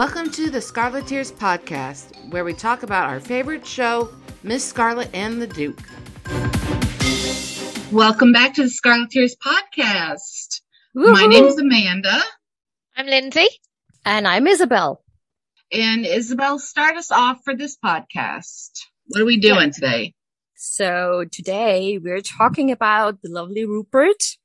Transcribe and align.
Welcome 0.00 0.30
to 0.30 0.48
the 0.48 0.60
Scarleteers 0.60 1.30
podcast, 1.30 2.16
where 2.30 2.42
we 2.42 2.54
talk 2.54 2.84
about 2.84 3.10
our 3.10 3.20
favorite 3.20 3.66
show, 3.66 4.08
Miss 4.42 4.64
Scarlet 4.64 5.10
and 5.12 5.42
the 5.42 5.46
Duke. 5.46 5.78
Welcome 7.92 8.32
back 8.32 8.54
to 8.54 8.62
the 8.62 8.70
Scarleteers 8.70 9.32
podcast. 9.36 10.62
Woo-hoo. 10.94 11.12
My 11.12 11.26
name 11.26 11.44
is 11.44 11.58
Amanda, 11.58 12.18
I'm 12.96 13.08
Lindsay. 13.08 13.44
And 14.06 14.26
I'm 14.26 14.46
Isabel. 14.46 15.04
and 15.70 16.06
Isabel, 16.06 16.58
start 16.58 16.96
us 16.96 17.10
off 17.10 17.42
for 17.44 17.54
this 17.54 17.76
podcast. 17.76 18.70
What 19.08 19.20
are 19.20 19.26
we 19.26 19.38
doing 19.38 19.70
today? 19.70 20.14
So 20.56 21.26
today 21.30 21.98
we're 22.02 22.22
talking 22.22 22.70
about 22.70 23.20
the 23.20 23.28
lovely 23.28 23.66
Rupert 23.66 24.38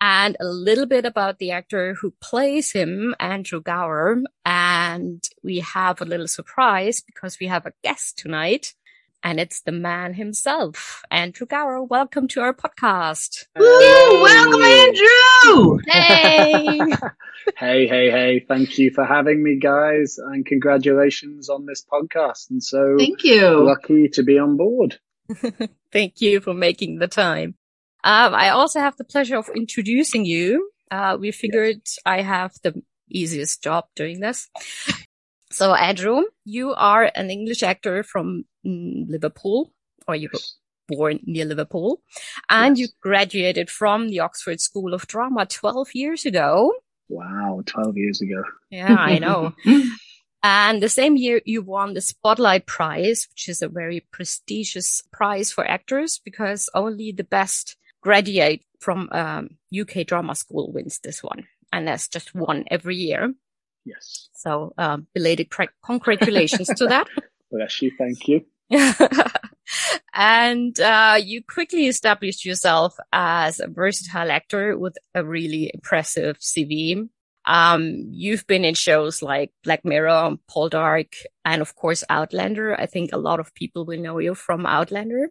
and 0.00 0.36
a 0.40 0.46
little 0.46 0.86
bit 0.86 1.04
about 1.04 1.38
the 1.38 1.50
actor 1.50 1.94
who 1.94 2.14
plays 2.20 2.72
him, 2.72 3.14
Andrew 3.20 3.60
Gower. 3.60 4.22
And 4.44 5.22
we 5.42 5.60
have 5.60 6.00
a 6.00 6.06
little 6.06 6.28
surprise 6.28 7.00
because 7.00 7.38
we 7.38 7.46
have 7.46 7.66
a 7.66 7.72
guest 7.82 8.18
tonight 8.18 8.74
and 9.22 9.38
it's 9.38 9.60
the 9.60 9.72
man 9.72 10.14
himself, 10.14 11.02
Andrew 11.10 11.46
Gower. 11.46 11.82
Welcome 11.82 12.28
to 12.28 12.40
our 12.40 12.54
podcast. 12.54 13.46
Woo! 13.58 14.22
Welcome, 14.22 14.62
Andrew! 14.62 15.78
Hey! 15.86 16.78
hey, 17.56 17.86
hey, 17.86 18.10
hey. 18.10 18.44
Thank 18.46 18.78
you 18.78 18.90
for 18.90 19.04
having 19.04 19.42
me, 19.42 19.58
guys, 19.58 20.18
and 20.18 20.44
congratulations 20.44 21.48
on 21.48 21.66
this 21.66 21.84
podcast. 21.84 22.50
And 22.50 22.62
so 22.62 22.96
Thank 22.98 23.24
you. 23.24 23.64
lucky 23.64 24.08
to 24.10 24.22
be 24.22 24.38
on 24.38 24.56
board. 24.56 24.98
Thank 25.92 26.20
you 26.20 26.40
for 26.40 26.54
making 26.54 26.98
the 26.98 27.08
time. 27.08 27.54
Um, 28.04 28.34
I 28.34 28.50
also 28.50 28.80
have 28.80 28.96
the 28.96 29.04
pleasure 29.04 29.36
of 29.36 29.48
introducing 29.54 30.24
you. 30.24 30.70
Uh, 30.90 31.16
we 31.20 31.30
figured 31.30 31.82
I 32.06 32.22
have 32.22 32.52
the 32.62 32.82
easiest 33.10 33.62
job 33.62 33.84
doing 33.94 34.20
this. 34.20 34.48
So, 35.50 35.74
Andrew, 35.74 36.22
you 36.44 36.72
are 36.74 37.10
an 37.14 37.30
English 37.30 37.62
actor 37.62 38.02
from 38.02 38.44
mm, 38.64 39.08
Liverpool, 39.08 39.72
or 40.06 40.14
you 40.16 40.28
were 40.32 40.40
born 40.88 41.20
near 41.24 41.44
Liverpool, 41.44 42.02
and 42.48 42.78
Yes. 42.78 42.88
you 42.88 42.94
graduated 43.00 43.70
from 43.70 44.08
the 44.08 44.20
Oxford 44.20 44.60
School 44.60 44.94
of 44.94 45.06
Drama 45.06 45.46
12 45.46 45.88
years 45.94 46.24
ago. 46.24 46.72
Wow, 47.08 47.62
12 47.66 47.96
years 47.96 48.20
ago. 48.20 48.42
Yeah, 48.70 48.94
I 48.96 49.18
know. 49.18 49.54
And 50.42 50.82
the 50.82 50.88
same 50.88 51.16
year 51.16 51.42
you 51.44 51.60
won 51.60 51.92
the 51.92 52.00
Spotlight 52.00 52.64
Prize, 52.64 53.28
which 53.30 53.46
is 53.48 53.60
a 53.60 53.68
very 53.68 54.06
prestigious 54.10 55.02
prize 55.12 55.52
for 55.52 55.66
actors 55.66 56.18
because 56.24 56.70
only 56.74 57.12
the 57.12 57.24
best 57.24 57.76
graduate 58.00 58.62
from 58.80 59.08
um, 59.12 59.50
UK 59.78 60.06
drama 60.06 60.34
school 60.34 60.72
wins 60.72 61.00
this 61.00 61.22
one. 61.22 61.46
And 61.72 61.86
that's 61.86 62.08
just 62.08 62.34
one 62.34 62.64
every 62.70 62.96
year. 62.96 63.32
Yes. 63.84 64.28
So, 64.32 64.72
um, 64.76 65.06
belated 65.14 65.50
cra- 65.50 65.68
congratulations 65.84 66.68
to 66.68 66.86
that. 66.86 67.06
Bless 67.50 67.82
you. 67.82 67.92
Thank 67.96 68.28
you. 68.28 68.44
and 70.14 70.78
uh, 70.80 71.18
you 71.22 71.42
quickly 71.42 71.86
established 71.86 72.44
yourself 72.44 72.96
as 73.12 73.60
a 73.60 73.68
versatile 73.68 74.30
actor 74.30 74.76
with 74.76 74.96
a 75.14 75.24
really 75.24 75.70
impressive 75.72 76.38
CV. 76.38 77.08
Um, 77.46 78.06
you've 78.10 78.46
been 78.46 78.64
in 78.64 78.74
shows 78.74 79.22
like 79.22 79.50
Black 79.64 79.84
Mirror, 79.84 80.36
Poldark, 80.48 81.14
and 81.44 81.62
of 81.62 81.74
course 81.74 82.04
Outlander. 82.08 82.78
I 82.78 82.86
think 82.86 83.12
a 83.12 83.18
lot 83.18 83.40
of 83.40 83.54
people 83.54 83.84
will 83.84 84.00
know 84.00 84.18
you 84.18 84.34
from 84.34 84.66
Outlander. 84.66 85.30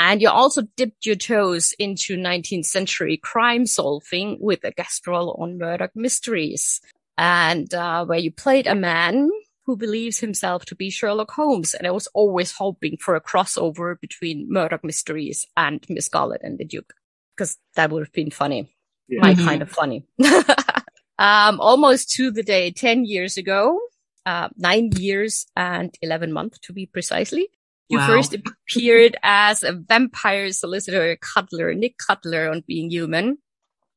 And 0.00 0.22
you 0.22 0.30
also 0.30 0.62
dipped 0.78 1.04
your 1.04 1.14
toes 1.14 1.74
into 1.78 2.16
19th 2.16 2.64
century 2.64 3.18
crime 3.18 3.66
solving 3.66 4.38
with 4.40 4.64
a 4.64 4.70
guest 4.70 5.06
role 5.06 5.36
on 5.38 5.58
Murdoch 5.58 5.90
Mysteries, 5.94 6.80
and 7.18 7.72
uh, 7.74 8.06
where 8.06 8.18
you 8.18 8.32
played 8.32 8.66
a 8.66 8.74
man 8.74 9.28
who 9.66 9.76
believes 9.76 10.18
himself 10.18 10.64
to 10.64 10.74
be 10.74 10.88
Sherlock 10.88 11.30
Holmes. 11.32 11.74
And 11.74 11.86
I 11.86 11.90
was 11.90 12.06
always 12.14 12.50
hoping 12.52 12.96
for 12.96 13.14
a 13.14 13.20
crossover 13.20 14.00
between 14.00 14.46
Murdoch 14.50 14.82
Mysteries 14.82 15.46
and 15.54 15.84
Miss 15.90 16.06
Scarlet 16.06 16.40
and 16.42 16.56
the 16.58 16.64
Duke, 16.64 16.94
because 17.36 17.58
that 17.76 17.90
would 17.90 18.02
have 18.02 18.12
been 18.12 18.30
funny. 18.30 18.74
Yeah. 19.06 19.20
My 19.20 19.34
Mhm. 19.34 19.44
kind 19.44 19.60
of 19.60 19.70
funny. 19.70 20.06
um, 21.18 21.60
almost 21.60 22.10
to 22.12 22.30
the 22.30 22.42
day 22.42 22.70
10 22.70 23.04
years 23.04 23.36
ago, 23.36 23.78
uh, 24.24 24.48
nine 24.56 24.92
years 24.96 25.44
and 25.56 25.94
11 26.00 26.32
months 26.32 26.58
to 26.60 26.72
be 26.72 26.86
precisely. 26.86 27.48
You 27.90 27.98
Wow. 27.98 28.06
first 28.06 28.34
appeared 28.34 29.16
as 29.22 29.62
a 29.64 29.72
vampire 29.72 30.52
solicitor 30.52 31.16
Cutler, 31.20 31.74
Nick 31.74 31.98
Cutler 31.98 32.48
on 32.48 32.62
Being 32.66 32.88
Human. 32.90 33.38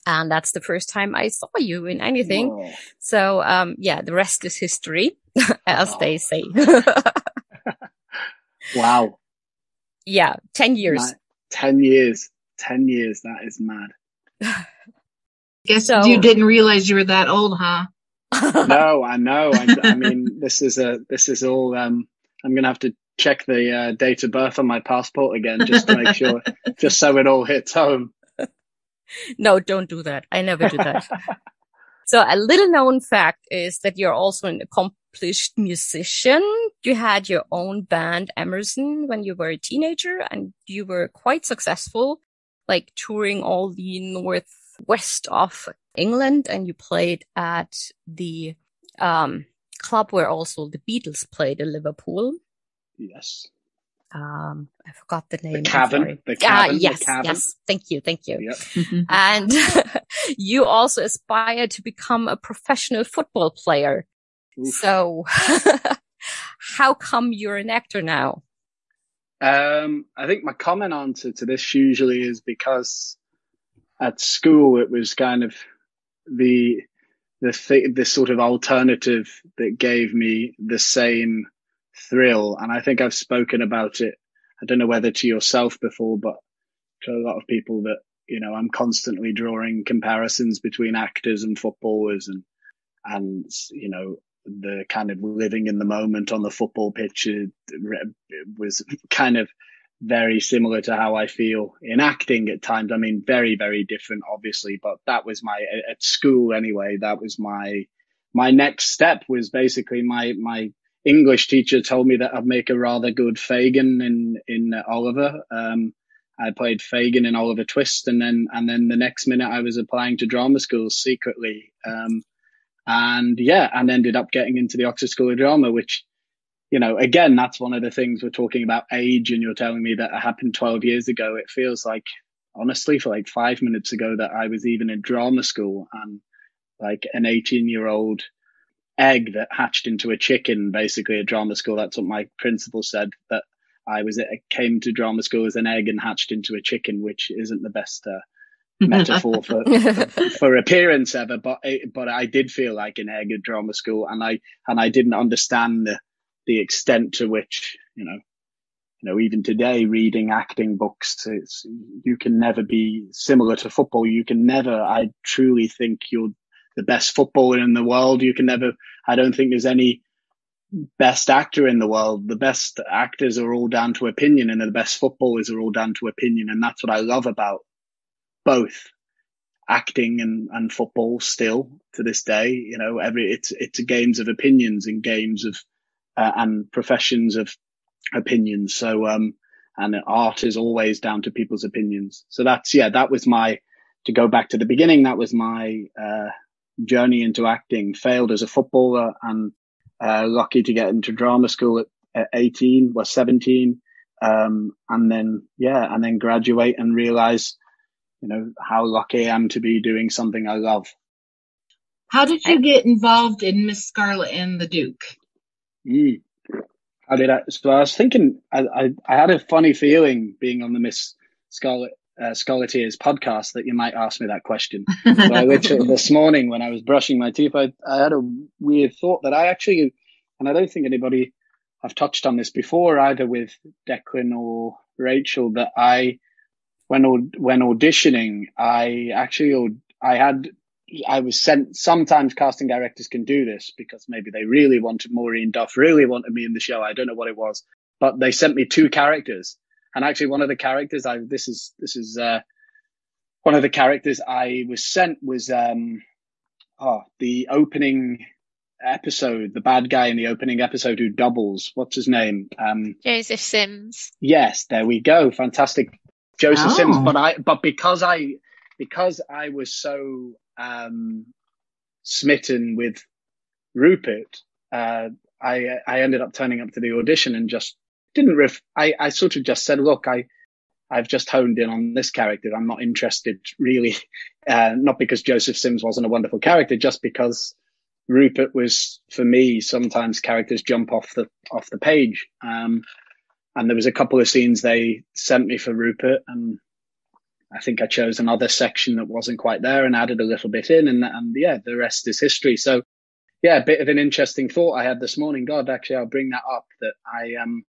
And 0.06 0.30
that's 0.30 0.52
the 0.52 0.60
first 0.62 0.90
time 0.90 1.16
I 1.16 1.30
saw 1.30 1.48
you 1.58 1.86
in 1.86 2.02
anything. 2.02 2.50
Whoa. 2.50 2.72
So, 3.00 3.42
um, 3.44 3.76
yeah, 3.78 4.02
the 4.02 4.12
rest 4.12 4.44
is 4.46 4.58
history, 4.58 5.16
as 5.68 5.96
they 5.98 6.18
say. 6.18 6.44
Wow. 8.76 9.20
yeah, 10.06 10.38
10 10.54 10.76
years. 10.78 11.12
Ni- 11.12 11.18
10 11.52 11.84
years. 11.84 12.30
10 12.60 12.88
years. 12.88 13.22
That 13.22 13.44
is 13.46 13.60
mad. 13.60 13.92
Guess 15.66 15.88
So- 15.88 16.06
you 16.06 16.20
didn't 16.22 16.46
realize 16.46 16.90
you 16.90 16.96
were 16.96 17.04
that 17.04 17.28
old, 17.30 17.58
huh? 17.60 17.86
No, 18.68 19.04
I 19.04 19.18
know. 19.18 19.52
I, 19.54 19.68
I 19.84 19.96
mean, 19.96 20.40
this 20.40 20.62
is 20.64 20.78
a, 20.80 21.00
this 21.10 21.30
is 21.30 21.44
all, 21.44 21.76
um, 21.78 22.08
I'm 22.44 22.52
going 22.56 22.64
to 22.64 22.70
have 22.70 22.80
to 22.80 22.96
check 23.18 23.46
the 23.46 23.72
uh, 23.72 23.92
date 23.92 24.24
of 24.24 24.32
birth 24.32 24.60
on 24.60 24.68
my 24.68 24.80
passport 24.80 25.38
again 25.38 25.66
just 25.66 25.88
to 25.88 25.98
make 25.98 26.16
sure, 26.16 26.42
just 26.78 27.00
so 27.00 27.18
it 27.18 27.28
all 27.28 27.44
hits 27.44 27.74
home. 27.74 28.14
no, 29.38 29.60
don't 29.60 29.90
do 29.90 30.04
that. 30.04 30.26
I 30.32 30.42
never 30.42 30.70
do 30.70 30.78
that. 30.78 31.08
so 32.06 32.24
a 32.28 32.36
little 32.36 32.70
known 32.70 33.00
fact 33.00 33.48
is 33.52 33.80
that 33.80 33.98
you're 33.98 34.14
also 34.14 34.48
an 34.48 34.62
accomplished 34.62 35.58
musician. 35.58 36.44
You 36.84 36.96
had 36.96 37.30
your 37.30 37.44
own 37.52 37.84
band, 37.84 38.32
Emerson, 38.36 39.08
when 39.08 39.24
you 39.24 39.36
were 39.36 39.50
a 39.50 39.58
teenager 39.58 40.20
and 40.32 40.54
you 40.66 40.86
were 40.86 41.08
quite 41.10 41.46
successful, 41.46 42.22
like 42.68 42.92
touring 42.96 43.44
all 43.44 43.70
the 43.70 44.00
northwest 44.00 45.28
of 45.28 45.70
England 45.96 46.48
and 46.50 46.68
you 46.68 46.74
played 46.74 47.26
at 47.36 47.76
the, 48.08 48.56
um, 49.00 49.46
club 49.84 50.12
where 50.12 50.30
also 50.30 50.68
the 50.68 50.82
Beatles 50.90 51.30
played 51.30 51.60
in 51.60 51.72
Liverpool. 51.72 52.34
Yes. 52.98 53.48
Um, 54.16 54.68
I 54.88 54.92
forgot 54.92 55.30
the 55.30 55.38
name. 55.44 55.56
I'm 55.58 55.64
Cavern. 55.64 56.02
sorry. 56.02 56.22
The 56.26 56.34
Ah, 56.34 56.64
Cavern, 56.64 56.76
the 56.76 56.82
yes, 56.82 57.00
Cavern. 57.04 57.26
yes. 57.26 57.56
Thank 57.66 57.90
you. 57.90 58.00
Thank 58.02 58.28
you. 58.28 58.38
Yep. 58.76 59.06
And 59.10 59.52
you 60.38 60.66
also 60.66 61.04
aspire 61.04 61.68
to 61.68 61.82
become 61.82 62.28
a 62.28 62.38
professional 62.38 63.04
football 63.04 63.50
player. 63.52 64.06
Oof. 64.60 64.68
So 64.76 65.26
how 66.78 66.94
come 66.94 67.34
you're 67.34 67.58
an 67.58 67.70
actor 67.72 68.02
now? 68.02 68.44
Um, 69.42 70.06
I 70.16 70.28
think 70.28 70.44
my 70.44 70.54
common 70.54 70.94
answer 70.94 71.32
to 71.34 71.46
this 71.46 71.74
usually 71.74 72.22
is 72.22 72.40
because 72.42 73.18
at 74.00 74.22
school 74.22 74.80
it 74.80 74.90
was 74.90 75.16
kind 75.16 75.44
of 75.44 75.56
the 76.26 76.82
the 77.42 77.52
th- 77.52 77.94
the 77.94 78.06
sort 78.06 78.30
of 78.30 78.40
alternative 78.40 79.42
that 79.58 79.76
gave 79.78 80.14
me 80.14 80.56
the 80.60 80.80
same 80.80 81.48
thrill, 82.10 82.58
and 82.60 82.72
I 82.72 82.82
think 82.82 83.02
I've 83.02 83.14
spoken 83.14 83.62
about 83.62 84.02
it. 84.02 84.16
I 84.62 84.66
don't 84.66 84.80
know 84.80 84.88
whether 84.88 85.12
to 85.12 85.28
yourself 85.28 85.80
before, 85.80 86.18
but 86.18 86.36
to 87.04 87.12
a 87.12 87.24
lot 87.26 87.38
of 87.38 87.48
people 87.48 87.84
that 87.84 87.98
you 88.28 88.40
know, 88.40 88.54
I'm 88.54 88.70
constantly 88.70 89.34
drawing 89.34 89.84
comparisons 89.86 90.60
between 90.60 90.96
actors 90.96 91.44
and 91.44 91.60
footballers, 91.60 92.28
and 92.28 92.44
and 93.06 93.46
you 93.72 93.90
know 93.90 94.16
the 94.46 94.86
kind 94.90 95.12
of 95.12 95.20
living 95.22 95.68
in 95.68 95.78
the 95.78 95.86
moment 95.86 96.32
on 96.32 96.42
the 96.42 96.52
football 96.52 96.92
pitch 96.92 97.28
was 98.58 98.84
kind 99.10 99.38
of 99.38 99.50
very 100.02 100.42
similar 100.42 100.82
to 100.82 100.96
how 100.96 101.16
I 101.16 101.28
feel 101.28 101.74
in 101.82 102.02
acting 102.02 102.50
at 102.50 102.62
times. 102.62 102.92
I 102.92 102.98
mean, 102.98 103.24
very, 103.26 103.56
very 103.58 103.86
different, 103.86 104.24
obviously, 104.30 104.80
but 104.84 104.98
that 105.08 105.26
was 105.26 105.42
my, 105.42 105.58
at 105.90 106.04
school 106.04 106.54
anyway, 106.54 106.98
that 107.00 107.22
was 107.22 107.40
my, 107.40 107.86
my 108.34 108.52
next 108.52 108.90
step 108.90 109.24
was 109.30 109.50
basically 109.50 110.02
my, 110.02 110.34
my 110.38 110.74
English 111.06 111.48
teacher 111.48 111.82
told 111.82 112.08
me 112.08 112.18
that 112.18 112.34
I'd 112.34 112.46
make 112.46 112.70
a 112.70 112.78
rather 112.78 113.12
good 113.12 113.36
Fagin 113.36 114.02
in, 114.02 114.38
in 114.48 114.74
Oliver. 114.88 115.44
Um, 115.52 115.94
I 116.40 116.52
played 116.52 116.82
Fagin 116.82 117.26
in 117.26 117.36
Oliver 117.36 117.64
Twist 117.64 118.08
and 118.08 118.22
then, 118.22 118.48
and 118.52 118.68
then 118.68 118.88
the 118.88 118.96
next 118.96 119.28
minute 119.28 119.48
I 119.48 119.62
was 119.62 119.78
applying 119.78 120.18
to 120.18 120.26
drama 120.26 120.60
schools 120.60 120.96
secretly. 120.96 121.74
Um, 121.86 122.24
and 122.88 123.38
yeah, 123.40 123.70
and 123.74 123.90
ended 123.90 124.16
up 124.16 124.32
getting 124.32 124.58
into 124.58 124.78
the 124.78 124.86
Oxford 124.86 125.10
School 125.10 125.32
of 125.32 125.38
Drama, 125.38 125.72
which, 125.72 126.04
you 126.72 126.80
know, 126.80 126.98
again, 126.98 127.36
that's 127.36 127.60
one 127.60 127.74
of 127.74 127.82
the 127.82 127.92
things 127.92 128.24
we're 128.24 128.30
talking 128.30 128.64
about 128.64 128.86
age. 128.92 129.32
And 129.32 129.42
you're 129.42 129.54
telling 129.54 129.82
me 129.82 129.96
that 129.96 130.12
it 130.14 130.20
happened 130.20 130.56
12 130.56 130.84
years 130.84 131.08
ago. 131.08 131.36
It 131.36 131.50
feels 131.50 131.86
like, 131.86 132.06
honestly, 132.56 133.00
for 133.00 133.10
like 133.10 133.28
five 133.28 133.62
minutes 133.62 133.94
ago 133.94 134.16
that 134.18 134.32
I 134.32 134.48
was 134.48 134.66
even 134.66 134.90
in 134.90 135.02
drama 135.02 135.44
school 135.44 135.88
and 135.94 136.20
like 136.80 137.08
an 137.14 137.26
18 137.26 137.70
year 137.70 137.88
old 137.88 138.24
egg 138.98 139.34
that 139.34 139.50
hatched 139.52 139.88
into 139.88 140.12
a 140.12 140.18
chicken, 140.18 140.72
basically 140.72 141.20
at 141.20 141.26
drama 141.26 141.56
school. 141.56 141.76
That's 141.76 141.98
what 141.98 142.06
my 142.06 142.28
principal 142.38 142.84
said 142.84 143.10
that 143.30 143.44
I 143.88 144.04
was, 144.04 144.20
I 144.20 144.42
came 144.50 144.80
to 144.82 144.92
drama 144.92 145.24
school 145.24 145.46
as 145.46 145.56
an 145.56 145.68
egg 145.68 145.88
and 145.88 146.00
hatched 146.00 146.32
into 146.32 146.56
a 146.56 146.62
chicken, 146.62 147.02
which 147.02 147.32
isn't 147.32 147.62
the 147.62 147.70
best, 147.70 148.06
uh, 148.08 148.20
metaphor 148.80 149.42
for, 149.44 149.64
for, 149.64 150.30
for 150.30 150.58
appearance 150.58 151.16
ever, 151.16 151.38
but 151.38 151.60
but 151.94 152.10
I 152.10 152.26
did 152.26 152.52
feel 152.52 152.74
like 152.74 152.98
an 152.98 153.10
egg 153.10 153.32
at 153.32 153.42
drama 153.42 153.74
school, 153.74 154.08
and 154.08 154.24
I 154.24 154.40
and 154.68 154.80
I 154.80 154.90
didn't 154.90 155.14
understand 155.14 155.88
the 155.88 156.00
the 156.48 156.60
extent 156.60 157.16
to 157.16 157.28
which 157.28 157.78
you 157.96 158.06
know 158.06 158.20
you 159.02 159.12
know 159.12 159.20
even 159.20 159.44
today 159.44 159.86
reading 159.86 160.32
acting 160.32 160.76
books 160.78 161.26
you 162.04 162.18
can 162.18 162.40
never 162.40 162.64
be 162.64 163.08
similar 163.12 163.56
to 163.58 163.70
football. 163.70 164.06
You 164.06 164.26
can 164.26 164.46
never. 164.46 164.74
I 164.74 165.10
truly 165.24 165.68
think 165.68 166.02
you're 166.12 166.30
the 166.76 166.84
best 166.84 167.16
footballer 167.16 167.60
in 167.60 167.74
the 167.74 167.84
world. 167.84 168.22
You 168.22 168.34
can 168.34 168.48
never. 168.48 168.74
I 169.08 169.16
don't 169.16 169.36
think 169.36 169.52
there's 169.52 169.66
any 169.66 170.02
best 171.00 171.30
actor 171.30 171.68
in 171.68 171.80
the 171.80 171.88
world. 171.88 172.28
The 172.28 172.36
best 172.36 172.80
actors 172.90 173.38
are 173.40 173.54
all 173.54 173.68
down 173.70 173.94
to 173.96 174.08
opinion, 174.08 174.50
and 174.50 174.62
the 174.62 174.72
best 174.72 175.00
footballers 175.00 175.50
are 175.52 175.60
all 175.60 175.72
down 175.72 175.94
to 176.00 176.08
opinion, 176.08 176.50
and 176.50 176.64
that's 176.64 176.84
what 176.84 176.94
I 176.94 177.00
love 177.02 177.26
about 177.28 177.62
both 178.46 178.88
acting 179.70 180.22
and, 180.22 180.50
and 180.54 180.72
football 180.74 181.20
still 181.22 181.72
to 181.96 182.04
this 182.04 182.24
day. 182.24 182.52
You 182.52 182.80
know, 182.80 183.00
every 183.00 183.32
it's 183.32 183.52
it's 183.52 183.80
games 183.82 184.20
of 184.20 184.30
opinions 184.30 184.88
and 184.88 185.04
games 185.04 185.46
of 185.46 185.58
uh, 186.18 186.32
and 186.36 186.72
professions 186.72 187.36
of 187.38 187.56
opinions. 188.14 188.76
So 188.76 189.08
um 189.08 189.36
and 189.78 189.96
art 190.08 190.44
is 190.44 190.58
always 190.58 191.00
down 191.02 191.24
to 191.24 191.32
people's 191.32 191.64
opinions. 191.64 192.26
So 192.30 192.44
that's 192.44 192.74
yeah, 192.76 192.90
that 192.90 193.12
was 193.12 193.28
my 193.28 193.60
to 194.06 194.14
go 194.14 194.28
back 194.28 194.50
to 194.50 194.58
the 194.58 194.66
beginning. 194.66 195.04
That 195.04 195.18
was 195.18 195.34
my 195.34 195.86
uh, 196.02 196.30
journey 196.84 197.22
into 197.22 197.48
acting. 197.48 197.94
Failed 197.94 198.32
as 198.32 198.42
a 198.42 198.48
footballer 198.48 199.14
and 199.22 199.52
uh, 200.00 200.26
lucky 200.28 200.64
to 200.64 200.74
get 200.74 200.90
into 200.90 201.12
drama 201.12 201.50
school 201.50 201.80
at, 201.80 201.88
at 202.16 202.30
18, 202.34 202.92
was 202.94 203.10
17. 203.10 203.82
Um, 204.22 204.72
and 204.90 205.12
then, 205.12 205.48
yeah, 205.58 205.94
and 205.94 206.04
then 206.04 206.18
graduate 206.18 206.76
and 206.78 206.96
realize 206.96 207.58
you 208.24 208.30
know, 208.30 208.54
how 208.58 208.86
lucky 208.86 209.28
I 209.28 209.36
am 209.36 209.50
to 209.50 209.60
be 209.60 209.82
doing 209.82 210.10
something 210.10 210.48
I 210.48 210.56
love. 210.56 210.88
How 212.08 212.24
did 212.24 212.46
you 212.46 212.62
get 212.62 212.86
involved 212.86 213.44
in 213.44 213.66
Miss 213.66 213.86
Scarlet 213.86 214.32
and 214.32 214.62
the 214.62 214.68
Duke? 214.68 215.02
Mm. 215.86 216.22
How 217.10 217.18
did 217.18 217.30
I? 217.30 217.42
So 217.50 217.70
I 217.70 217.80
was 217.80 217.94
thinking, 217.94 218.40
I, 218.50 218.62
I, 218.62 218.90
I 219.06 219.16
had 219.18 219.30
a 219.30 219.40
funny 219.40 219.74
feeling 219.74 220.38
being 220.40 220.64
on 220.64 220.72
the 220.72 220.80
Miss 220.80 221.16
Scarlet 221.50 221.92
uh, 222.22 222.32
Scarleteers 222.32 222.98
podcast 222.98 223.54
that 223.54 223.66
you 223.66 223.74
might 223.74 223.94
ask 223.94 224.22
me 224.22 224.28
that 224.28 224.44
question. 224.44 224.86
so 225.04 225.34
I 225.34 225.46
literally 225.46 225.88
this 225.88 226.12
morning 226.12 226.50
when 226.50 226.62
I 226.62 226.70
was 226.70 226.82
brushing 226.82 227.20
my 227.20 227.32
teeth, 227.32 227.56
I, 227.56 227.74
I 227.88 227.98
had 227.98 228.14
a 228.14 228.22
weird 228.60 228.96
thought 229.00 229.24
that 229.24 229.34
I 229.34 229.48
actually, 229.48 229.94
and 230.40 230.48
I 230.48 230.54
don't 230.54 230.72
think 230.72 230.86
anybody 230.86 231.34
I've 231.84 231.96
touched 231.96 232.26
on 232.26 232.38
this 232.38 232.50
before 232.50 233.00
either 233.00 233.26
with 233.26 233.52
Declan 233.88 234.34
or 234.36 234.78
Rachel, 234.98 235.52
that 235.54 235.72
I 235.76 236.20
when 236.88 237.32
when 237.38 237.60
auditioning, 237.60 238.46
I 238.58 239.10
actually 239.14 239.76
I 240.02 240.16
had 240.16 240.50
I 241.08 241.22
was 241.22 241.42
sent. 241.42 241.76
Sometimes 241.76 242.34
casting 242.34 242.68
directors 242.68 243.08
can 243.08 243.26
do 243.26 243.46
this 243.46 243.74
because 243.78 244.06
maybe 244.08 244.32
they 244.32 244.46
really 244.46 244.80
wanted 244.80 245.12
Maureen 245.12 245.52
Duff, 245.52 245.76
really 245.76 246.06
wanted 246.06 246.32
me 246.32 246.46
in 246.46 246.54
the 246.54 246.60
show. 246.60 246.82
I 246.82 246.94
don't 246.94 247.08
know 247.08 247.16
what 247.16 247.30
it 247.30 247.38
was, 247.38 247.64
but 248.00 248.20
they 248.20 248.32
sent 248.32 248.56
me 248.56 248.66
two 248.66 248.90
characters, 248.90 249.58
and 249.96 250.04
actually 250.04 250.28
one 250.28 250.42
of 250.42 250.48
the 250.48 250.56
characters 250.56 251.06
I 251.06 251.20
this 251.20 251.48
is 251.48 251.74
this 251.80 251.96
is 251.96 252.18
uh, 252.18 252.40
one 253.44 253.56
of 253.56 253.62
the 253.62 253.70
characters 253.70 254.22
I 254.26 254.66
was 254.68 254.84
sent 254.84 255.20
was 255.22 255.50
um 255.50 256.02
oh 256.80 257.02
the 257.20 257.48
opening 257.50 258.26
episode, 258.84 259.54
the 259.54 259.62
bad 259.62 259.90
guy 259.90 260.08
in 260.08 260.18
the 260.18 260.28
opening 260.28 260.62
episode 260.62 261.00
who 261.00 261.10
doubles. 261.10 261.72
What's 261.76 261.96
his 261.96 262.08
name? 262.08 262.50
Um, 262.60 262.96
Joseph 263.04 263.40
Sims. 263.40 264.12
Yes, 264.20 264.66
there 264.66 264.86
we 264.86 265.00
go. 265.00 265.32
Fantastic 265.32 265.98
Joseph 266.40 266.72
oh. 266.72 266.76
Sims, 266.76 266.98
but 267.00 267.16
I 267.16 267.38
but 267.38 267.62
because 267.62 268.04
I 268.04 268.36
because 268.78 269.22
I 269.30 269.50
was 269.50 269.74
so 269.74 270.34
um, 270.58 271.28
smitten 272.04 272.76
with 272.76 273.04
Rupert, 273.74 274.42
uh, 274.72 275.10
I 275.42 275.78
I 275.88 276.02
ended 276.02 276.22
up 276.22 276.34
turning 276.34 276.62
up 276.62 276.72
to 276.72 276.80
the 276.80 276.94
audition 276.94 277.36
and 277.36 277.50
just 277.50 277.78
didn't 278.14 278.36
riff. 278.36 278.62
I 278.76 278.94
I 279.00 279.10
sort 279.10 279.36
of 279.36 279.44
just 279.44 279.66
said, 279.66 279.80
look, 279.80 280.08
I 280.08 280.26
I've 280.90 281.08
just 281.08 281.30
honed 281.30 281.58
in 281.60 281.70
on 281.70 281.94
this 281.94 282.12
character. 282.12 282.52
I'm 282.56 282.68
not 282.68 282.82
interested 282.82 283.40
really, 283.60 283.96
uh, 284.48 284.74
not 284.78 285.00
because 285.00 285.24
Joseph 285.24 285.58
Sims 285.58 285.84
wasn't 285.84 286.06
a 286.06 286.10
wonderful 286.10 286.40
character, 286.40 286.78
just 286.78 287.02
because 287.02 287.56
Rupert 288.08 288.54
was 288.54 289.02
for 289.10 289.26
me. 289.26 289.62
Sometimes 289.62 290.20
characters 290.20 290.62
jump 290.62 290.92
off 290.92 291.14
the 291.16 291.28
off 291.52 291.70
the 291.70 291.78
page. 291.80 292.28
Um, 292.44 292.84
and 293.56 293.70
there 293.70 293.76
was 293.76 293.86
a 293.86 293.92
couple 293.92 294.20
of 294.20 294.28
scenes 294.28 294.62
they 294.62 295.04
sent 295.14 295.46
me 295.46 295.58
for 295.58 295.74
Rupert, 295.74 296.22
and 296.28 296.60
I 297.52 297.60
think 297.60 297.82
I 297.82 297.88
chose 297.88 298.20
another 298.20 298.48
section 298.48 298.96
that 298.96 299.08
wasn't 299.08 299.40
quite 299.40 299.62
there 299.62 299.86
and 299.86 299.96
added 299.96 300.20
a 300.20 300.26
little 300.26 300.50
bit 300.50 300.70
in, 300.70 300.88
and 300.88 301.04
and 301.04 301.36
yeah, 301.38 301.58
the 301.64 301.76
rest 301.76 302.08
is 302.08 302.20
history. 302.20 302.58
So 302.58 302.82
yeah, 303.42 303.58
a 303.58 303.66
bit 303.66 303.82
of 303.82 303.90
an 303.90 304.00
interesting 304.00 304.50
thought 304.50 304.74
I 304.74 304.84
had 304.84 305.00
this 305.00 305.18
morning. 305.18 305.46
God, 305.46 305.70
actually, 305.70 305.98
I'll 305.98 306.06
bring 306.06 306.30
that 306.30 306.44
up. 306.52 306.66
That 306.82 306.94
I 307.06 307.42
um 307.42 307.64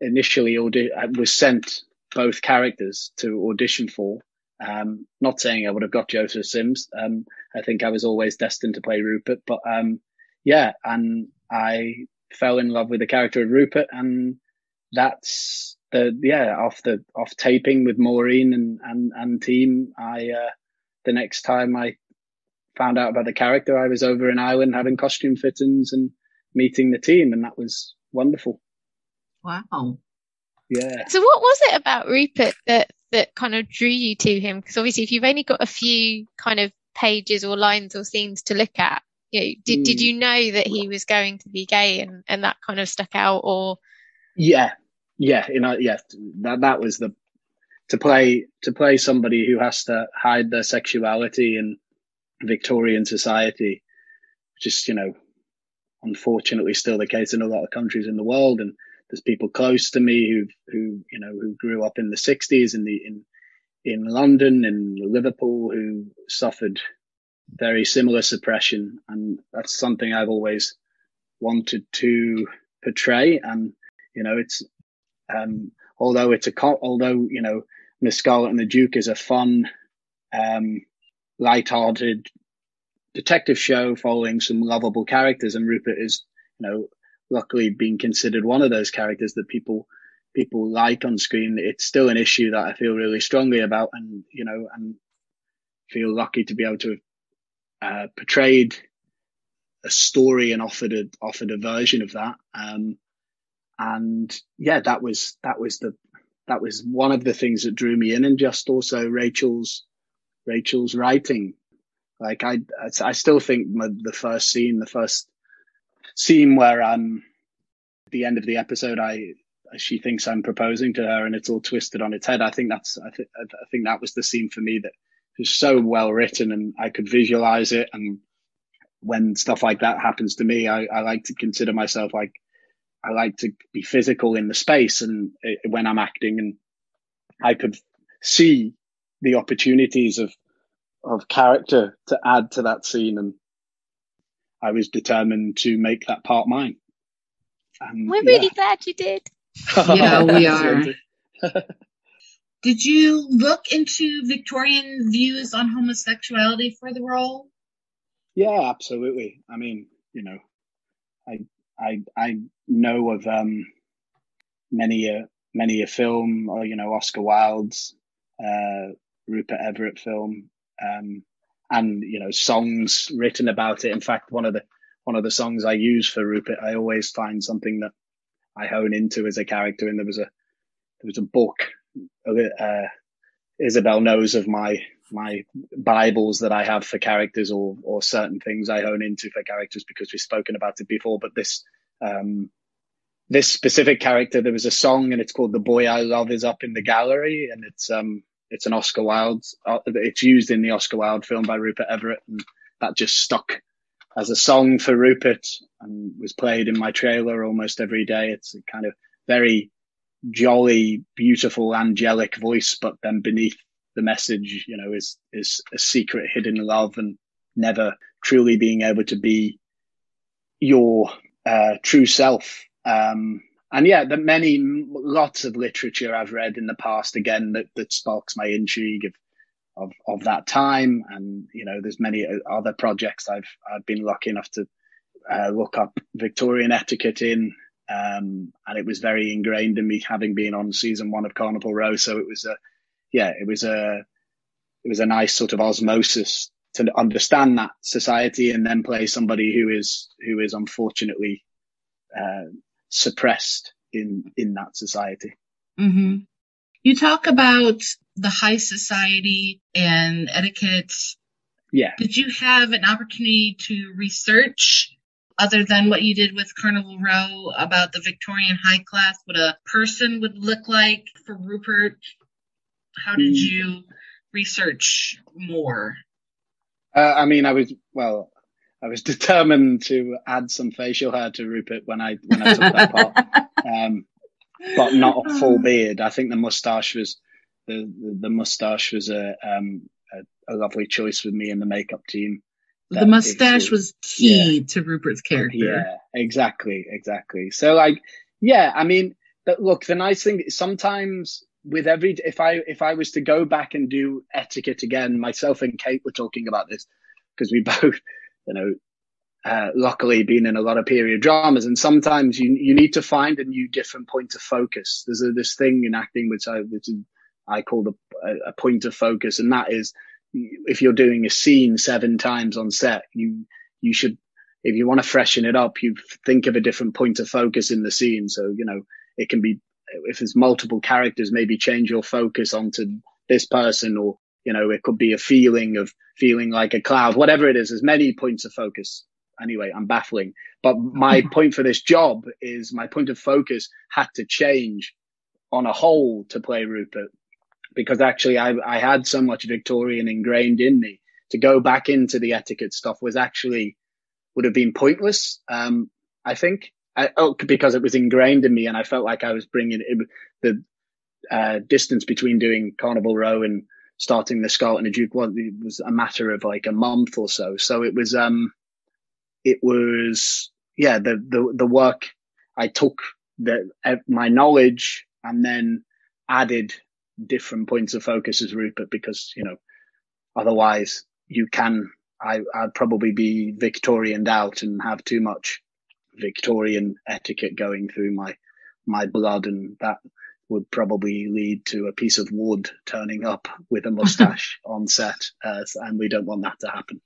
initially 0.00 0.56
audi- 0.56 0.90
was 1.16 1.32
sent 1.32 1.82
both 2.14 2.42
characters 2.42 3.12
to 3.18 3.48
audition 3.50 3.88
for. 3.88 4.20
Um, 4.64 5.06
not 5.20 5.40
saying 5.40 5.66
I 5.66 5.70
would 5.70 5.82
have 5.82 5.90
got 5.90 6.08
Joseph 6.08 6.46
Sims. 6.46 6.88
Um, 6.98 7.26
I 7.54 7.62
think 7.62 7.82
I 7.82 7.90
was 7.90 8.04
always 8.04 8.36
destined 8.36 8.74
to 8.74 8.80
play 8.80 9.00
Rupert, 9.00 9.40
but 9.46 9.60
um, 9.68 10.00
yeah, 10.44 10.72
and 10.84 11.28
I 11.50 12.06
fell 12.32 12.58
in 12.58 12.68
love 12.68 12.88
with 12.88 13.00
the 13.00 13.06
character 13.06 13.42
of 13.42 13.50
Rupert 13.50 13.88
and 13.90 14.36
that's 14.92 15.76
the 15.92 16.18
yeah 16.22 16.56
off 16.56 16.82
the 16.82 17.04
off 17.14 17.36
taping 17.36 17.84
with 17.84 17.98
Maureen 17.98 18.52
and 18.54 18.80
and 18.82 19.12
and 19.14 19.42
team. 19.42 19.92
I 19.98 20.30
uh, 20.30 20.50
the 21.04 21.12
next 21.12 21.42
time 21.42 21.76
I 21.76 21.96
found 22.76 22.98
out 22.98 23.10
about 23.10 23.24
the 23.24 23.32
character, 23.32 23.78
I 23.78 23.88
was 23.88 24.02
over 24.02 24.30
in 24.30 24.38
Ireland 24.38 24.74
having 24.74 24.96
costume 24.96 25.36
fittings 25.36 25.92
and 25.92 26.10
meeting 26.54 26.90
the 26.90 26.98
team, 26.98 27.32
and 27.32 27.44
that 27.44 27.58
was 27.58 27.94
wonderful. 28.12 28.60
Wow. 29.46 29.98
Yeah. 30.68 31.06
So 31.08 31.20
what 31.20 31.40
was 31.40 31.58
it 31.62 31.80
about 31.80 32.08
Rupert 32.08 32.54
that 32.66 32.90
that 33.12 33.34
kind 33.34 33.54
of 33.54 33.68
drew 33.68 33.88
you 33.88 34.16
to 34.16 34.40
him? 34.40 34.60
Because 34.60 34.76
obviously, 34.76 35.04
if 35.04 35.12
you've 35.12 35.24
only 35.24 35.44
got 35.44 35.62
a 35.62 35.66
few 35.66 36.26
kind 36.36 36.58
of 36.58 36.72
pages 36.94 37.44
or 37.44 37.56
lines 37.56 37.94
or 37.94 38.04
scenes 38.04 38.42
to 38.44 38.54
look 38.54 38.78
at, 38.78 39.02
you 39.30 39.40
know, 39.40 39.54
did 39.64 39.80
mm. 39.80 39.84
did 39.84 40.00
you 40.00 40.14
know 40.14 40.50
that 40.52 40.66
he 40.66 40.88
was 40.88 41.04
going 41.04 41.38
to 41.38 41.48
be 41.48 41.66
gay 41.66 42.00
and 42.00 42.24
and 42.26 42.42
that 42.44 42.56
kind 42.66 42.80
of 42.80 42.88
stuck 42.88 43.14
out, 43.14 43.42
or 43.44 43.78
yeah, 44.36 44.72
yeah, 45.18 45.46
you 45.48 45.60
know, 45.60 45.76
yeah, 45.78 45.98
that 46.42 46.62
that 46.62 46.80
was 46.80 46.98
the 46.98 47.14
to 47.90 47.98
play 47.98 48.46
to 48.62 48.72
play 48.72 48.96
somebody 48.96 49.46
who 49.46 49.60
has 49.60 49.84
to 49.84 50.06
hide 50.14 50.50
their 50.50 50.64
sexuality 50.64 51.56
in 51.56 51.76
Victorian 52.42 53.04
society, 53.04 53.84
which 54.54 54.66
is 54.66 54.88
you 54.88 54.94
know, 54.94 55.14
unfortunately 56.02 56.74
still 56.74 56.98
the 56.98 57.06
case 57.06 57.34
in 57.34 57.42
a 57.42 57.46
lot 57.46 57.62
of 57.62 57.70
countries 57.70 58.08
in 58.08 58.16
the 58.16 58.24
world. 58.24 58.60
And 58.60 58.74
there's 59.10 59.20
people 59.20 59.48
close 59.48 59.90
to 59.90 60.00
me 60.00 60.30
who 60.30 60.46
who 60.72 61.04
you 61.10 61.18
know 61.18 61.32
who 61.32 61.54
grew 61.54 61.84
up 61.84 61.98
in 61.98 62.10
the 62.10 62.16
'60s 62.16 62.74
in 62.74 62.84
the 62.84 63.00
in 63.04 63.24
in 63.84 64.04
London 64.04 64.64
and 64.64 64.98
Liverpool 64.98 65.70
who 65.70 66.06
suffered 66.28 66.80
very 67.48 67.84
similar 67.84 68.22
suppression, 68.22 68.98
and 69.08 69.40
that's 69.52 69.78
something 69.78 70.12
I've 70.12 70.28
always 70.28 70.76
wanted 71.40 71.84
to 71.92 72.46
portray. 72.82 73.40
And 73.42 73.72
you 74.14 74.22
know, 74.22 74.38
it's 74.38 74.62
um, 75.32 75.72
although 75.98 76.32
it's 76.32 76.46
a 76.46 76.52
although 76.62 77.26
you 77.30 77.42
know 77.42 77.62
Miss 78.00 78.16
Scarlet 78.16 78.50
and 78.50 78.58
the 78.58 78.66
Duke 78.66 78.96
is 78.96 79.08
a 79.08 79.14
fun, 79.14 79.68
um, 80.32 80.82
light-hearted 81.38 82.26
detective 83.14 83.58
show 83.58 83.96
following 83.96 84.40
some 84.40 84.60
lovable 84.60 85.04
characters, 85.04 85.54
and 85.54 85.66
Rupert 85.66 85.96
is 85.98 86.24
you 86.58 86.68
know 86.68 86.86
luckily 87.30 87.70
being 87.70 87.98
considered 87.98 88.44
one 88.44 88.62
of 88.62 88.70
those 88.70 88.90
characters 88.90 89.34
that 89.34 89.48
people 89.48 89.86
people 90.34 90.70
like 90.70 91.04
on 91.04 91.18
screen. 91.18 91.56
It's 91.58 91.84
still 91.84 92.08
an 92.08 92.16
issue 92.16 92.50
that 92.50 92.64
I 92.64 92.74
feel 92.74 92.92
really 92.94 93.20
strongly 93.20 93.60
about, 93.60 93.90
and 93.92 94.24
you 94.32 94.44
know, 94.44 94.68
and 94.74 94.94
feel 95.90 96.14
lucky 96.14 96.44
to 96.44 96.54
be 96.54 96.64
able 96.64 96.78
to 96.78 96.98
have 97.80 97.92
uh, 97.92 98.06
portrayed 98.16 98.76
a 99.84 99.90
story 99.90 100.52
and 100.52 100.62
offered 100.62 100.92
a 100.92 101.04
offered 101.22 101.50
a 101.50 101.58
version 101.58 102.02
of 102.02 102.12
that. 102.12 102.36
Um, 102.54 102.98
and 103.78 104.34
yeah, 104.58 104.80
that 104.80 105.02
was 105.02 105.36
that 105.42 105.60
was 105.60 105.78
the 105.78 105.94
that 106.48 106.62
was 106.62 106.84
one 106.84 107.12
of 107.12 107.24
the 107.24 107.34
things 107.34 107.64
that 107.64 107.74
drew 107.74 107.96
me 107.96 108.14
in, 108.14 108.24
and 108.24 108.38
just 108.38 108.68
also 108.68 109.08
Rachel's 109.08 109.84
Rachel's 110.46 110.94
writing. 110.94 111.54
Like 112.18 112.44
I, 112.44 112.60
I 113.02 113.12
still 113.12 113.40
think 113.40 113.68
my, 113.68 113.88
the 113.90 114.12
first 114.12 114.50
scene, 114.50 114.78
the 114.78 114.86
first 114.86 115.28
scene 116.16 116.56
where 116.56 116.82
um, 116.82 117.22
at 118.06 118.12
the 118.12 118.24
end 118.24 118.38
of 118.38 118.46
the 118.46 118.56
episode, 118.56 118.98
I 118.98 119.34
she 119.76 119.98
thinks 119.98 120.26
I'm 120.26 120.42
proposing 120.42 120.94
to 120.94 121.02
her, 121.02 121.26
and 121.26 121.34
it's 121.34 121.48
all 121.48 121.60
twisted 121.60 122.02
on 122.02 122.14
its 122.14 122.26
head. 122.26 122.40
I 122.40 122.50
think 122.50 122.70
that's 122.70 122.98
I, 122.98 123.10
th- 123.14 123.28
I 123.38 123.64
think 123.70 123.84
that 123.84 124.00
was 124.00 124.14
the 124.14 124.22
scene 124.22 124.50
for 124.50 124.60
me 124.60 124.80
that 124.82 124.92
was 125.38 125.50
so 125.50 125.80
well 125.80 126.12
written, 126.12 126.50
and 126.52 126.74
I 126.78 126.90
could 126.90 127.08
visualize 127.08 127.72
it. 127.72 127.88
And 127.92 128.18
when 129.00 129.36
stuff 129.36 129.62
like 129.62 129.80
that 129.80 130.00
happens 130.00 130.36
to 130.36 130.44
me, 130.44 130.68
I, 130.68 130.86
I 130.86 131.00
like 131.00 131.24
to 131.24 131.34
consider 131.34 131.72
myself 131.72 132.12
like 132.12 132.32
I 133.04 133.12
like 133.12 133.36
to 133.38 133.52
be 133.72 133.82
physical 133.82 134.34
in 134.34 134.48
the 134.48 134.54
space 134.54 135.02
and 135.02 135.30
when 135.68 135.86
I'm 135.86 135.98
acting 135.98 136.38
and 136.38 136.54
I 137.42 137.54
could 137.54 137.76
see 138.22 138.74
the 139.20 139.36
opportunities 139.36 140.18
of 140.18 140.34
of 141.04 141.28
character 141.28 141.96
to 142.08 142.18
add 142.24 142.52
to 142.52 142.62
that 142.62 142.84
scene, 142.84 143.18
and 143.18 143.34
I 144.66 144.72
was 144.72 144.88
determined 144.88 145.58
to 145.58 145.78
make 145.78 146.06
that 146.06 146.24
part 146.24 146.48
mine. 146.48 146.76
And, 147.80 148.10
We're 148.10 148.16
yeah. 148.24 148.30
really 148.30 148.48
glad 148.48 148.84
you 148.84 148.94
did. 148.94 149.22
yeah, 149.76 150.22
we 150.24 150.46
are. 150.48 150.82
Did 152.62 152.84
you 152.84 153.28
look 153.30 153.68
into 153.70 154.22
Victorian 154.26 155.12
views 155.12 155.54
on 155.54 155.68
homosexuality 155.68 156.76
for 156.80 156.92
the 156.92 157.02
role? 157.02 157.46
Yeah, 158.34 158.70
absolutely. 158.70 159.44
I 159.48 159.56
mean, 159.56 159.86
you 160.12 160.24
know, 160.24 160.38
I 161.28 161.38
I 161.78 162.02
I 162.16 162.40
know 162.66 163.12
of 163.12 163.24
um, 163.28 163.66
many 164.72 165.06
a 165.08 165.28
many 165.54 165.82
a 165.82 165.86
film, 165.86 166.48
or 166.48 166.64
you 166.64 166.74
know, 166.74 166.92
Oscar 166.92 167.22
Wilde's 167.22 167.94
uh, 168.44 168.94
Rupert 169.28 169.60
Everett 169.62 170.00
film, 170.00 170.50
um, 170.82 171.22
and 171.70 172.02
you 172.02 172.20
know, 172.20 172.30
songs 172.30 173.10
written 173.14 173.48
about 173.48 173.84
it. 173.84 173.92
In 173.92 174.00
fact, 174.00 174.30
one 174.30 174.44
of 174.44 174.52
the 174.52 174.62
one 175.04 175.16
of 175.16 175.22
the 175.22 175.30
songs 175.30 175.64
I 175.64 175.74
use 175.74 176.08
for 176.08 176.26
Rupert, 176.26 176.58
I 176.62 176.74
always 176.74 177.10
find 177.10 177.42
something 177.42 177.80
that 177.80 177.92
I 178.56 178.66
hone 178.66 178.94
into 178.94 179.26
as 179.26 179.38
a 179.38 179.44
character. 179.44 179.88
And 179.88 179.98
there 179.98 180.06
was 180.06 180.18
a 180.18 180.28
there 181.00 181.08
was 181.08 181.18
a 181.18 181.22
book. 181.22 181.56
Uh, 182.28 182.88
Isabel 183.58 184.00
knows 184.00 184.34
of 184.34 184.48
my 184.48 184.78
my 185.10 185.44
Bibles 185.76 186.40
that 186.40 186.52
I 186.52 186.64
have 186.64 186.84
for 186.84 186.98
characters 186.98 187.50
or 187.50 187.76
or 187.82 188.02
certain 188.02 188.40
things 188.40 188.68
I 188.68 188.82
hone 188.82 189.02
into 189.02 189.30
for 189.30 189.42
characters 189.42 189.84
because 189.86 190.12
we've 190.12 190.20
spoken 190.20 190.56
about 190.56 190.80
it 190.80 190.88
before. 190.88 191.18
But 191.18 191.34
this 191.34 191.64
um, 192.04 192.50
this 193.28 193.50
specific 193.50 194.00
character, 194.00 194.40
there 194.40 194.52
was 194.52 194.66
a 194.66 194.70
song 194.70 195.12
and 195.12 195.20
it's 195.20 195.32
called 195.32 195.52
"The 195.52 195.58
Boy 195.58 195.86
I 195.86 196.02
Love 196.02 196.30
Is 196.30 196.44
Up 196.44 196.62
in 196.62 196.72
the 196.74 196.82
Gallery," 196.82 197.50
and 197.52 197.64
it's 197.64 197.90
um 197.90 198.22
it's 198.50 198.66
an 198.66 198.72
Oscar 198.72 199.02
Wilde. 199.02 199.44
Uh, 199.66 199.78
it's 199.86 200.22
used 200.22 200.50
in 200.50 200.62
the 200.62 200.70
Oscar 200.70 200.96
Wilde 200.96 201.26
film 201.26 201.42
by 201.42 201.56
Rupert 201.56 201.86
Everett, 201.88 202.20
and 202.28 202.44
that 202.80 202.96
just 202.96 203.18
stuck 203.18 203.60
as 204.16 204.30
a 204.30 204.36
song 204.36 204.78
for 204.78 204.96
Rupert 204.96 205.46
and 205.80 206.12
was 206.18 206.32
played 206.32 206.68
in 206.68 206.78
my 206.78 206.90
trailer 206.90 207.44
almost 207.44 207.80
every 207.80 208.06
day. 208.06 208.30
It's 208.30 208.54
a 208.54 208.62
kind 208.70 208.86
of 208.86 208.94
very 209.26 209.70
jolly, 210.30 211.04
beautiful, 211.14 211.74
angelic 211.74 212.36
voice, 212.36 212.78
but 212.80 212.96
then 213.02 213.20
beneath 213.20 213.56
the 213.94 214.02
message, 214.02 214.64
you 214.68 214.76
know, 214.76 214.92
is 214.92 215.18
is 215.32 215.60
a 215.72 215.78
secret 215.78 216.30
hidden 216.32 216.56
love 216.56 216.98
and 216.98 217.18
never 217.54 217.96
truly 218.22 218.56
being 218.56 218.82
able 218.82 219.04
to 219.04 219.16
be 219.16 219.58
your 220.60 221.10
uh, 221.44 221.74
true 221.82 222.06
self. 222.06 222.64
Um, 222.84 223.42
and 223.76 223.86
yeah, 223.86 224.06
the 224.06 224.16
many 224.16 224.58
lots 224.58 225.44
of 225.44 225.54
literature 225.54 226.16
I've 226.16 226.32
read 226.32 226.56
in 226.56 226.66
the 226.66 226.74
past 226.74 227.14
again 227.14 227.52
that 227.52 227.66
that 227.76 227.92
sparks 227.92 228.34
my 228.34 228.46
intrigue 228.46 229.04
of 229.04 229.12
of 229.76 229.92
of 230.08 230.24
that 230.24 230.46
time, 230.46 231.04
and 231.10 231.46
you 231.52 231.66
know, 231.66 231.80
there's 231.82 232.00
many 232.00 232.26
other 232.50 232.72
projects 232.72 233.28
I've 233.28 233.44
I've 233.70 233.84
been 233.84 234.02
lucky 234.02 234.30
enough 234.30 234.50
to 234.52 234.66
uh, 235.30 235.50
look 235.50 235.76
up 235.76 236.00
Victorian 236.14 236.72
etiquette 236.72 237.20
in, 237.20 237.54
um, 237.90 238.50
and 238.66 238.78
it 238.78 238.86
was 238.86 239.00
very 239.00 239.30
ingrained 239.34 239.76
in 239.76 239.86
me 239.86 240.02
having 240.08 240.34
been 240.34 240.54
on 240.54 240.72
season 240.72 241.10
one 241.10 241.26
of 241.26 241.34
Carnival 241.34 241.74
Row. 241.74 241.96
So 241.96 242.16
it 242.16 242.26
was 242.26 242.46
a 242.46 242.56
yeah, 243.12 243.32
it 243.38 243.46
was 243.46 243.62
a 243.62 244.06
it 244.84 244.88
was 244.88 245.00
a 245.00 245.06
nice 245.06 245.34
sort 245.34 245.52
of 245.52 245.60
osmosis 245.60 246.50
to 246.76 246.86
understand 246.96 247.58
that 247.58 247.72
society 247.82 248.52
and 248.52 248.64
then 248.64 248.82
play 248.82 249.04
somebody 249.04 249.54
who 249.54 249.68
is 249.68 250.08
who 250.26 250.40
is 250.40 250.54
unfortunately 250.54 251.44
uh, 252.18 252.46
suppressed 252.88 253.72
in 253.92 254.32
in 254.36 254.54
that 254.54 254.76
society. 254.76 255.36
Mm-hmm. 255.78 256.18
You 256.82 256.96
talk 256.96 257.26
about 257.26 257.82
the 258.16 258.30
high 258.30 258.58
society 258.58 259.60
and 259.74 260.28
etiquette. 260.30 260.92
Yeah. 261.72 261.92
Did 261.98 262.16
you 262.16 262.30
have 262.40 262.72
an 262.72 262.84
opportunity 262.84 263.56
to 263.60 263.92
research 263.96 264.96
other 265.38 265.64
than 265.64 265.90
what 265.90 266.02
you 266.02 266.14
did 266.14 266.34
with 266.34 266.54
Carnival 266.54 266.98
Row 266.98 267.50
about 267.56 267.92
the 267.92 268.00
Victorian 268.00 268.58
high 268.62 268.82
class, 268.86 269.18
what 269.26 269.36
a 269.36 269.58
person 269.66 270.20
would 270.20 270.38
look 270.38 270.68
like 270.68 271.04
for 271.26 271.36
Rupert? 271.36 271.98
How 273.04 273.16
did 273.16 273.34
mm. 273.34 273.36
you 273.36 273.82
research 274.32 275.20
more? 275.34 275.96
Uh, 276.94 277.12
I 277.14 277.26
mean, 277.26 277.44
I 277.44 277.52
was 277.52 277.72
well. 277.92 278.30
I 278.82 278.88
was 278.88 279.02
determined 279.02 279.84
to 279.84 280.18
add 280.26 280.50
some 280.50 280.70
facial 280.70 281.12
hair 281.12 281.30
to 281.32 281.46
Rupert 281.46 281.82
when 281.84 282.00
I 282.00 282.16
when 282.24 282.42
I 282.42 282.54
took 282.54 282.72
that 282.72 282.92
part, 282.92 283.16
um, 283.66 284.06
but 284.76 284.94
not 284.94 285.24
a 285.26 285.38
full 285.38 285.58
beard. 285.58 286.00
I 286.00 286.10
think 286.10 286.30
the 286.30 286.36
mustache 286.36 286.94
was 286.94 287.16
the 287.66 287.92
the, 288.00 288.18
the 288.20 288.30
mustache 288.30 288.92
was 288.92 289.10
a, 289.10 289.36
um, 289.42 289.88
a, 290.12 290.54
a 290.54 290.56
lovely 290.56 290.86
choice 290.86 291.24
with 291.24 291.34
me 291.34 291.50
and 291.50 291.60
the 291.60 291.66
makeup 291.66 292.06
team. 292.06 292.42
The 292.90 293.06
mustache 293.06 293.70
was 293.70 293.94
key 294.00 294.58
yeah, 294.58 294.66
to 294.68 294.82
Rupert's 294.84 295.20
character. 295.20 295.56
Yeah, 295.56 295.96
exactly, 296.14 296.86
exactly. 296.88 297.50
So 297.50 297.74
like, 297.74 298.00
yeah, 298.40 298.72
I 298.72 298.84
mean, 298.84 299.16
but 299.44 299.60
look, 299.60 299.86
the 299.86 299.96
nice 299.96 300.22
thing 300.22 300.40
is 300.40 300.56
sometimes 300.56 301.42
with 301.64 301.88
every 301.88 302.16
if 302.24 302.38
I 302.38 302.60
if 302.66 302.82
I 302.82 302.94
was 302.94 303.12
to 303.12 303.20
go 303.20 303.44
back 303.44 303.74
and 303.74 303.88
do 303.88 304.24
etiquette 304.32 304.84
again, 304.84 305.18
myself 305.18 305.62
and 305.62 305.78
Kate 305.78 306.02
were 306.04 306.12
talking 306.12 306.46
about 306.46 306.68
this 306.68 306.86
because 307.34 307.50
we 307.50 307.60
both, 307.82 308.00
you 308.46 308.54
know, 308.54 308.74
uh, 309.44 309.70
luckily 309.74 310.22
been 310.24 310.46
in 310.46 310.56
a 310.56 310.60
lot 310.60 310.78
of 310.78 310.86
period 310.86 311.22
dramas, 311.22 311.66
and 311.66 311.78
sometimes 311.78 312.38
you 312.38 312.56
you 312.60 312.74
need 312.74 312.94
to 312.94 313.02
find 313.02 313.38
a 313.38 313.44
new 313.44 313.68
different 313.68 314.08
point 314.08 314.34
of 314.34 314.40
focus. 314.40 315.04
There's 315.06 315.22
a, 315.22 315.32
this 315.32 315.54
thing 315.54 315.84
in 315.84 315.94
acting 315.94 316.28
which 316.28 316.48
I 316.48 316.60
which 316.60 316.88
I 317.46 317.62
call 317.62 317.84
the 317.84 317.94
a, 318.24 318.50
a 318.50 318.52
point 318.52 318.84
of 318.84 318.94
focus, 318.94 319.38
and 319.38 319.52
that 319.52 319.72
is 319.72 319.92
if 320.32 320.82
you're 320.82 320.92
doing 320.92 321.24
a 321.24 321.30
scene 321.30 321.78
seven 321.78 322.18
times 322.18 322.56
on 322.56 322.70
set, 322.70 323.02
you 323.14 323.46
you 323.80 323.94
should 323.94 324.18
if 324.64 324.74
you 324.74 324.86
want 324.86 325.00
to 325.00 325.08
freshen 325.08 325.44
it 325.44 325.54
up, 325.54 325.82
you 325.82 325.94
think 326.24 326.46
of 326.46 326.56
a 326.56 326.60
different 326.60 326.94
point 326.94 327.20
of 327.20 327.28
focus 327.28 327.70
in 327.70 327.82
the 327.82 327.90
scene. 327.90 328.28
So 328.28 328.52
you 328.56 328.64
know 328.64 328.82
it 329.16 329.28
can 329.28 329.40
be 329.40 329.60
if 330.04 330.18
there's 330.18 330.34
multiple 330.34 330.80
characters, 330.80 331.30
maybe 331.32 331.56
change 331.56 331.90
your 331.90 332.02
focus 332.02 332.52
onto 332.52 332.86
this 333.28 333.46
person, 333.46 333.96
or 333.96 334.18
you 334.46 334.52
know 334.52 334.70
it 334.70 334.82
could 334.82 334.96
be 334.96 335.12
a 335.12 335.18
feeling 335.18 335.76
of 335.76 335.92
feeling 336.16 336.50
like 336.50 336.72
a 336.72 336.80
cloud, 336.80 337.16
whatever 337.16 337.48
it 337.48 337.56
is. 337.56 337.68
There's 337.68 337.82
many 337.82 338.14
points 338.14 338.46
of 338.46 338.52
focus. 338.54 339.04
Anyway, 339.42 339.70
I'm 339.74 339.86
baffling, 339.86 340.32
but 340.62 340.78
my 340.78 341.22
point 341.32 341.52
for 341.52 341.62
this 341.62 341.82
job 341.82 342.24
is 342.40 342.72
my 342.72 342.86
point 342.86 343.10
of 343.10 343.18
focus 343.18 343.68
had 343.90 344.06
to 344.14 344.24
change 344.24 344.94
on 345.52 345.66
a 345.66 345.72
whole 345.72 346.24
to 346.30 346.40
play 346.40 346.64
Rupert 346.64 347.10
because 347.74 348.00
actually 348.00 348.38
I, 348.38 348.54
I 348.64 348.78
had 348.78 349.06
so 349.06 349.20
much 349.20 349.46
Victorian 349.46 350.08
ingrained 350.08 350.60
in 350.60 350.80
me 350.80 351.00
to 351.30 351.38
go 351.38 351.60
back 351.60 351.88
into 351.88 352.18
the 352.18 352.32
etiquette 352.32 352.72
stuff 352.72 353.02
was 353.02 353.16
actually 353.16 353.76
would 354.34 354.44
have 354.44 354.54
been 354.54 354.72
pointless. 354.72 355.40
Um, 355.48 355.90
I 356.24 356.34
think 356.34 356.72
I, 356.96 357.10
oh, 357.16 357.34
because 357.34 357.74
it 357.74 357.82
was 357.82 357.94
ingrained 357.94 358.44
in 358.44 358.54
me 358.54 358.66
and 358.66 358.76
I 358.76 358.84
felt 358.84 359.04
like 359.04 359.24
I 359.24 359.32
was 359.32 359.44
bringing 359.44 359.82
it, 359.86 360.08
the 360.42 360.64
uh, 361.30 361.58
distance 361.66 362.04
between 362.04 362.38
doing 362.38 362.72
Carnival 362.80 363.16
Row 363.16 363.42
and 363.42 363.64
starting 363.98 364.42
the 364.42 364.48
Scarlet 364.48 364.78
and 364.78 364.86
the 364.86 364.90
Duke 364.90 365.14
was, 365.14 365.32
it 365.36 365.54
was 365.62 365.80
a 365.80 365.90
matter 365.90 366.30
of 366.30 366.44
like 366.44 366.66
a 366.66 366.72
month 366.72 367.18
or 367.18 367.28
so. 367.28 367.56
So 367.56 367.82
it 367.82 367.94
was, 367.94 368.14
um, 368.14 368.52
it 369.44 369.58
was, 369.62 370.50
yeah, 370.76 370.98
the, 370.98 371.16
the, 371.16 371.52
the 371.54 371.66
work 371.66 372.08
I 372.56 372.68
took 372.68 373.02
the, 373.38 373.70
my 374.06 374.28
knowledge 374.28 375.06
and 375.24 375.44
then 375.44 375.84
added 376.28 376.74
different 377.24 377.68
points 377.68 377.94
of 377.94 378.02
focus 378.02 378.42
as 378.42 378.54
Rupert 378.54 378.90
because, 378.90 379.32
you 379.36 379.44
know, 379.44 379.56
otherwise 380.34 381.04
you 381.26 381.46
can, 381.50 381.90
I, 382.20 382.40
I'd 382.54 382.74
probably 382.74 383.12
be 383.12 383.52
Victorian 383.56 384.26
out 384.28 384.62
and 384.62 384.80
have 384.82 385.04
too 385.04 385.20
much 385.20 385.62
Victorian 386.14 386.96
etiquette 387.06 387.56
going 387.56 387.88
through 387.88 388.12
my, 388.12 388.36
my 388.86 389.06
blood. 389.06 389.46
And 389.46 389.76
that 389.80 389.98
would 390.48 390.70
probably 390.70 391.28
lead 391.28 391.64
to 391.66 391.86
a 391.86 391.92
piece 391.92 392.18
of 392.18 392.28
wood 392.30 392.70
turning 392.84 393.24
up 393.24 393.48
with 393.70 393.86
a 393.86 393.90
mustache 393.90 394.60
on 394.64 394.86
set. 394.86 395.30
Uh, 395.44 395.64
and 395.76 395.98
we 395.98 396.08
don't 396.08 396.26
want 396.26 396.42
that 396.42 396.60
to 396.60 396.68
happen. 396.68 397.00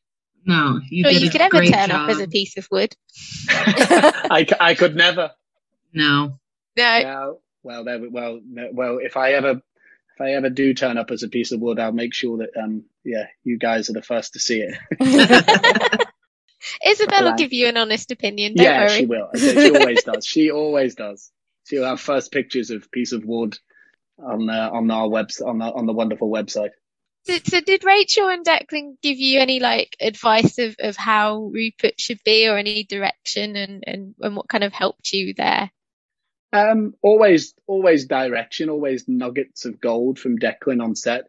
No, 0.45 0.81
you, 0.89 1.05
so 1.05 1.11
you 1.11 1.31
could 1.31 1.43
ever 1.43 1.63
turn 1.63 1.91
job. 1.91 2.09
up 2.09 2.11
as 2.11 2.21
a 2.21 2.29
piece 2.29 2.57
of 2.57 2.67
wood. 2.71 2.95
I, 3.51 4.47
I 4.59 4.75
could 4.75 4.97
never. 4.97 5.33
No. 5.93 6.39
No. 6.77 7.41
well, 7.63 7.85
there, 7.85 8.01
well, 8.11 8.41
well, 8.73 8.99
if 9.03 9.17
I 9.17 9.33
ever 9.33 9.51
if 9.51 10.21
I 10.21 10.33
ever 10.33 10.49
do 10.49 10.73
turn 10.73 10.97
up 10.97 11.11
as 11.11 11.23
a 11.23 11.29
piece 11.29 11.53
of 11.53 11.61
wood, 11.61 11.79
I'll 11.79 11.93
make 11.93 12.15
sure 12.15 12.39
that 12.39 12.51
um 12.59 12.85
yeah, 13.05 13.27
you 13.45 13.59
guys 13.59 13.91
are 13.91 13.95
the 13.95 14.03
first 14.03 14.33
to 14.35 14.39
see 14.41 14.63
it. 14.63 14.77
Isabel 16.87 17.25
will 17.25 17.37
give 17.37 17.53
you 17.53 17.69
an 17.69 17.77
honest 17.77 18.11
opinion. 18.11 18.55
Don't 18.55 18.65
yeah, 18.65 18.87
worry. 18.87 18.99
she 18.99 19.07
will. 19.07 19.31
She 19.37 19.71
always 19.71 20.05
does. 20.05 20.27
She 20.27 20.51
always 20.51 20.95
does. 20.95 21.31
She'll 21.71 21.85
have 21.85 22.01
first 22.01 22.33
pictures 22.33 22.71
of 22.71 22.91
piece 22.91 23.13
of 23.13 23.25
wood 23.25 23.57
on 24.19 24.51
uh, 24.51 24.71
on 24.73 24.91
our 24.91 25.09
web 25.09 25.31
on 25.47 25.59
the 25.59 25.65
on 25.65 25.87
the 25.87 25.93
wonderful 25.93 26.29
website. 26.29 26.71
So, 27.27 27.39
so, 27.45 27.61
did 27.61 27.85
Rachel 27.85 28.29
and 28.29 28.45
Declan 28.45 28.97
give 29.03 29.19
you 29.19 29.41
any 29.41 29.61
like 29.61 29.95
advice 30.01 30.59
of, 30.59 30.75
of 30.81 30.97
how 30.97 31.51
Rupert 31.53 32.01
should 32.01 32.19
be 32.25 32.49
or 32.49 32.57
any 32.57 32.83
direction 32.83 33.57
and, 33.57 33.85
and, 33.87 34.15
and 34.21 34.37
what 34.37 34.49
kind 34.49 34.65
of 34.65 34.73
helped 34.73 35.13
you 35.13 35.35
there? 35.37 35.71
Um, 36.53 36.95
always, 37.03 37.55
always 37.67 38.07
direction, 38.07 38.71
always 38.71 39.07
nuggets 39.07 39.67
of 39.67 39.81
gold 39.81 40.19
from 40.19 40.39
Declan 40.39 40.83
on 40.83 40.97
set. 40.97 41.29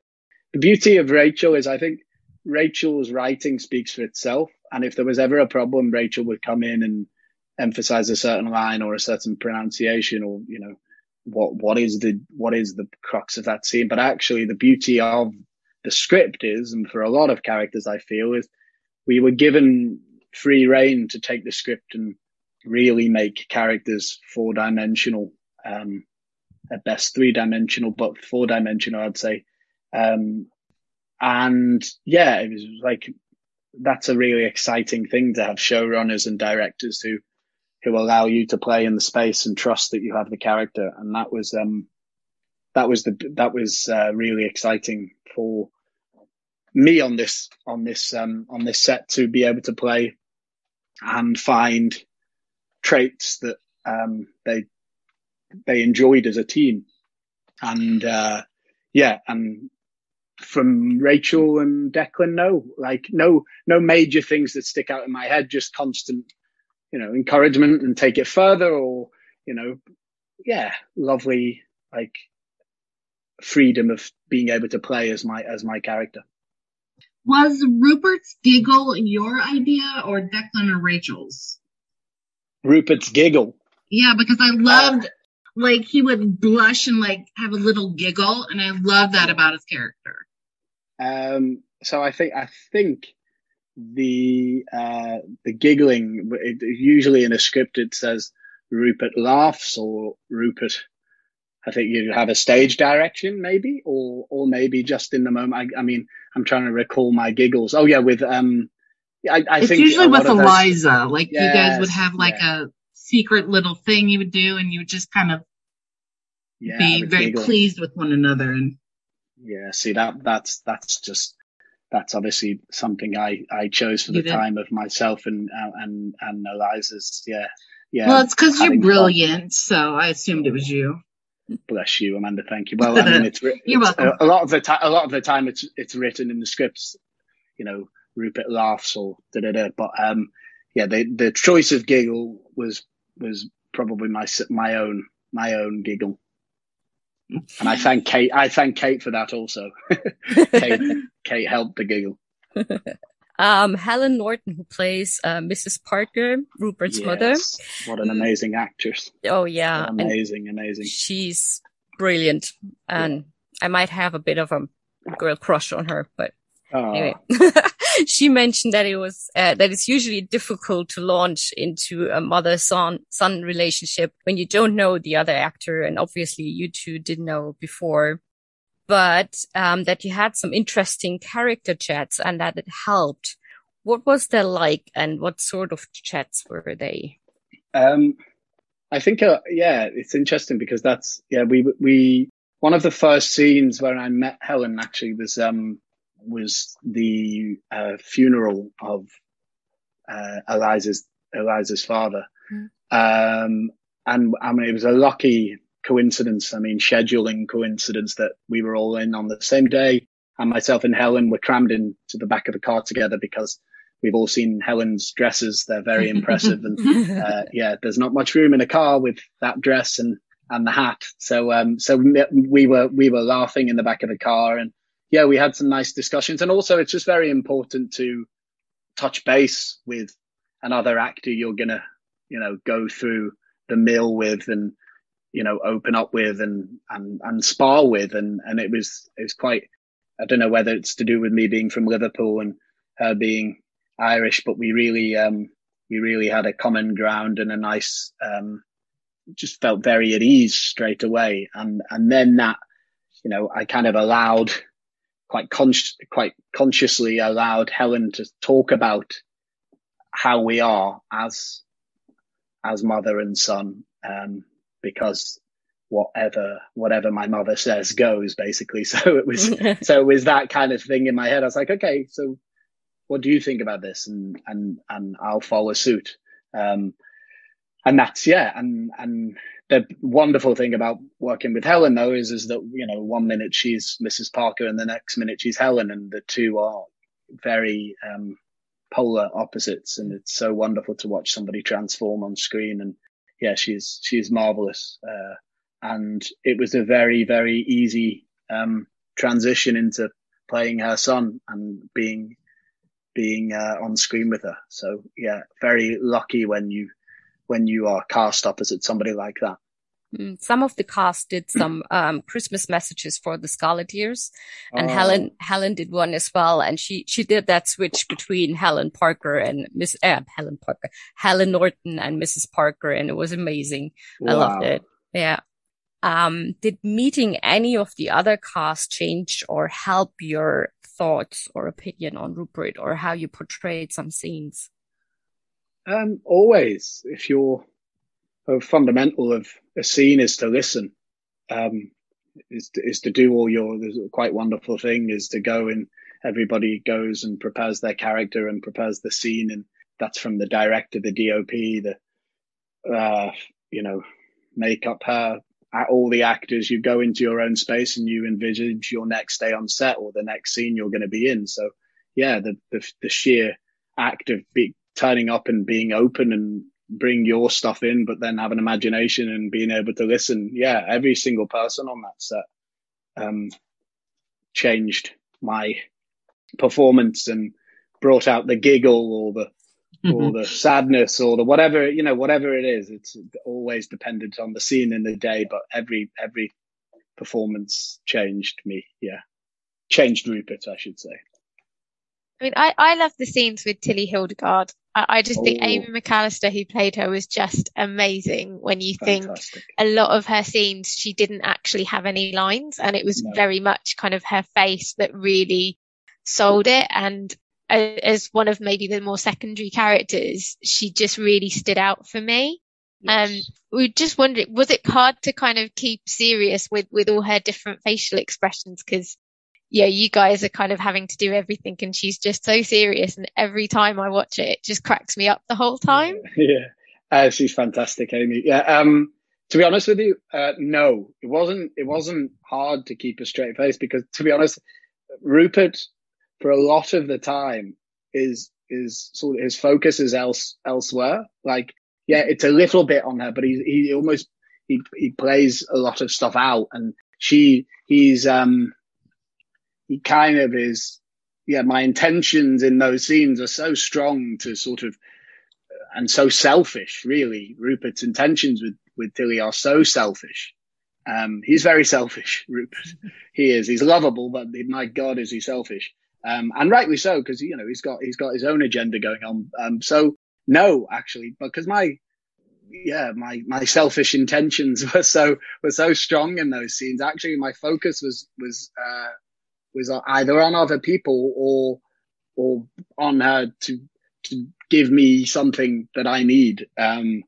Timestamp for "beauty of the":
14.56-15.92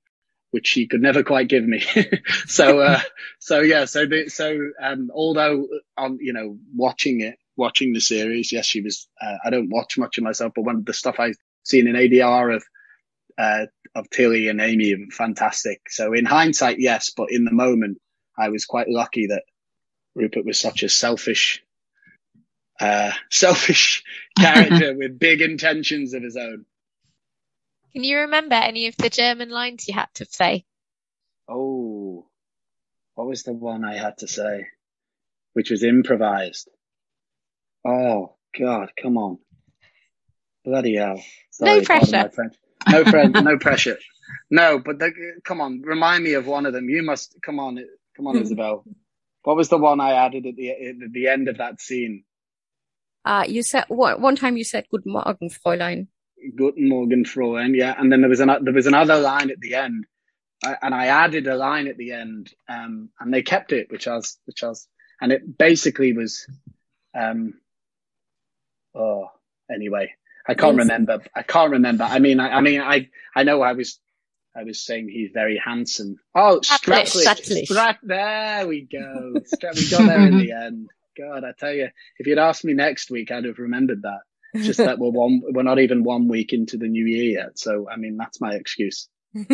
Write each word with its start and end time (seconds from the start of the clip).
which 0.51 0.67
she 0.67 0.88
could 0.88 1.01
never 1.01 1.23
quite 1.23 1.47
give 1.47 1.63
me. 1.63 1.84
so, 2.47 2.79
uh, 2.79 3.01
so 3.39 3.62
yeah, 3.62 3.86
so 3.86 4.06
the, 4.06 4.29
so, 4.29 4.58
um, 4.82 5.12
although, 5.13 5.67
um, 5.97 6.17
you 6.21 6.34
know, 6.34 6.58
watching 6.75 7.21
it, 7.21 7.38
watching 7.56 7.93
the 7.93 8.01
series, 8.01 8.51
yes, 8.51 8.65
she 8.65 8.82
was, 8.82 9.08
uh, 9.21 9.38
I 9.43 9.49
don't 9.49 9.69
watch 9.69 9.97
much 9.97 10.17
of 10.17 10.23
myself, 10.23 10.53
but 10.56 10.65
one 10.65 10.77
of 10.77 10.86
the 10.86 10.93
stuff 10.93 11.19
I've 11.19 11.38
seen 11.63 11.88
in 11.88 11.95
ADR 11.95 12.56
of, 12.56 12.63
uh, 13.38 13.65
of 13.95 14.10
Tilly 14.10 14.47
and 14.47 14.62
Amy, 14.62 14.95
fantastic. 15.12 15.82
So 15.89 16.13
in 16.13 16.25
hindsight, 16.25 16.79
yes, 16.79 17.12
but 17.15 17.32
in 17.32 17.45
the 17.45 17.53
moment, 17.53 17.99
I 18.38 18.49
was 18.49 18.65
quite 18.65 18.89
lucky 18.89 19.27
that 19.27 19.43
Rupert 20.15 20.45
was 20.45 20.60
such 20.60 20.84
a 20.84 20.89
selfish, 20.89 21.63
uh, 22.79 23.12
selfish 23.29 24.03
character 24.38 24.95
with 24.95 25.19
big 25.19 25.41
intentions 25.41 26.13
of 26.13 26.23
his 26.23 26.38
own. 26.38 26.65
Can 27.93 28.03
you 28.03 28.19
remember 28.19 28.55
any 28.55 28.88
of 28.88 28.97
the 28.97 29.09
German 29.09 29.49
lines 29.49 29.88
you 29.88 29.93
had 29.93 30.09
to 30.15 30.25
say? 30.25 30.65
Oh, 31.47 32.25
what 33.15 33.27
was 33.27 33.43
the 33.43 33.53
one 33.53 33.86
I 33.86 33.95
had 33.95 34.17
to 34.19 34.27
say, 34.27 34.67
which 35.53 35.69
was 35.69 35.83
improvised? 35.83 36.69
Oh 37.86 38.36
God, 38.57 38.91
come 38.99 39.17
on, 39.17 39.38
bloody 40.65 40.95
hell! 40.95 41.21
No 41.59 41.81
pressure. 41.81 42.31
No 42.89 43.05
friend, 43.05 43.33
no 43.43 43.57
pressure. 43.57 43.97
No, 44.49 44.79
but 44.79 44.99
the, 44.99 45.12
come 45.43 45.62
on, 45.62 45.81
remind 45.81 46.23
me 46.23 46.33
of 46.33 46.47
one 46.47 46.65
of 46.65 46.73
them. 46.73 46.89
You 46.89 47.03
must 47.03 47.38
come 47.41 47.59
on, 47.59 47.79
come 48.15 48.27
on, 48.27 48.38
Isabel. 48.41 48.86
What 49.43 49.57
was 49.57 49.69
the 49.69 49.77
one 49.77 49.99
I 49.99 50.13
added 50.13 50.45
at 50.45 50.55
the 50.55 50.69
at 50.71 51.12
the 51.12 51.27
end 51.27 51.47
of 51.47 51.57
that 51.57 51.81
scene? 51.81 52.23
Uh, 53.25 53.45
you 53.47 53.63
said 53.63 53.86
one, 53.88 54.36
time 54.36 54.57
you 54.57 54.63
said 54.63 54.86
"Guten 54.91 55.12
Morgen, 55.13 55.49
Fräulein." 55.49 56.07
Guten 56.57 56.89
Morgen, 56.89 57.23
Fräulein. 57.23 57.75
Yeah, 57.75 57.95
and 57.97 58.12
then 58.12 58.21
there 58.21 58.29
was 58.29 58.39
an 58.41 58.49
there 58.63 58.73
was 58.73 58.88
another 58.88 59.17
line 59.19 59.49
at 59.49 59.59
the 59.62 59.75
end, 59.75 60.05
I, 60.63 60.75
and 60.81 60.93
I 60.93 61.05
added 61.07 61.47
a 61.47 61.55
line 61.55 61.88
at 61.88 61.97
the 61.97 62.12
end, 62.12 62.53
um, 62.67 63.09
and 63.19 63.33
they 63.33 63.41
kept 63.41 63.71
it, 63.71 63.89
which 63.91 64.07
I 64.07 64.15
was, 64.15 64.38
which 64.45 64.63
I 64.63 64.67
was, 64.67 64.88
and 65.21 65.31
it 65.31 65.57
basically 65.57 66.12
was, 66.13 66.45
um, 67.15 67.53
oh, 68.95 69.27
anyway, 69.71 70.12
I 70.47 70.53
can't 70.53 70.75
Yes. 70.77 70.83
remember. 70.86 71.21
I 71.36 71.43
can't 71.43 71.71
remember. 71.71 72.03
I 72.03 72.19
mean, 72.19 72.39
I, 72.41 72.57
I 72.57 72.62
mean, 72.62 72.81
I, 72.81 73.09
I 73.36 73.43
know 73.43 73.62
I 73.62 73.71
was, 73.73 73.99
I 74.55 74.63
was 74.63 74.86
saying 74.86 75.07
he's 75.09 75.31
very 75.33 75.57
handsome. 75.63 76.17
Oh, 76.36 76.59
Stattlich, 76.62 77.23
Stratlich. 77.25 77.69
Strat- 77.69 77.99
there 78.03 78.67
we 78.67 78.81
go. 78.81 79.33
We 79.36 79.89
got 79.89 80.05
there 80.07 80.27
in 80.27 80.38
the 80.39 80.51
end. 80.65 80.89
God, 81.17 81.43
I 81.43 81.52
tell 81.58 81.73
you, 81.73 81.89
if 82.17 82.28
you'd 82.28 82.38
asked 82.39 82.65
me 82.65 82.73
next 82.73 83.12
week, 83.12 83.32
I'd 83.32 83.45
have 83.45 83.60
remembered 83.60 84.04
that. 84.04 84.21
Just 84.63 84.78
that 84.78 84.99
we're 84.99 85.10
one 85.10 85.41
we're 85.43 85.63
not 85.63 85.80
even 85.80 86.04
one 86.04 86.28
week 86.28 86.54
into 86.54 86.78
the 86.78 86.88
new 86.88 87.06
year 87.06 87.39
yet. 87.41 87.58
So 87.58 87.88
i 87.89 87.97
mean 87.97 88.17
that's 88.17 88.41
my 88.41 88.54
excuse. 88.54 89.08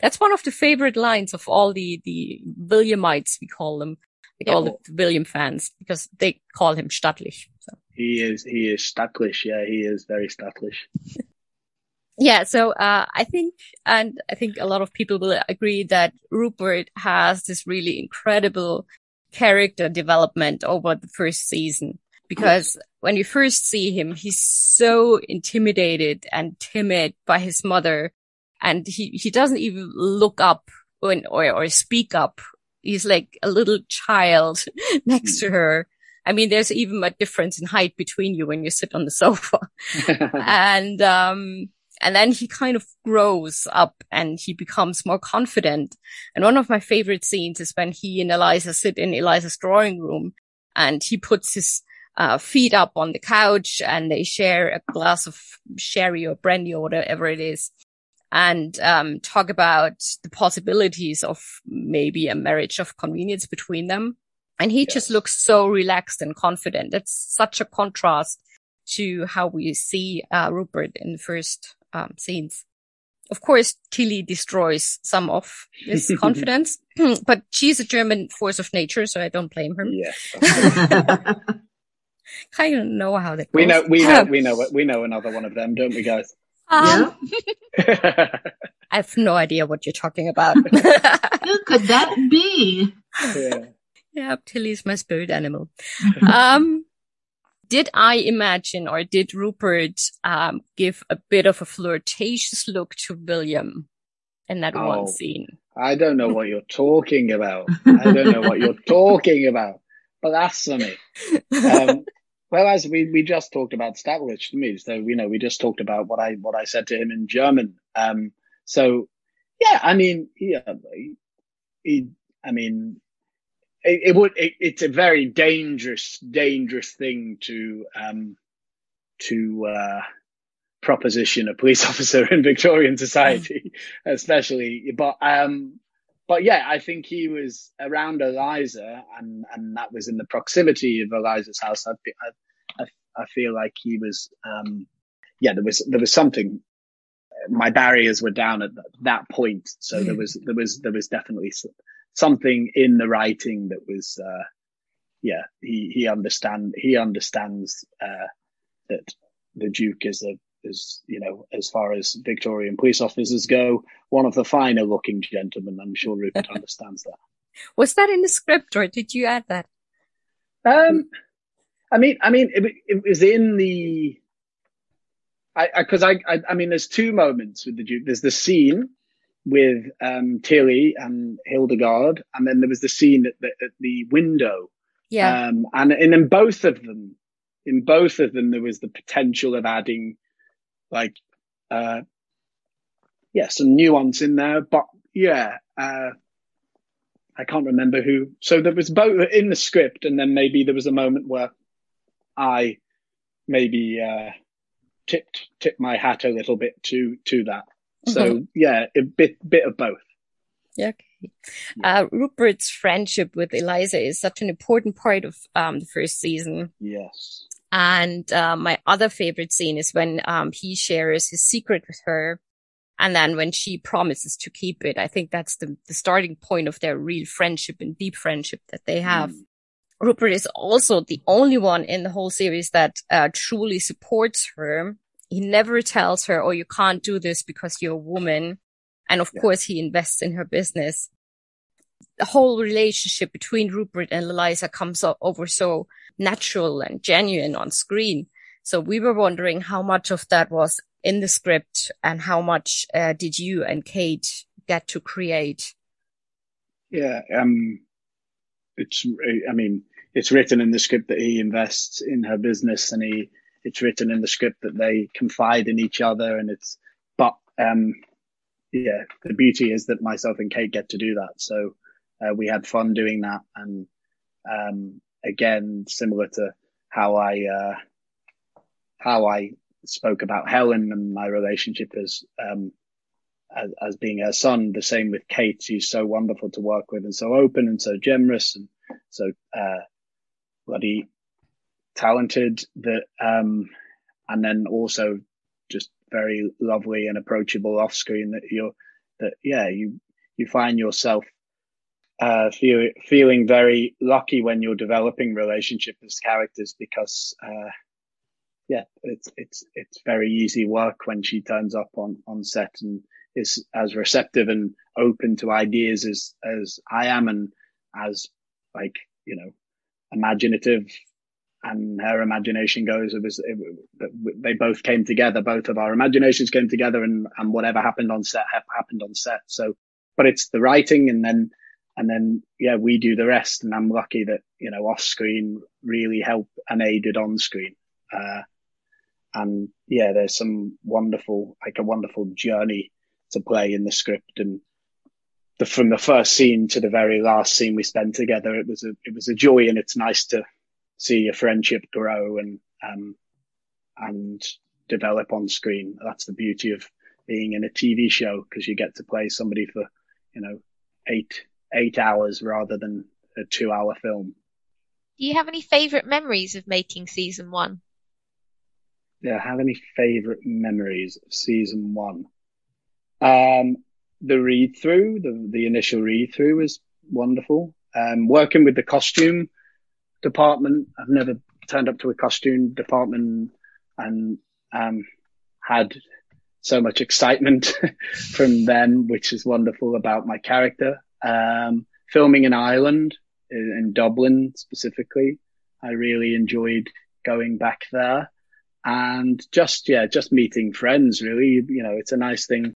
That's 0.00 0.20
one 0.20 0.32
of 0.32 0.42
the 0.44 0.52
favorite 0.52 0.96
lines 0.96 1.34
of 1.34 1.48
all 1.48 1.72
the 1.72 2.00
the 2.04 2.42
Williamites 2.60 3.38
we 3.40 3.48
call 3.48 3.78
them, 3.78 3.96
like 4.38 4.54
all 4.54 4.64
the 4.64 4.76
William 4.92 5.24
fans, 5.24 5.72
because 5.78 6.08
they 6.18 6.40
call 6.54 6.74
him 6.74 6.88
Stattlich. 6.88 7.46
So. 7.60 7.72
he 7.92 8.20
is 8.20 8.44
he 8.44 8.68
is 8.68 8.82
stattlich 8.82 9.44
yeah 9.44 9.64
he 9.64 9.80
is 9.80 10.04
very 10.04 10.28
stattlich 10.28 10.76
Yeah, 12.18 12.44
so 12.44 12.72
uh, 12.72 13.06
I 13.14 13.24
think, 13.24 13.54
and 13.86 14.20
I 14.30 14.34
think 14.34 14.56
a 14.60 14.66
lot 14.66 14.82
of 14.82 14.92
people 14.92 15.18
will 15.18 15.40
agree 15.48 15.82
that 15.84 16.12
Rupert 16.30 16.90
has 16.96 17.44
this 17.44 17.66
really 17.66 17.98
incredible 17.98 18.86
character 19.32 19.88
development 19.88 20.64
over 20.64 20.94
the 20.94 21.08
first 21.08 21.48
season 21.48 21.98
because 22.28 22.78
when 23.00 23.16
you 23.16 23.24
first 23.24 23.66
see 23.68 23.90
him, 23.90 24.14
he's 24.14 24.40
so 24.40 25.20
intimidated 25.28 26.24
and 26.32 26.58
timid 26.58 27.12
by 27.26 27.38
his 27.38 27.62
mother. 27.62 28.12
And 28.62 28.86
he, 28.86 29.10
he 29.10 29.30
doesn't 29.30 29.58
even 29.58 29.92
look 29.94 30.40
up 30.40 30.70
when, 31.00 31.26
or, 31.26 31.50
or 31.52 31.68
speak 31.68 32.14
up. 32.14 32.40
He's 32.80 33.04
like 33.04 33.36
a 33.42 33.50
little 33.50 33.80
child 33.88 34.64
next 35.04 35.40
to 35.40 35.50
her. 35.50 35.88
I 36.24 36.32
mean, 36.32 36.48
there's 36.48 36.72
even 36.72 37.04
a 37.04 37.10
difference 37.10 37.60
in 37.60 37.66
height 37.66 37.98
between 37.98 38.34
you 38.34 38.46
when 38.46 38.64
you 38.64 38.70
sit 38.70 38.94
on 38.94 39.04
the 39.04 39.10
sofa. 39.10 39.58
and, 40.32 41.02
um, 41.02 41.68
and 42.02 42.16
then 42.16 42.32
he 42.32 42.48
kind 42.48 42.74
of 42.76 42.84
grows 43.04 43.66
up 43.70 44.02
and 44.10 44.38
he 44.40 44.52
becomes 44.52 45.06
more 45.06 45.20
confident. 45.20 45.96
And 46.34 46.44
one 46.44 46.56
of 46.56 46.68
my 46.68 46.80
favorite 46.80 47.24
scenes 47.24 47.60
is 47.60 47.72
when 47.74 47.92
he 47.92 48.20
and 48.20 48.30
Eliza 48.30 48.74
sit 48.74 48.98
in 48.98 49.14
Eliza's 49.14 49.56
drawing 49.56 50.00
room 50.00 50.34
and 50.74 51.02
he 51.02 51.16
puts 51.16 51.54
his 51.54 51.82
uh, 52.16 52.38
feet 52.38 52.74
up 52.74 52.92
on 52.96 53.12
the 53.12 53.20
couch 53.20 53.80
and 53.86 54.10
they 54.10 54.24
share 54.24 54.68
a 54.68 54.92
glass 54.92 55.28
of 55.28 55.40
sherry 55.78 56.26
or 56.26 56.34
brandy 56.34 56.74
or 56.74 56.82
whatever 56.82 57.26
it 57.26 57.40
is 57.40 57.70
and 58.32 58.80
um, 58.80 59.20
talk 59.20 59.48
about 59.48 60.02
the 60.24 60.30
possibilities 60.30 61.22
of 61.22 61.40
maybe 61.64 62.26
a 62.26 62.34
marriage 62.34 62.80
of 62.80 62.96
convenience 62.96 63.46
between 63.46 63.86
them. 63.86 64.16
And 64.58 64.72
he 64.72 64.86
just 64.86 65.08
looks 65.08 65.42
so 65.42 65.68
relaxed 65.68 66.20
and 66.20 66.34
confident. 66.34 66.94
It's 66.94 67.12
such 67.12 67.60
a 67.60 67.64
contrast 67.64 68.40
to 68.94 69.26
how 69.26 69.46
we 69.46 69.72
see 69.74 70.24
uh, 70.30 70.50
Rupert 70.52 70.92
in 70.96 71.12
the 71.12 71.18
first 71.18 71.76
um, 71.92 72.14
scenes. 72.18 72.64
Of 73.30 73.40
course, 73.40 73.76
Tilly 73.90 74.22
destroys 74.22 74.98
some 75.02 75.30
of 75.30 75.68
his 75.86 76.12
confidence, 76.20 76.78
but 77.26 77.42
she's 77.50 77.80
a 77.80 77.84
German 77.84 78.28
force 78.28 78.58
of 78.58 78.72
nature, 78.72 79.06
so 79.06 79.20
I 79.20 79.28
don't 79.28 79.52
blame 79.52 79.74
her. 79.76 79.86
Yeah. 79.86 80.12
kind 82.52 82.74
of 82.76 82.86
know 82.86 83.16
how 83.16 83.36
that 83.36 83.50
goes. 83.52 83.54
We 83.54 83.66
know, 83.66 83.84
we 83.88 84.04
know, 84.04 84.24
we 84.24 84.40
know, 84.40 84.66
we 84.72 84.84
know 84.84 85.04
another 85.04 85.32
one 85.32 85.44
of 85.44 85.54
them, 85.54 85.74
don't 85.74 85.94
we, 85.94 86.02
guys? 86.02 86.34
Um, 86.68 87.16
yeah. 87.78 88.38
I 88.90 88.96
have 88.96 89.16
no 89.16 89.34
idea 89.34 89.66
what 89.66 89.86
you're 89.86 89.92
talking 89.92 90.28
about. 90.28 90.56
Who 90.56 91.58
could 91.66 91.82
that 91.82 92.14
be? 92.30 92.94
Yeah. 93.34 93.64
Yeah, 94.14 94.36
Tilly's 94.44 94.84
my 94.84 94.94
spirit 94.96 95.30
animal. 95.30 95.70
um, 96.30 96.84
did 97.72 97.88
I 97.94 98.16
imagine 98.16 98.86
or 98.86 99.02
did 99.02 99.32
Rupert 99.32 99.98
um, 100.24 100.60
give 100.76 101.02
a 101.08 101.16
bit 101.30 101.46
of 101.46 101.62
a 101.62 101.64
flirtatious 101.64 102.68
look 102.68 102.94
to 103.06 103.14
William 103.14 103.88
in 104.46 104.60
that 104.60 104.76
oh, 104.76 104.86
one 104.86 105.06
scene? 105.06 105.46
I 105.74 105.94
don't 105.94 106.18
know 106.18 106.28
what 106.28 106.48
you're 106.48 106.68
talking 106.68 107.32
about. 107.32 107.70
I 107.86 108.12
don't 108.12 108.30
know 108.30 108.42
what 108.42 108.58
you're 108.58 108.74
talking 108.86 109.46
about. 109.46 109.80
Blasphemy. 110.20 110.96
Um, 111.50 112.04
well, 112.50 112.68
as 112.68 112.86
we, 112.86 113.10
we 113.10 113.22
just 113.22 113.54
talked 113.54 113.72
about 113.72 113.96
Stattlich 113.96 114.50
to 114.50 114.58
me, 114.58 114.76
so 114.76 114.92
you 114.92 115.16
know 115.16 115.28
we 115.28 115.38
just 115.38 115.62
talked 115.62 115.80
about 115.80 116.08
what 116.08 116.20
I 116.20 116.34
what 116.34 116.54
I 116.54 116.64
said 116.64 116.88
to 116.88 116.96
him 116.96 117.10
in 117.10 117.26
German. 117.26 117.76
Um, 117.96 118.32
so 118.66 119.08
yeah, 119.58 119.80
I 119.82 119.94
mean, 119.94 120.28
yeah, 120.38 120.74
he, 120.92 121.14
he 121.82 122.08
I 122.44 122.52
mean, 122.52 123.00
it, 123.84 124.00
it 124.04 124.16
would 124.16 124.32
it, 124.36 124.54
it's 124.60 124.82
a 124.82 124.88
very 124.88 125.26
dangerous 125.26 126.18
dangerous 126.18 126.92
thing 126.92 127.38
to 127.40 127.86
um 127.94 128.36
to 129.20 129.66
uh 129.66 130.00
proposition 130.82 131.48
a 131.48 131.54
police 131.54 131.84
officer 131.88 132.26
in 132.26 132.42
Victorian 132.42 132.98
society, 132.98 133.72
especially. 134.06 134.92
But 134.94 135.16
um, 135.22 135.78
but 136.28 136.44
yeah, 136.44 136.64
I 136.66 136.78
think 136.78 137.06
he 137.06 137.28
was 137.28 137.72
around 137.80 138.20
Eliza, 138.20 139.04
and 139.18 139.46
and 139.54 139.76
that 139.76 139.92
was 139.92 140.08
in 140.08 140.18
the 140.18 140.26
proximity 140.26 141.00
of 141.00 141.10
Eliza's 141.12 141.60
house. 141.60 141.86
I 141.86 141.92
I, 142.78 142.84
I 143.16 143.26
feel 143.26 143.54
like 143.54 143.74
he 143.80 143.98
was, 143.98 144.30
um, 144.44 144.86
yeah, 145.40 145.54
there 145.54 145.64
was 145.64 145.86
there 145.88 146.00
was 146.00 146.12
something. 146.12 146.60
My 147.48 147.70
barriers 147.70 148.22
were 148.22 148.30
down 148.30 148.62
at 148.62 148.70
that 149.00 149.28
point, 149.28 149.68
so 149.80 150.00
mm. 150.00 150.04
there 150.06 150.14
was 150.14 150.38
there 150.44 150.54
was 150.54 150.80
there 150.80 150.92
was 150.92 151.08
definitely 151.08 151.50
something 152.14 152.70
in 152.74 152.98
the 152.98 153.08
writing 153.08 153.68
that 153.68 153.86
was, 153.86 154.18
uh, 154.24 154.44
yeah, 155.22 155.42
he 155.60 155.90
he 155.94 156.08
understand 156.08 156.74
he 156.76 156.96
understands 156.96 157.84
uh, 158.00 158.26
that 158.88 159.14
the 159.54 159.70
Duke 159.70 160.04
is 160.04 160.22
a 160.22 160.38
is, 160.64 161.00
you 161.06 161.20
know, 161.20 161.46
as 161.52 161.68
far 161.68 161.92
as 161.92 162.14
Victorian 162.14 162.76
police 162.76 163.00
officers 163.00 163.46
go, 163.46 163.84
one 164.10 164.26
of 164.26 164.34
the 164.34 164.44
finer 164.44 164.82
looking 164.82 165.22
gentlemen. 165.22 165.78
I'm 165.80 165.94
sure 165.94 166.16
Rupert 166.16 166.48
understands 166.54 167.02
that. 167.04 167.18
Was 167.76 167.94
that 167.94 168.10
in 168.10 168.22
the 168.22 168.28
script 168.28 168.76
or 168.76 168.86
did 168.86 169.14
you 169.14 169.26
add 169.26 169.44
that? 169.48 169.66
Um, 170.64 171.08
I 171.90 171.98
mean, 171.98 172.18
I 172.22 172.30
mean, 172.30 172.50
it, 172.54 172.72
it 172.86 173.02
was 173.06 173.22
in 173.22 173.56
the, 173.56 174.18
I, 175.54 175.68
I 175.76 175.84
cause 175.84 176.02
I, 176.02 176.12
I, 176.26 176.40
I 176.50 176.54
mean, 176.54 176.70
there's 176.70 176.86
two 176.86 177.12
moments 177.12 177.66
with 177.66 177.76
the 177.76 177.84
Duke. 177.84 178.04
There's 178.06 178.20
the 178.20 178.30
scene 178.30 178.90
with, 179.44 179.86
um, 180.00 180.40
Tilly 180.42 180.94
and 180.96 181.38
Hildegard. 181.46 182.22
And 182.34 182.46
then 182.46 182.60
there 182.60 182.68
was 182.68 182.80
the 182.80 182.88
scene 182.88 183.26
at 183.26 183.34
the, 183.40 183.48
at 183.48 183.72
the 183.80 184.04
window. 184.10 184.70
Yeah. 185.10 185.48
Um, 185.48 185.66
and, 185.72 185.92
and 185.92 186.14
in 186.14 186.28
both 186.28 186.64
of 186.64 186.82
them, 186.82 187.16
in 187.64 187.84
both 187.84 188.18
of 188.18 188.32
them, 188.32 188.50
there 188.50 188.62
was 188.62 188.80
the 188.80 188.88
potential 188.88 189.54
of 189.54 189.66
adding 189.66 190.16
like, 190.90 191.16
uh, 191.70 192.02
yeah, 193.32 193.48
some 193.48 193.76
nuance 193.76 194.20
in 194.20 194.36
there, 194.36 194.60
but 194.60 194.86
yeah, 195.14 195.58
uh, 195.78 196.10
I 197.36 197.44
can't 197.44 197.66
remember 197.66 198.02
who. 198.02 198.32
So 198.40 198.60
there 198.60 198.74
was 198.74 198.90
both 198.90 199.28
in 199.32 199.48
the 199.48 199.56
script, 199.56 200.04
and 200.04 200.18
then 200.18 200.34
maybe 200.34 200.64
there 200.64 200.74
was 200.74 200.86
a 200.86 200.92
moment 200.92 201.28
where 201.28 201.50
I 202.36 202.78
maybe 203.48 204.00
uh, 204.02 204.32
tipped 205.06 205.48
tipped 205.60 205.80
my 205.80 205.96
hat 205.96 206.24
a 206.24 206.28
little 206.28 206.56
bit 206.56 206.82
to 206.84 207.16
to 207.24 207.44
that. 207.44 207.64
So 208.06 208.34
mm-hmm. 208.34 208.44
yeah, 208.54 208.86
a 208.96 209.02
bit 209.02 209.36
bit 209.48 209.66
of 209.66 209.76
both. 209.76 209.98
Yeah. 210.76 210.92
Uh, 211.84 212.06
Rupert's 212.10 212.68
friendship 212.68 213.36
with 213.36 213.54
Eliza 213.54 214.00
is 214.00 214.20
such 214.20 214.42
an 214.42 214.48
important 214.48 214.96
part 214.96 215.24
of 215.24 215.36
um, 215.54 215.80
the 215.80 215.86
first 215.86 216.18
season. 216.18 216.72
Yes. 216.80 217.46
And 217.70 218.30
uh, 218.32 218.56
my 218.56 218.78
other 218.86 219.08
favorite 219.08 219.52
scene 219.52 219.78
is 219.78 219.92
when 219.92 220.20
um, 220.24 220.50
he 220.52 220.74
shares 220.74 221.28
his 221.28 221.44
secret 221.44 221.84
with 221.86 222.00
her. 222.06 222.40
And 222.98 223.16
then 223.16 223.36
when 223.36 223.52
she 223.52 223.78
promises 223.78 224.36
to 224.38 224.50
keep 224.50 224.84
it, 224.84 224.98
I 224.98 225.08
think 225.08 225.30
that's 225.30 225.56
the, 225.56 225.76
the 225.88 225.94
starting 225.94 226.36
point 226.36 226.68
of 226.68 226.80
their 226.80 226.96
real 226.98 227.26
friendship 227.26 227.76
and 227.80 227.96
deep 227.96 228.14
friendship 228.14 228.60
that 228.70 228.84
they 228.86 229.00
have. 229.00 229.30
Mm. 229.30 229.44
Rupert 230.00 230.32
is 230.32 230.46
also 230.54 231.00
the 231.00 231.22
only 231.26 231.58
one 231.58 231.84
in 231.84 232.02
the 232.02 232.10
whole 232.10 232.30
series 232.30 232.70
that 232.70 232.96
uh, 233.10 233.28
truly 233.32 233.78
supports 233.78 234.50
her. 234.56 234.96
He 235.32 235.40
never 235.40 235.80
tells 235.80 236.26
her, 236.26 236.42
oh, 236.42 236.50
you 236.50 236.66
can't 236.66 237.02
do 237.02 237.18
this 237.18 237.42
because 237.42 237.80
you're 237.80 237.94
a 237.94 237.96
woman. 237.96 238.58
And 239.08 239.22
of 239.22 239.30
yeah. 239.32 239.40
course, 239.40 239.62
he 239.62 239.80
invests 239.80 240.20
in 240.20 240.34
her 240.34 240.44
business. 240.44 241.08
The 242.18 242.26
whole 242.26 242.60
relationship 242.60 243.32
between 243.32 243.72
Rupert 243.72 244.08
and 244.12 244.26
Eliza 244.26 244.68
comes 244.68 245.02
over 245.22 245.46
so 245.46 245.86
natural 246.18 246.82
and 246.82 247.02
genuine 247.02 247.56
on 247.56 247.70
screen. 247.70 248.26
So 248.62 248.78
we 248.78 249.00
were 249.00 249.14
wondering 249.14 249.62
how 249.62 249.80
much 249.80 250.10
of 250.10 250.28
that 250.28 250.50
was 250.50 250.78
in 251.02 251.20
the 251.20 251.28
script 251.28 251.90
and 252.04 252.20
how 252.20 252.42
much 252.42 252.84
uh, 252.92 253.14
did 253.14 253.38
you 253.38 253.64
and 253.64 253.86
Kate 253.86 254.44
get 254.68 254.86
to 254.88 255.00
create? 255.00 255.72
Yeah, 256.90 257.22
um, 257.34 257.80
it's, 258.76 259.06
I 259.48 259.54
mean, 259.54 259.84
it's 260.12 260.30
written 260.30 260.60
in 260.60 260.72
the 260.72 260.78
script 260.78 261.08
that 261.08 261.22
he 261.22 261.40
invests 261.40 262.02
in 262.02 262.22
her 262.24 262.36
business 262.36 262.92
and 262.92 263.02
he, 263.02 263.30
it's 263.64 263.82
written 263.82 264.10
in 264.10 264.20
the 264.20 264.28
script 264.28 264.62
that 264.62 264.76
they 264.76 265.08
confide 265.14 265.68
in 265.68 265.78
each 265.78 266.00
other 266.00 266.38
and 266.38 266.50
it's, 266.50 266.78
but, 267.16 267.34
um, 267.58 267.94
yeah, 268.72 269.04
the 269.22 269.34
beauty 269.34 269.72
is 269.72 269.86
that 269.86 270.02
myself 270.02 270.38
and 270.38 270.50
Kate 270.50 270.70
get 270.70 270.90
to 270.90 270.98
do 270.98 271.14
that. 271.14 271.34
So, 271.36 271.74
uh, 272.20 272.34
we 272.34 272.46
had 272.46 272.66
fun 272.66 272.94
doing 272.94 273.20
that 273.22 273.40
and, 273.54 273.86
um, 274.50 275.00
again, 275.24 275.84
similar 275.88 276.28
to 276.28 276.50
how 276.88 277.16
I 277.16 277.44
uh, 277.52 277.74
how 278.98 279.26
I 279.26 279.50
spoke 279.84 280.22
about 280.22 280.48
Helen 280.48 280.90
and 280.92 281.12
my 281.12 281.26
relationship 281.26 281.92
as 282.00 282.22
um, 282.40 282.72
as, 283.54 283.70
as, 283.80 283.96
being 283.96 284.18
her 284.18 284.32
son. 284.32 284.72
The 284.72 284.82
same 284.82 285.10
with 285.10 285.26
Kate. 285.28 285.62
She's 285.62 285.88
so 285.88 286.06
wonderful 286.06 286.50
to 286.50 286.60
work 286.60 286.92
with 286.92 287.04
and 287.04 287.14
so 287.14 287.34
open 287.34 287.68
and 287.68 287.80
so 287.80 287.96
generous 288.00 288.56
and 288.56 288.68
so 289.10 289.32
uh, 289.56 289.80
bloody 290.66 291.08
talented. 291.94 292.62
That 292.76 293.04
um, 293.20 293.70
and 294.28 294.44
then 294.44 294.64
also 294.68 295.18
just 295.70 295.90
very 296.10 296.50
lovely 296.60 297.06
and 297.06 297.18
approachable 297.18 297.78
off 297.78 297.94
screen. 297.94 298.32
That 298.32 298.42
you're 298.50 298.72
that 299.20 299.34
yeah 299.42 299.68
you 299.68 300.00
you 300.36 300.46
find 300.46 300.78
yourself 300.78 301.24
uh, 302.22 302.52
feel, 302.52 302.88
feeling 303.04 303.48
very 303.48 303.96
lucky 304.00 304.42
when 304.42 304.62
you're 304.62 304.76
developing 304.76 305.34
relationship 305.34 305.96
as 306.04 306.20
characters 306.20 306.76
because, 306.78 307.34
uh, 307.42 307.70
yeah, 308.68 308.84
it's, 309.02 309.28
it's, 309.36 309.64
it's 309.74 309.98
very 310.06 310.30
easy 310.30 310.64
work 310.64 311.00
when 311.06 311.24
she 311.24 311.42
turns 311.42 311.74
up 311.74 311.90
on, 311.96 312.18
on 312.28 312.44
set 312.44 312.76
and 312.80 313.00
is 313.34 313.66
as 313.74 313.96
receptive 313.96 314.48
and 314.48 314.72
open 314.96 315.34
to 315.36 315.50
ideas 315.50 316.06
as, 316.06 316.34
as 316.44 316.78
I 316.88 317.06
am 317.06 317.26
and 317.26 317.52
as 317.96 318.28
like, 318.72 318.94
you 319.24 319.34
know, 319.34 319.50
imaginative 320.12 320.86
and 321.64 322.00
her 322.00 322.22
imagination 322.22 322.84
goes. 322.84 323.14
It 323.14 323.22
was 323.22 323.38
it, 323.38 323.58
they 324.42 324.54
both 324.54 324.82
came 324.82 325.04
together. 325.04 325.42
Both 325.42 325.68
of 325.68 325.78
our 325.78 325.92
imaginations 325.92 326.50
came 326.50 326.68
together, 326.68 327.02
and 327.02 327.26
and 327.36 327.52
whatever 327.52 327.80
happened 327.80 328.10
on 328.10 328.24
set 328.24 328.44
happened 328.74 329.02
on 329.02 329.14
set. 329.14 329.40
So, 329.46 329.74
but 330.16 330.26
it's 330.26 330.48
the 330.48 330.60
writing, 330.60 331.08
and 331.08 331.24
then 331.24 331.50
and 331.96 332.08
then 332.08 332.42
yeah, 332.58 332.76
we 332.76 332.98
do 332.98 333.14
the 333.14 333.26
rest. 333.26 333.64
And 333.64 333.74
I'm 333.74 333.88
lucky 333.88 334.24
that 334.24 334.40
you 334.58 334.70
know 334.70 334.86
off 334.86 335.00
screen 335.00 335.62
really 335.84 336.20
helped 336.20 336.58
and 336.68 336.82
aided 336.82 337.16
on 337.16 337.38
screen. 337.38 337.76
Uh, 338.12 338.42
and 339.34 339.68
yeah, 339.86 340.12
there's 340.12 340.36
some 340.36 340.78
wonderful 340.84 341.56
like 341.64 341.78
a 341.78 341.84
wonderful 341.84 342.30
journey 342.34 342.90
to 343.32 343.40
play 343.40 343.72
in 343.72 343.84
the 343.84 343.92
script 343.92 344.38
and. 344.38 344.60
The, 345.58 345.66
from 345.66 345.90
the 345.90 345.98
first 345.98 346.32
scene 346.32 346.66
to 346.68 346.80
the 346.80 346.88
very 346.88 347.20
last 347.20 347.54
scene 347.54 347.76
we 347.76 347.82
spent 347.82 348.14
together, 348.14 348.54
it 348.54 348.66
was 348.66 348.82
a 348.84 348.96
it 349.04 349.14
was 349.14 349.28
a 349.28 349.34
joy, 349.34 349.68
and 349.68 349.76
it's 349.76 349.98
nice 349.98 350.24
to 350.28 350.42
see 351.02 351.18
your 351.18 351.34
friendship 351.34 351.82
grow 351.92 352.38
and 352.38 352.60
um, 352.80 353.16
and 353.98 354.40
develop 354.88 355.32
on 355.32 355.48
screen. 355.48 355.98
That's 356.02 356.26
the 356.26 356.32
beauty 356.32 356.70
of 356.70 356.88
being 357.26 357.54
in 357.54 357.64
a 357.64 357.68
TV 357.68 358.10
show 358.10 358.44
because 358.48 358.66
you 358.66 358.76
get 358.76 358.94
to 358.96 359.04
play 359.04 359.28
somebody 359.28 359.66
for 359.66 359.82
you 360.32 360.40
know 360.40 360.58
eight 361.08 361.44
eight 361.74 361.98
hours 361.98 362.40
rather 362.40 362.78
than 362.78 363.04
a 363.36 363.42
two 363.50 363.72
hour 363.72 363.96
film. 364.00 364.34
Do 365.18 365.26
you 365.26 365.34
have 365.34 365.48
any 365.48 365.60
favourite 365.60 366.06
memories 366.06 366.54
of 366.54 366.68
making 366.68 367.08
season 367.08 367.50
one? 367.50 367.80
Yeah, 369.20 369.40
have 369.40 369.60
any 369.60 369.80
favourite 369.96 370.44
memories 370.44 371.18
of 371.24 371.34
season 371.34 371.94
one? 371.94 372.26
Um, 373.20 373.78
the 374.20 374.40
read 374.40 374.76
through, 374.80 375.20
the 375.20 375.48
the 375.50 375.66
initial 375.66 376.00
read 376.00 376.32
through 376.32 376.60
was 376.60 376.80
wonderful. 377.10 377.74
Um, 377.94 378.28
working 378.28 378.64
with 378.64 378.76
the 378.76 378.84
costume 378.84 379.50
department. 380.22 380.88
I've 380.98 381.08
never 381.08 381.34
turned 381.68 381.88
up 381.88 381.98
to 382.00 382.10
a 382.10 382.14
costume 382.14 382.74
department 382.74 383.50
and 383.98 384.38
um, 384.72 385.06
had 385.62 385.94
so 386.60 386.80
much 386.80 387.00
excitement 387.00 387.72
from 388.30 388.64
them, 388.64 389.08
which 389.08 389.32
is 389.32 389.44
wonderful 389.44 389.96
about 389.96 390.26
my 390.26 390.38
character. 390.38 391.02
Um, 391.24 391.86
filming 392.10 392.44
in 392.44 392.52
Ireland, 392.52 393.16
in 393.50 393.92
Dublin 393.94 394.52
specifically, 394.56 395.38
I 395.82 395.90
really 395.90 396.34
enjoyed 396.34 396.88
going 397.24 397.58
back 397.58 397.82
there. 397.92 398.30
And 398.84 399.40
just, 399.52 399.88
yeah, 399.88 400.06
just 400.06 400.32
meeting 400.32 400.72
friends 400.72 401.22
really, 401.22 401.62
you 401.68 401.82
know, 401.82 401.96
it's 401.96 402.12
a 402.12 402.16
nice 402.16 402.46
thing 402.46 402.74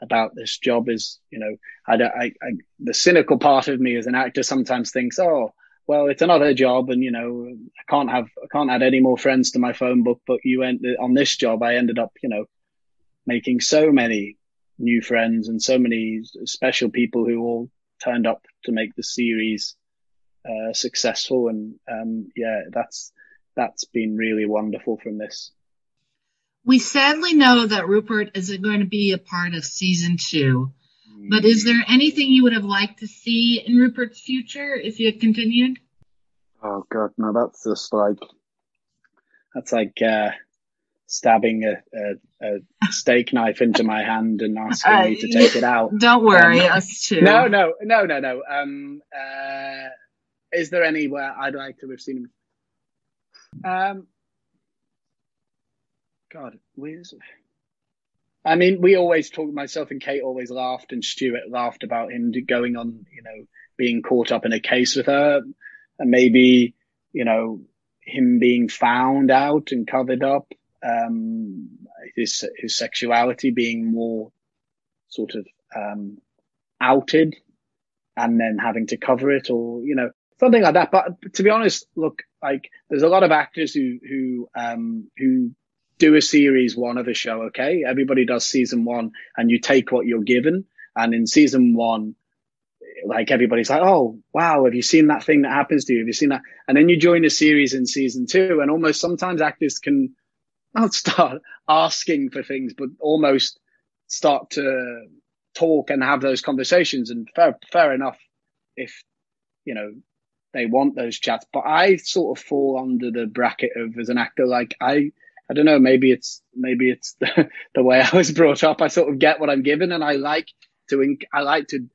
about 0.00 0.34
this 0.34 0.58
job 0.58 0.88
is, 0.88 1.18
you 1.30 1.38
know, 1.38 1.56
I, 1.86 1.94
I, 1.94 2.24
I 2.42 2.50
the 2.78 2.94
cynical 2.94 3.38
part 3.38 3.68
of 3.68 3.80
me 3.80 3.96
as 3.96 4.06
an 4.06 4.14
actor 4.14 4.42
sometimes 4.42 4.92
thinks, 4.92 5.18
oh, 5.18 5.54
well, 5.88 6.08
it's 6.08 6.20
another 6.20 6.52
job, 6.52 6.90
and 6.90 7.02
you 7.02 7.10
know, 7.10 7.48
I 7.48 7.90
can't 7.90 8.10
have, 8.10 8.26
I 8.44 8.46
can't 8.52 8.70
add 8.70 8.82
any 8.82 9.00
more 9.00 9.16
friends 9.16 9.52
to 9.52 9.58
my 9.58 9.72
phone 9.72 10.02
book. 10.04 10.20
But 10.26 10.40
you 10.44 10.60
went 10.60 10.82
on 11.00 11.14
this 11.14 11.34
job, 11.34 11.62
I 11.62 11.76
ended 11.76 11.98
up, 11.98 12.12
you 12.22 12.28
know, 12.28 12.44
making 13.26 13.60
so 13.60 13.90
many 13.90 14.36
new 14.78 15.00
friends 15.00 15.48
and 15.48 15.60
so 15.60 15.78
many 15.78 16.20
special 16.44 16.90
people 16.90 17.24
who 17.24 17.40
all 17.40 17.70
turned 18.04 18.26
up 18.26 18.42
to 18.64 18.72
make 18.72 18.94
the 18.94 19.02
series 19.02 19.76
uh, 20.44 20.74
successful. 20.74 21.48
And 21.48 21.76
um, 21.90 22.28
yeah, 22.36 22.64
that's 22.70 23.10
that's 23.56 23.84
been 23.86 24.14
really 24.14 24.44
wonderful 24.44 24.98
from 25.02 25.16
this. 25.16 25.52
We 26.66 26.80
sadly 26.80 27.32
know 27.32 27.66
that 27.66 27.88
Rupert 27.88 28.32
isn't 28.34 28.62
going 28.62 28.80
to 28.80 28.86
be 28.86 29.12
a 29.12 29.18
part 29.18 29.54
of 29.54 29.64
season 29.64 30.18
two. 30.18 30.70
But 31.30 31.44
is 31.44 31.64
there 31.64 31.84
anything 31.88 32.30
you 32.30 32.44
would 32.44 32.52
have 32.54 32.64
liked 32.64 33.00
to 33.00 33.06
see 33.06 33.62
in 33.64 33.76
Rupert's 33.76 34.20
future 34.20 34.74
if 34.74 34.98
you 34.98 35.06
had 35.06 35.20
continued? 35.20 35.78
Oh 36.62 36.84
god, 36.90 37.10
no, 37.18 37.32
that's 37.32 37.64
just 37.64 37.92
like 37.92 38.18
that's 39.54 39.72
like 39.72 40.00
uh, 40.02 40.30
stabbing 41.06 41.64
a, 41.64 41.82
a, 41.96 42.46
a 42.46 42.58
steak 42.90 43.32
knife 43.32 43.60
into 43.60 43.84
my 43.84 44.02
hand 44.02 44.42
and 44.42 44.58
asking 44.58 44.92
uh, 44.92 45.04
me 45.04 45.16
to 45.16 45.32
take 45.32 45.56
it 45.56 45.64
out. 45.64 45.90
Don't 45.98 46.24
worry, 46.24 46.60
um, 46.60 46.76
us 46.76 47.02
too. 47.02 47.20
No, 47.20 47.46
no, 47.46 47.74
no, 47.82 48.04
no, 48.04 48.20
no. 48.20 48.42
Um, 48.48 49.02
uh, 49.14 49.88
is 50.52 50.70
there 50.70 50.84
anywhere 50.84 51.34
I'd 51.38 51.54
like 51.54 51.78
to 51.80 51.90
have 51.90 52.00
seen 52.00 52.16
him? 52.16 52.30
Um, 53.64 54.06
God, 56.32 56.58
where's 56.74 57.14
I 58.48 58.56
mean, 58.56 58.80
we 58.80 58.96
always 58.96 59.30
talk. 59.30 59.52
Myself 59.52 59.90
and 59.90 60.00
Kate 60.00 60.22
always 60.22 60.50
laughed, 60.50 60.92
and 60.92 61.04
Stuart 61.04 61.50
laughed 61.50 61.84
about 61.84 62.12
him 62.12 62.32
going 62.46 62.76
on, 62.76 63.04
you 63.14 63.22
know, 63.22 63.46
being 63.76 64.02
caught 64.02 64.32
up 64.32 64.46
in 64.46 64.52
a 64.52 64.60
case 64.60 64.96
with 64.96 65.06
her, 65.06 65.42
and 65.98 66.10
maybe, 66.10 66.74
you 67.12 67.24
know, 67.24 67.60
him 68.00 68.38
being 68.38 68.68
found 68.68 69.30
out 69.30 69.72
and 69.72 69.86
covered 69.86 70.24
up, 70.24 70.52
um, 70.82 71.68
his 72.16 72.44
his 72.56 72.76
sexuality 72.76 73.50
being 73.50 73.90
more 73.90 74.32
sort 75.08 75.34
of 75.34 75.46
um, 75.76 76.18
outed, 76.80 77.36
and 78.16 78.40
then 78.40 78.56
having 78.58 78.86
to 78.88 78.96
cover 78.96 79.30
it, 79.30 79.50
or 79.50 79.84
you 79.84 79.94
know, 79.94 80.10
something 80.40 80.62
like 80.62 80.74
that. 80.74 80.90
But 80.90 81.34
to 81.34 81.42
be 81.42 81.50
honest, 81.50 81.86
look, 81.96 82.22
like 82.42 82.70
there's 82.88 83.02
a 83.02 83.08
lot 83.08 83.24
of 83.24 83.30
actors 83.30 83.74
who 83.74 83.98
who 84.08 84.48
um, 84.56 85.10
who 85.18 85.50
do 85.98 86.14
a 86.14 86.22
series 86.22 86.76
one 86.76 86.98
of 86.98 87.08
a 87.08 87.14
show, 87.14 87.42
okay? 87.44 87.84
Everybody 87.86 88.24
does 88.24 88.46
season 88.46 88.84
one 88.84 89.12
and 89.36 89.50
you 89.50 89.58
take 89.58 89.92
what 89.92 90.06
you're 90.06 90.22
given. 90.22 90.64
And 90.96 91.14
in 91.14 91.26
season 91.26 91.74
one, 91.74 92.14
like 93.04 93.30
everybody's 93.30 93.70
like, 93.70 93.82
oh, 93.82 94.18
wow, 94.32 94.64
have 94.64 94.74
you 94.74 94.82
seen 94.82 95.08
that 95.08 95.24
thing 95.24 95.42
that 95.42 95.52
happens 95.52 95.84
to 95.84 95.92
you? 95.92 96.00
Have 96.00 96.06
you 96.06 96.12
seen 96.12 96.30
that? 96.30 96.42
And 96.66 96.76
then 96.76 96.88
you 96.88 96.96
join 96.96 97.24
a 97.24 97.30
series 97.30 97.74
in 97.74 97.86
season 97.86 98.26
two 98.26 98.60
and 98.60 98.70
almost 98.70 99.00
sometimes 99.00 99.40
actors 99.40 99.78
can 99.78 100.14
not 100.74 100.94
start 100.94 101.42
asking 101.68 102.30
for 102.30 102.42
things, 102.42 102.74
but 102.76 102.88
almost 103.00 103.58
start 104.06 104.50
to 104.50 105.06
talk 105.54 105.90
and 105.90 106.02
have 106.02 106.20
those 106.20 106.40
conversations. 106.40 107.10
And 107.10 107.28
fair, 107.34 107.58
fair 107.72 107.92
enough 107.92 108.18
if, 108.76 109.02
you 109.64 109.74
know, 109.74 109.92
they 110.54 110.66
want 110.66 110.96
those 110.96 111.18
chats. 111.18 111.46
But 111.52 111.64
I 111.66 111.96
sort 111.96 112.38
of 112.38 112.44
fall 112.44 112.78
under 112.80 113.10
the 113.10 113.26
bracket 113.26 113.72
of 113.76 113.98
as 113.98 114.08
an 114.08 114.18
actor, 114.18 114.46
like 114.46 114.76
I, 114.80 115.12
I 115.50 115.54
don't 115.54 115.64
know. 115.64 115.78
Maybe 115.78 116.12
it's 116.12 116.42
maybe 116.54 116.90
it's 116.90 117.14
the, 117.20 117.48
the 117.74 117.82
way 117.82 118.00
I 118.00 118.16
was 118.16 118.30
brought 118.30 118.64
up. 118.64 118.82
I 118.82 118.88
sort 118.88 119.10
of 119.10 119.18
get 119.18 119.40
what 119.40 119.50
I'm 119.50 119.62
given, 119.62 119.92
and 119.92 120.04
I 120.04 120.12
like 120.12 120.48
to 120.90 121.16
I 121.32 121.40
like 121.40 121.68
to 121.68 121.86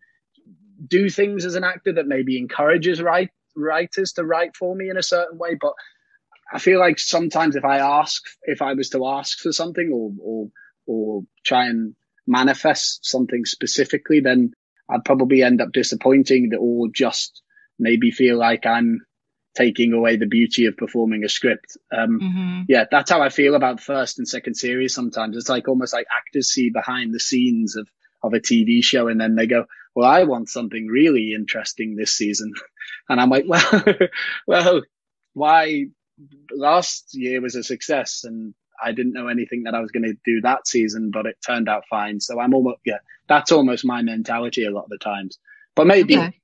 do 0.86 1.10
things 1.10 1.46
as 1.46 1.56
an 1.56 1.64
actor 1.64 1.94
that 1.94 2.08
maybe 2.08 2.38
encourages 2.38 3.02
write, 3.02 3.30
writers 3.56 4.14
to 4.14 4.24
write 4.24 4.56
for 4.56 4.76
me 4.76 4.90
in 4.90 4.98
a 4.98 5.04
certain 5.04 5.38
way. 5.38 5.56
But 5.60 5.74
I 6.52 6.60
feel 6.60 6.80
like 6.80 7.00
sometimes 7.00 7.56
if 7.56 7.66
I 7.66 7.80
ask, 7.80 8.22
if 8.44 8.62
I 8.62 8.74
was 8.74 8.90
to 8.90 9.06
ask 9.08 9.40
for 9.40 9.52
something 9.52 9.92
or 9.94 10.12
or 10.20 10.48
or 10.86 11.22
try 11.46 11.68
and 11.68 11.96
manifest 12.28 13.06
something 13.06 13.46
specifically, 13.46 14.20
then 14.20 14.54
I'd 14.90 15.06
probably 15.06 15.44
end 15.44 15.62
up 15.62 15.72
disappointing 15.72 16.52
or 16.58 16.88
just 16.94 17.42
maybe 17.80 18.12
feel 18.12 18.38
like 18.38 18.66
I'm 18.66 19.06
taking 19.56 19.94
away 19.94 20.16
the 20.16 20.26
beauty 20.26 20.66
of 20.66 20.78
performing 20.78 21.24
a 21.24 21.30
script. 21.30 21.78
Um, 21.92 22.20
mm-hmm. 22.20 22.62
Yeah, 22.68 22.86
that's 22.90 23.12
how 23.12 23.22
I 23.22 23.30
feel 23.30 23.56
about 23.56 23.80
first 23.80 24.18
and 24.18 24.28
second 24.28 24.56
series. 24.56 24.96
Sometimes 24.96 25.38
it's 25.38 25.50
like 25.50 25.68
almost 25.68 25.94
like 25.94 26.08
actors 26.12 26.50
see 26.50 26.70
behind 26.70 27.14
the 27.14 27.20
scenes 27.20 27.76
of 27.76 27.88
of 28.24 28.34
a 28.34 28.40
TV 28.40 28.84
show, 28.84 29.08
and 29.08 29.20
then 29.20 29.36
they 29.36 29.48
go, 29.48 29.66
"Well, 29.96 30.10
I 30.10 30.24
want 30.24 30.50
something 30.50 30.88
really 30.88 31.34
interesting 31.34 31.96
this 31.96 32.14
season," 32.14 32.54
and 33.10 33.20
I'm 33.20 33.30
like, 33.30 33.46
"Well, 33.48 33.84
well, 34.48 34.82
why? 35.34 35.86
Last 36.52 37.10
year 37.14 37.42
was 37.42 37.56
a 37.56 37.64
success, 37.64 38.24
and 38.24 38.54
I 38.82 38.92
didn't 38.92 39.14
know 39.14 39.28
anything 39.28 39.64
that 39.64 39.74
I 39.74 39.82
was 39.82 39.92
going 39.92 40.04
to 40.04 40.16
do 40.26 40.42
that 40.42 40.68
season, 40.68 41.12
but 41.12 41.26
it 41.26 41.38
turned 41.46 41.68
out 41.68 41.84
fine. 41.90 42.20
So 42.20 42.40
I'm 42.40 42.54
almost 42.54 42.80
yeah, 42.86 43.00
that's 43.28 43.52
almost 43.52 43.86
my 43.86 44.02
mentality 44.02 44.66
a 44.66 44.72
lot 44.72 44.86
of 44.86 44.90
the 44.90 44.98
times. 44.98 45.38
But 45.76 45.88
maybe." 45.88 46.18
Okay. 46.18 46.40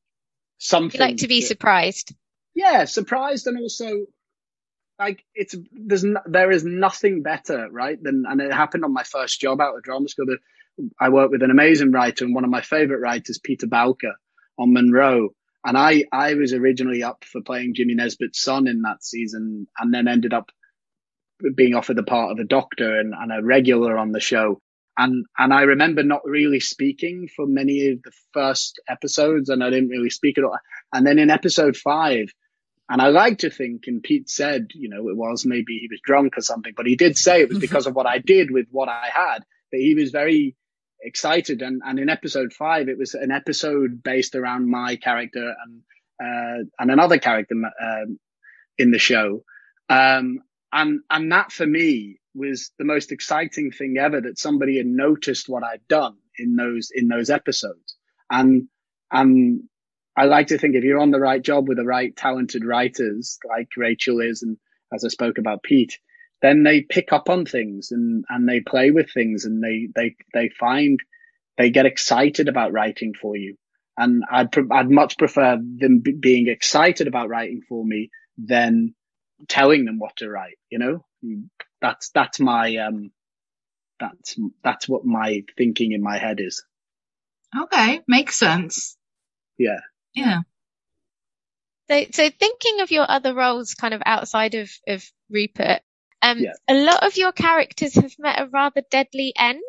Something 0.62 1.00
you 1.00 1.08
like 1.08 1.18
to 1.20 1.30
be 1.30 1.40
that, 1.40 1.48
surprised 1.48 2.14
yeah, 2.56 2.86
surprised 2.86 3.48
and 3.48 3.58
also 3.58 4.06
like 5.00 5.24
it's 5.34 5.56
there's 5.72 6.04
no, 6.04 6.20
there 6.26 6.52
is 6.52 6.66
nothing 6.66 7.24
better, 7.24 7.68
right? 7.72 7.98
Than 8.02 8.26
and 8.28 8.42
it 8.42 8.54
happened 8.54 8.84
on 8.84 8.94
my 8.94 9.04
first 9.04 9.40
job 9.40 9.62
out 9.62 9.76
of 9.76 9.84
drama 9.84 10.10
school. 10.10 10.26
That 10.26 10.40
I 11.00 11.10
worked 11.10 11.32
with 11.32 11.42
an 11.44 11.52
amazing 11.52 11.92
writer 11.92 12.26
and 12.26 12.36
one 12.36 12.44
of 12.44 12.50
my 12.50 12.62
favorite 12.62 13.00
writers, 13.00 13.40
Peter 13.42 13.68
Bowker, 13.68 14.14
on 14.58 14.74
Monroe. 14.74 15.30
And 15.66 15.78
I 15.78 16.04
I 16.12 16.34
was 16.36 16.54
originally 16.54 17.02
up 17.02 17.24
for 17.24 17.42
playing 17.42 17.76
Jimmy 17.76 17.96
Nesbitt's 17.96 18.42
son 18.42 18.68
in 18.68 18.82
that 18.82 19.04
season, 19.04 19.68
and 19.78 19.94
then 19.94 20.08
ended 20.08 20.34
up 20.34 20.52
being 21.56 21.76
offered 21.76 21.98
the 21.98 22.04
part 22.04 22.32
of 22.32 22.40
a 22.40 22.48
doctor 22.48 23.00
and, 23.00 23.14
and 23.14 23.32
a 23.32 23.44
regular 23.44 23.98
on 23.98 24.12
the 24.12 24.20
show. 24.20 24.62
And 24.98 25.26
and 25.38 25.54
I 25.54 25.62
remember 25.62 26.04
not 26.04 26.26
really 26.26 26.60
speaking 26.60 27.30
for 27.34 27.46
many 27.48 27.90
of 27.90 28.04
the 28.04 28.12
first 28.34 28.82
episodes, 28.90 29.48
and 29.48 29.64
I 29.64 29.70
didn't 29.70 29.90
really 29.90 30.10
speak 30.10 30.38
at 30.38 30.44
all. 30.44 30.58
And 30.94 31.08
then 31.08 31.20
in 31.20 31.30
episode 31.30 31.78
five, 31.78 32.34
and 32.90 33.02
I 33.02 33.10
like 33.10 33.40
to 33.40 33.52
think, 33.52 33.84
and 33.86 34.02
Pete 34.02 34.30
said, 34.30 34.70
you 34.74 34.90
know, 34.90 35.10
it 35.10 35.16
was 35.16 35.46
maybe 35.46 35.78
he 35.78 35.88
was 35.92 36.02
drunk 36.04 36.38
or 36.38 36.42
something, 36.42 36.74
but 36.76 36.88
he 36.88 36.96
did 36.96 37.18
say 37.18 37.42
it 37.42 37.50
was 37.50 37.60
because 37.60 37.86
of 37.86 37.96
what 37.96 38.08
I 38.08 38.18
did 38.18 38.50
with 38.50 38.66
what 38.72 38.90
I 38.90 39.10
had, 39.14 39.46
that 39.72 39.78
he 39.80 39.94
was 39.94 40.10
very 40.10 40.56
excited. 41.00 41.62
And, 41.62 41.84
and 41.86 42.00
in 42.00 42.10
episode 42.10 42.52
five, 42.52 42.90
it 42.90 42.98
was 42.98 43.14
an 43.14 43.30
episode 43.32 44.02
based 44.02 44.36
around 44.36 44.72
my 44.72 44.96
character 44.96 45.54
and, 45.64 45.82
uh, 46.20 46.64
and 46.80 46.90
another 46.90 47.20
character, 47.20 47.54
uh, 47.80 48.06
in 48.80 48.90
the 48.90 48.98
show. 48.98 49.44
Um, 49.88 50.40
and, 50.74 51.02
and 51.12 51.32
that 51.32 51.52
for 51.52 51.68
me 51.68 52.20
was 52.34 52.72
the 52.80 52.86
most 52.86 53.12
exciting 53.12 53.72
thing 53.72 53.98
ever 54.00 54.20
that 54.20 54.40
somebody 54.40 54.78
had 54.78 54.88
noticed 54.88 55.48
what 55.48 55.64
I'd 55.64 55.88
done 55.88 56.18
in 56.40 56.56
those, 56.56 56.90
in 56.92 57.08
those 57.08 57.30
episodes. 57.30 57.98
And, 58.32 58.68
and 59.12 59.64
I 60.20 60.26
like 60.26 60.48
to 60.48 60.58
think 60.58 60.76
if 60.76 60.84
you're 60.84 61.00
on 61.00 61.12
the 61.12 61.20
right 61.20 61.42
job 61.42 61.70
with 61.70 61.78
the 61.78 61.86
right 61.86 62.14
talented 62.14 62.66
writers 62.66 63.40
like 63.48 63.70
Rachel 63.78 64.20
is, 64.20 64.44
and 64.44 64.58
as 64.94 65.06
I 65.06 65.08
spoke 65.08 65.38
about 65.38 65.64
Pete, 65.64 65.98
then 66.42 66.64
they 66.64 66.82
pick 66.82 67.14
up 67.14 67.30
on 67.30 67.46
things 67.46 67.92
and, 67.92 68.26
and 68.28 68.48
they 68.48 68.60
play 68.60 68.92
with 68.92 69.14
things 69.14 69.46
and 69.46 69.64
they, 69.64 69.88
they, 69.96 70.18
they 70.34 70.50
find, 70.50 71.00
they 71.58 71.70
get 71.70 71.86
excited 71.86 72.50
about 72.50 72.74
writing 72.74 73.14
for 73.14 73.38
you. 73.38 73.56
And 73.98 74.26
I'd, 74.30 74.50
I'd 74.70 74.92
much 74.92 75.18
prefer 75.18 75.56
them 75.56 76.00
b- 76.00 76.18
being 76.20 76.50
excited 76.50 77.08
about 77.08 77.30
writing 77.30 77.62
for 77.70 77.86
me 77.86 78.10
than 78.38 78.96
telling 79.48 79.86
them 79.86 80.00
what 80.00 80.18
to 80.18 80.30
write, 80.30 80.58
you 80.70 80.80
know, 80.80 81.06
that's, 81.82 82.10
that's 82.10 82.42
my, 82.42 82.76
um, 82.76 83.12
that's, 84.02 84.38
that's 84.66 84.90
what 84.90 85.06
my 85.06 85.44
thinking 85.58 85.94
in 85.94 86.04
my 86.04 86.18
head 86.18 86.42
is. 86.42 86.62
Okay. 87.58 88.02
Makes 88.06 88.36
sense. 88.36 88.98
Yeah. 89.58 89.80
Yeah. 90.14 90.40
So, 91.90 92.06
so 92.14 92.30
thinking 92.30 92.82
of 92.82 92.92
your 92.92 93.06
other 93.10 93.34
roles 93.34 93.74
kind 93.74 93.94
of 93.94 94.02
outside 94.06 94.56
of, 94.56 94.70
of 94.88 95.04
Rupert, 95.30 95.82
um, 96.22 96.40
Yeah. 96.40 96.54
a 96.68 96.76
lot 96.76 97.04
of 97.06 97.18
your 97.18 97.32
characters 97.32 97.96
have 97.96 98.14
met 98.20 98.40
a 98.42 98.48
rather 98.48 98.82
deadly 98.92 99.34
end. 99.38 99.62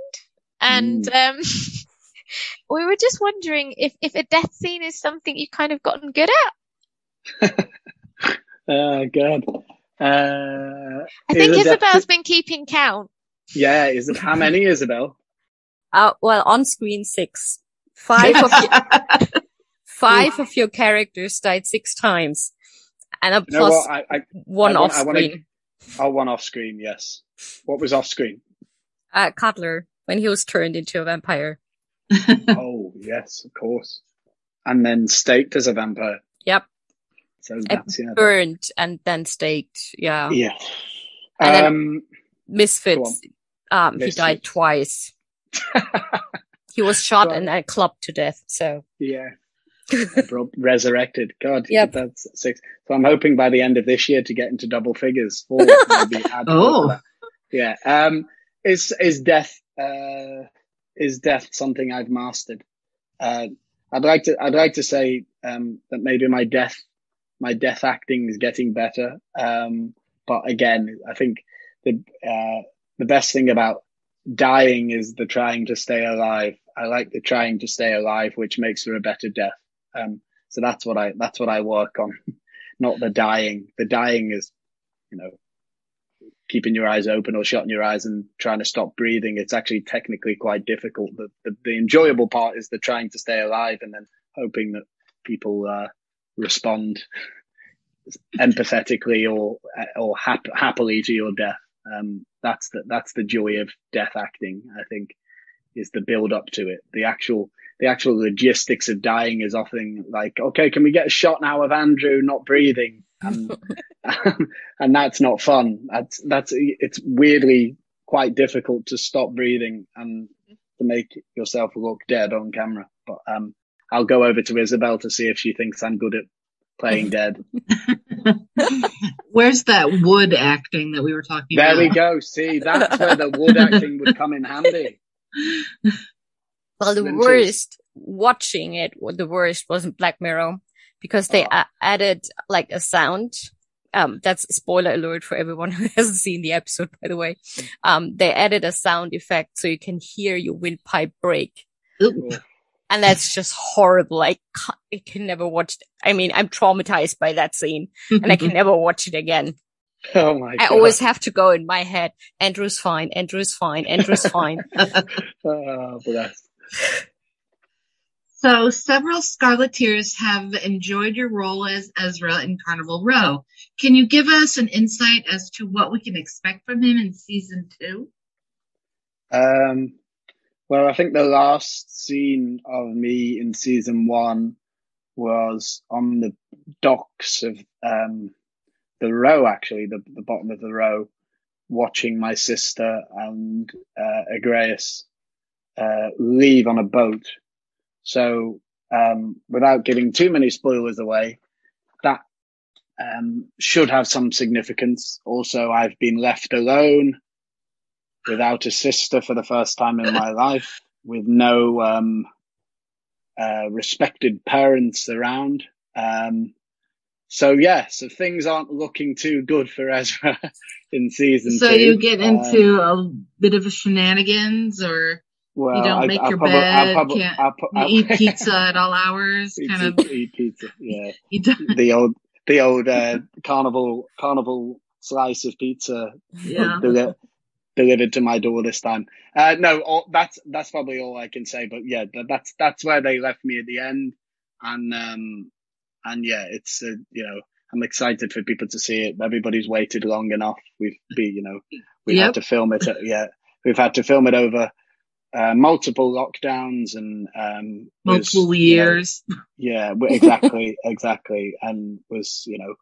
And, 0.61 1.09
um, 1.15 1.39
we 2.71 2.85
were 2.85 2.97
just 3.01 3.19
wondering 3.21 3.75
if, 3.77 3.95
if 4.03 4.15
a 4.15 4.23
death 4.25 4.53
scene 4.53 4.83
is 4.83 4.99
something 5.01 5.37
you've 5.37 5.51
kind 5.51 5.73
of 5.73 5.83
gotten 5.83 6.13
good 6.13 6.31
at. 7.41 7.59
Oh 8.69 9.05
God. 9.07 9.45
Uh, 9.99 11.05
I 11.29 11.33
think 11.35 11.51
is 11.57 11.67
it 11.67 11.67
Isabel's 11.67 12.07
been 12.07 12.23
keeping 12.23 12.67
count. 12.67 13.11
yeah. 13.53 13.87
Is 13.87 14.09
it 14.09 14.17
how 14.17 14.37
many, 14.37 14.65
Isabel? 14.65 15.17
Uh, 15.93 16.13
well, 16.23 16.45
on 16.47 16.65
screen 16.65 17.03
six, 17.05 17.59
five 17.95 18.37
of 18.37 18.53
your, 18.53 19.41
five 20.01 20.39
of 20.41 20.57
your 20.57 20.69
characters 20.69 21.39
died 21.41 21.67
six 21.67 21.95
times, 21.95 22.53
and 23.23 23.35
a 23.35 23.45
You 23.49 23.59
plus 23.59 23.71
what? 23.73 23.91
I, 23.91 24.05
I, 24.11 24.21
one 24.33 24.77
I 24.77 24.81
off 24.81 24.93
I 24.97 25.03
screen. 25.03 25.45
oh, 25.99 26.11
one 26.11 26.29
off 26.29 26.43
screen. 26.43 26.79
Yes. 26.81 27.23
What 27.65 27.81
was 27.81 27.93
off 27.93 28.07
screen? 28.07 28.41
Uh, 29.13 29.31
Cutler 29.31 29.87
when 30.07 30.19
he 30.19 30.29
was 30.29 30.45
turned 30.45 30.77
into 30.77 31.01
a 31.01 31.05
vampire. 31.05 31.59
oh, 32.49 32.93
yes, 32.97 33.45
of 33.45 33.53
course. 33.55 34.01
And 34.67 34.85
then 34.85 35.09
staked 35.09 35.57
as 35.57 35.67
a 35.67 35.73
vampire. 35.73 36.21
Yep, 36.45 36.65
So 37.41 37.61
that's 37.69 37.99
yeah. 37.99 38.13
burned 38.15 38.65
and 38.77 39.01
then 39.05 39.25
staked. 39.25 39.95
Yeah, 39.99 40.31
Yeah. 40.31 40.57
And 41.41 41.55
then- 41.55 41.65
Um, 41.67 42.03
Misfits. 42.49 43.21
Um, 43.71 44.01
he 44.01 44.11
died 44.11 44.43
twice. 44.43 45.13
He 46.75 46.83
was 46.83 47.03
shot 47.03 47.27
Right. 47.29 47.37
and 47.37 47.49
then 47.49 47.63
clubbed 47.65 48.03
to 48.05 48.13
death. 48.13 48.43
So 48.47 48.85
yeah. 48.99 49.31
Bro- 50.29 50.51
Resurrected. 50.57 51.33
God, 51.43 51.67
Yep. 51.69 51.93
that's 51.93 52.27
six. 52.35 52.61
So 52.89 52.95
I'm 52.95 53.05
hoping 53.05 53.37
by 53.37 53.51
the 53.51 53.61
end 53.63 53.77
of 53.79 53.87
this 53.87 54.09
year 54.09 54.23
to 54.23 54.35
get 54.35 54.49
into 54.51 54.67
double 54.67 54.95
figures. 54.95 55.45
Four, 55.49 55.61
maybe 55.65 56.25
add 56.33 56.45
Oh. 56.49 56.83
to 56.83 56.89
that. 56.89 57.01
Yeah. 57.53 57.75
Um, 57.85 58.27
is, 58.65 58.93
is 59.01 59.21
death, 59.23 59.61
uh, 59.81 60.45
is 60.97 61.19
death 61.21 61.49
something 61.53 61.93
I've 61.93 62.09
mastered? 62.09 62.63
Uh, 63.19 63.49
I'd 63.93 64.05
like 64.05 64.25
to, 64.25 64.37
I'd 64.41 64.55
like 64.55 64.75
to 64.75 64.83
say, 64.83 65.25
um, 65.43 65.79
that 65.91 66.01
maybe 66.01 66.29
my 66.29 66.45
death, 66.45 66.77
my 67.41 67.55
death 67.55 67.85
acting 67.85 68.29
is 68.29 68.37
getting 68.37 68.73
better. 68.73 69.19
Um, 69.39 69.95
but 70.27 70.49
again, 70.49 70.99
I 71.09 71.15
think 71.15 71.39
the, 71.85 72.03
uh, 72.27 72.63
the 72.99 73.07
best 73.07 73.33
thing 73.33 73.49
about 73.49 73.83
dying 74.33 74.91
is 74.91 75.15
the 75.15 75.25
trying 75.27 75.67
to 75.67 75.77
stay 75.77 76.05
alive. 76.05 76.57
I 76.77 76.85
like 76.87 77.11
the 77.11 77.21
trying 77.21 77.59
to 77.61 77.67
stay 77.67 77.95
alive, 77.95 78.35
which 78.37 78.59
makes 78.59 78.85
for 78.85 78.95
a 78.95 79.01
better 79.01 79.29
death. 79.29 79.55
Um, 79.95 80.21
so 80.49 80.61
that's 80.61 80.85
what 80.85 80.97
I, 80.97 81.13
that's 81.17 81.39
what 81.39 81.49
I 81.49 81.61
work 81.61 81.99
on, 81.99 82.19
not 82.81 82.99
the 83.01 83.11
dying. 83.11 83.69
The 83.79 83.87
dying 83.87 84.33
is, 84.33 84.53
you 85.11 85.19
know, 85.19 85.31
keeping 86.51 86.75
your 86.75 86.89
eyes 86.89 87.07
open 87.07 87.37
or 87.37 87.45
shutting 87.45 87.71
your 87.71 87.83
eyes 87.83 88.05
and 88.05 88.25
trying 88.39 88.59
to 88.59 88.65
stop 88.65 88.97
breathing. 88.97 89.37
It's 89.39 89.53
actually 89.53 89.83
technically 89.83 90.37
quite 90.37 90.67
difficult. 90.67 91.11
The, 91.17 91.29
the, 91.45 91.57
the 91.65 91.79
enjoyable 91.79 92.29
part 92.29 92.57
is 92.57 92.69
the 92.69 92.79
trying 92.79 93.11
to 93.11 93.19
stay 93.19 93.41
alive 93.41 93.79
and 93.83 93.95
then 93.95 94.07
hoping 94.35 94.73
that 94.73 94.83
people, 95.25 95.67
uh, 95.67 95.89
respond 96.37 97.03
empathetically 98.41 99.31
or, 99.31 99.59
or 99.97 100.17
hap- 100.19 100.55
happily 100.55 101.03
to 101.03 101.13
your 101.13 101.33
death. 101.33 101.59
Um, 101.87 102.27
that's 102.43 102.71
the, 102.71 102.83
that's 102.87 103.13
the 103.13 103.25
joy 103.25 103.61
of 103.61 103.71
death 103.93 104.13
acting, 104.17 104.63
I 104.79 104.83
think, 104.89 105.11
is 105.77 105.91
the 105.93 106.01
build 106.01 106.33
up 106.33 106.47
to 106.53 106.69
it. 106.69 106.81
The 106.93 107.05
actual, 107.05 107.51
the 107.81 107.87
actual 107.87 108.19
logistics 108.19 108.89
of 108.89 109.03
dying 109.03 109.41
is 109.41 109.55
often 109.55 110.05
like, 110.11 110.39
okay, 110.39 110.71
can 110.71 110.83
we 110.83 110.93
get 110.93 111.07
a 111.07 111.11
shot 111.11 111.41
now 111.41 111.63
of 111.63 111.73
Andrew 111.73 112.21
not 112.23 112.45
breathing? 112.45 113.05
And, 113.23 113.57
and 114.79 114.95
that's 114.95 115.21
not 115.21 115.41
fun. 115.41 115.89
That's, 115.91 116.21
that's, 116.23 116.53
it's 116.55 117.01
weirdly 117.03 117.77
quite 118.07 118.35
difficult 118.35 118.87
to 118.87 118.99
stop 118.99 119.31
breathing 119.33 119.87
and 119.97 120.29
to 120.79 120.85
make 120.85 121.23
yourself 121.35 121.73
look 121.75 122.01
dead 122.07 122.33
on 122.35 122.53
camera. 122.53 122.87
But, 123.07 123.19
um, 123.27 123.55
I'll 123.91 124.05
go 124.05 124.25
over 124.25 124.43
to 124.43 124.59
Isabel 124.59 124.99
to 124.99 125.11
see 125.11 125.29
if 125.29 125.39
she 125.39 125.53
thinks 125.53 125.83
I'm 125.83 125.99
good 125.99 126.15
at 126.15 126.25
playing 126.79 127.11
dead. 127.11 127.45
Where's 129.33 129.65
that 129.65 129.91
wood 130.03 130.35
acting 130.35 130.93
that 130.93 131.03
we 131.03 131.15
were 131.15 131.23
talking 131.23 131.57
There 131.57 131.67
about? 131.67 131.77
There 131.77 131.89
we 131.89 131.95
go. 131.95 132.21
See, 132.21 132.59
that's 132.59 132.99
where 132.99 133.17
the 133.17 133.31
wood 133.31 133.57
acting 133.57 133.99
would 134.01 134.17
come 134.17 134.35
in 134.35 134.45
handy. 134.45 135.01
Well, 136.81 136.95
the 136.95 137.05
worst 137.15 137.81
watching 137.95 138.75
it, 138.75 138.95
the 139.01 139.27
worst 139.27 139.67
was 139.69 139.87
Black 139.87 140.21
Mirror 140.21 140.57
because 141.01 141.29
they 141.29 141.47
Oh. 141.51 141.63
added 141.81 142.27
like 142.49 142.71
a 142.73 142.81
sound. 142.81 143.35
Um, 143.93 144.21
that's 144.23 144.47
a 144.49 144.53
spoiler 144.53 144.95
alert 144.95 145.25
for 145.25 145.37
everyone 145.37 145.71
who 145.73 145.89
hasn't 145.97 146.17
seen 146.17 146.43
the 146.43 146.53
episode, 146.53 146.91
by 147.03 147.09
the 147.09 147.17
way. 147.17 147.37
Um, 147.85 148.17
they 148.17 148.33
added 148.33 148.65
a 148.65 148.73
sound 148.73 149.13
effect 149.15 149.59
so 149.59 149.69
you 149.69 149.79
can 149.79 149.99
hear 150.01 150.37
your 150.37 150.55
windpipe 150.55 151.13
break. 151.21 151.53
Ooh. 152.03 152.31
And 152.89 153.03
that's 153.03 153.35
just 153.35 153.53
horrible. 153.57 154.23
I, 154.23 154.39
I 154.93 155.03
can 155.05 155.27
never 155.27 155.47
watch. 155.47 155.77
it. 155.81 155.87
I 156.09 156.13
mean, 156.13 156.31
I'm 156.35 156.49
traumatized 156.49 157.19
by 157.19 157.35
that 157.35 157.55
scene 157.55 157.89
and 158.11 158.31
I 158.33 158.37
can 158.37 158.49
never 158.55 158.75
watch 158.77 159.07
it 159.07 159.15
again. 159.15 159.55
Oh 160.15 160.39
my 160.39 160.53
I 160.59 160.69
god. 160.69 160.71
always 160.73 160.99
have 161.01 161.21
to 161.21 161.31
go 161.31 161.51
in 161.51 161.67
my 161.67 161.83
head. 161.83 162.13
Andrew's 162.41 162.79
fine. 162.79 163.11
Andrew's 163.13 163.55
fine. 163.55 163.85
Andrew's 163.87 164.27
fine. 164.27 164.59
Oh, 165.45 166.01
bless. 166.05 166.35
So 168.43 168.71
several 168.71 169.19
Scarleteers 169.19 170.19
have 170.19 170.55
enjoyed 170.55 171.15
your 171.15 171.29
role 171.29 171.67
as 171.67 171.93
Ezra 171.99 172.43
in 172.43 172.57
Carnival 172.65 173.05
Row. 173.05 173.45
Can 173.79 173.95
you 173.95 174.09
give 174.09 174.29
us 174.29 174.57
an 174.57 174.69
insight 174.69 175.27
as 175.31 175.51
to 175.57 175.67
what 175.67 175.93
we 175.93 176.01
can 176.01 176.17
expect 176.17 176.65
from 176.65 176.83
him 176.83 176.97
in 176.97 177.13
season 177.13 177.69
two? 177.79 178.09
Um, 179.31 179.99
well, 180.71 180.89
I 180.89 180.95
think 180.95 181.13
the 181.13 181.25
last 181.25 181.95
scene 182.05 182.61
of 182.65 182.87
me 182.89 183.39
in 183.39 183.53
season 183.53 184.07
one 184.07 184.57
was 185.17 185.83
on 185.91 186.21
the 186.21 186.35
docks 186.81 187.43
of 187.43 187.59
um, 187.83 188.31
the 189.01 189.13
row, 189.13 189.47
actually, 189.47 189.85
the, 189.85 190.03
the 190.15 190.23
bottom 190.23 190.51
of 190.51 190.61
the 190.61 190.73
row, 190.73 191.09
watching 191.69 192.19
my 192.19 192.35
sister 192.35 193.03
and 193.15 193.71
uh, 193.99 194.23
Agreus 194.35 195.05
uh, 195.79 196.11
leave 196.19 196.67
on 196.67 196.79
a 196.79 196.85
boat. 196.85 197.23
So, 198.03 198.61
um, 198.93 199.37
without 199.49 199.85
giving 199.85 200.13
too 200.13 200.31
many 200.31 200.51
spoilers 200.51 200.99
away, 200.99 201.39
that 202.03 202.21
um, 203.01 203.47
should 203.59 203.91
have 203.91 204.07
some 204.09 204.33
significance. 204.33 205.21
Also, 205.25 205.71
I've 205.71 205.99
been 205.99 206.17
left 206.17 206.53
alone 206.53 207.21
without 208.29 208.67
a 208.67 208.71
sister 208.71 209.23
for 209.23 209.35
the 209.35 209.45
first 209.45 209.79
time 209.79 210.01
in 210.01 210.13
my 210.13 210.31
life, 210.33 210.81
with 211.05 211.27
no 211.27 211.81
um, 211.81 212.27
uh, 213.41 213.71
respected 213.71 214.45
parents 214.45 215.09
around. 215.09 215.65
Um, 215.97 216.55
so 217.29 217.53
yeah, 217.53 217.87
so 217.89 218.09
things 218.09 218.47
aren't 218.47 218.73
looking 218.73 219.15
too 219.17 219.43
good 219.43 219.71
for 219.71 219.89
Ezra 219.91 220.39
in 220.93 221.11
season 221.11 221.59
So 221.59 221.69
two. 221.71 221.79
you 221.79 221.99
get 221.99 222.21
Um, 222.21 222.37
into 222.37 222.81
a 222.81 223.13
bit 223.39 223.55
of 223.55 223.67
a 223.67 223.71
shenanigans 223.71 224.83
or 224.83 225.23
well, 225.55 225.77
you 225.77 225.83
don't 225.85 226.03
I- 226.03 226.07
make 226.07 226.21
I'll 226.21 226.29
your 226.31 226.39
prob- 226.39 226.51
bed, 226.51 226.95
prob- 226.95 227.11
can't 227.75 227.91
eat 227.91 228.09
pizza 228.19 228.55
at 228.55 228.77
all 228.77 228.93
hours, 228.93 229.59
eat, 229.59 229.69
kind 229.71 229.99
of 229.99 230.07
eat, 230.11 230.33
pizza. 230.33 230.69
Yeah, 230.79 231.13
the 231.77 231.93
old 231.93 232.15
the 232.47 232.61
old 232.61 232.89
uh, 232.89 233.19
carnival 233.45 234.07
carnival 234.19 234.81
slice 235.01 235.45
of 235.45 235.57
pizza 235.59 236.13
yeah. 236.45 236.79
deli- 236.83 237.15
delivered 237.77 238.13
to 238.15 238.21
my 238.21 238.39
door 238.39 238.63
this 238.63 238.81
time. 238.81 239.07
Uh, 239.37 239.57
no, 239.59 239.81
all, 239.81 240.07
that's 240.11 240.39
that's 240.47 240.71
probably 240.71 241.01
all 241.01 241.17
I 241.17 241.29
can 241.29 241.47
say. 241.47 241.67
But 241.67 241.81
yeah, 241.85 242.05
that, 242.13 242.27
that's 242.29 242.55
that's 242.59 242.85
where 242.85 243.01
they 243.03 243.19
left 243.19 243.45
me 243.45 243.59
at 243.59 243.67
the 243.67 243.79
end, 243.81 244.15
and 244.63 244.93
um, 244.95 245.51
and 246.05 246.25
yeah, 246.25 246.47
it's 246.51 246.83
uh, 246.83 246.95
you 247.11 247.23
know 247.25 247.41
I'm 247.73 247.83
excited 247.83 248.33
for 248.33 248.43
people 248.43 248.69
to 248.69 248.79
see 248.79 249.03
it. 249.09 249.17
Everybody's 249.23 249.69
waited 249.69 250.05
long 250.05 250.33
enough. 250.33 250.59
We've 250.81 250.97
been, 251.15 251.37
you 251.37 251.43
know, 251.43 251.61
we've 252.07 252.17
Yep. 252.17 252.25
had 252.27 252.35
to 252.35 252.43
film 252.43 252.73
it. 252.73 252.85
Yeah, 253.03 253.27
we've 253.65 253.79
had 253.79 253.95
to 253.95 254.03
film 254.03 254.27
it 254.27 254.35
over 254.35 254.71
uh, 255.37 255.55
multiple 255.55 256.13
lockdowns 256.13 256.95
and 256.95 257.29
um, 257.39 257.91
was, 258.05 258.35
Multiple 258.35 258.55
you 258.55 258.77
know, 258.77 258.83
years. 258.83 259.23
yeah, 259.57 259.95
exactly, 260.03 260.77
exactly, 260.85 261.55
and 261.61 262.01
was 262.09 262.45
you 262.47 262.59
know 262.59 262.75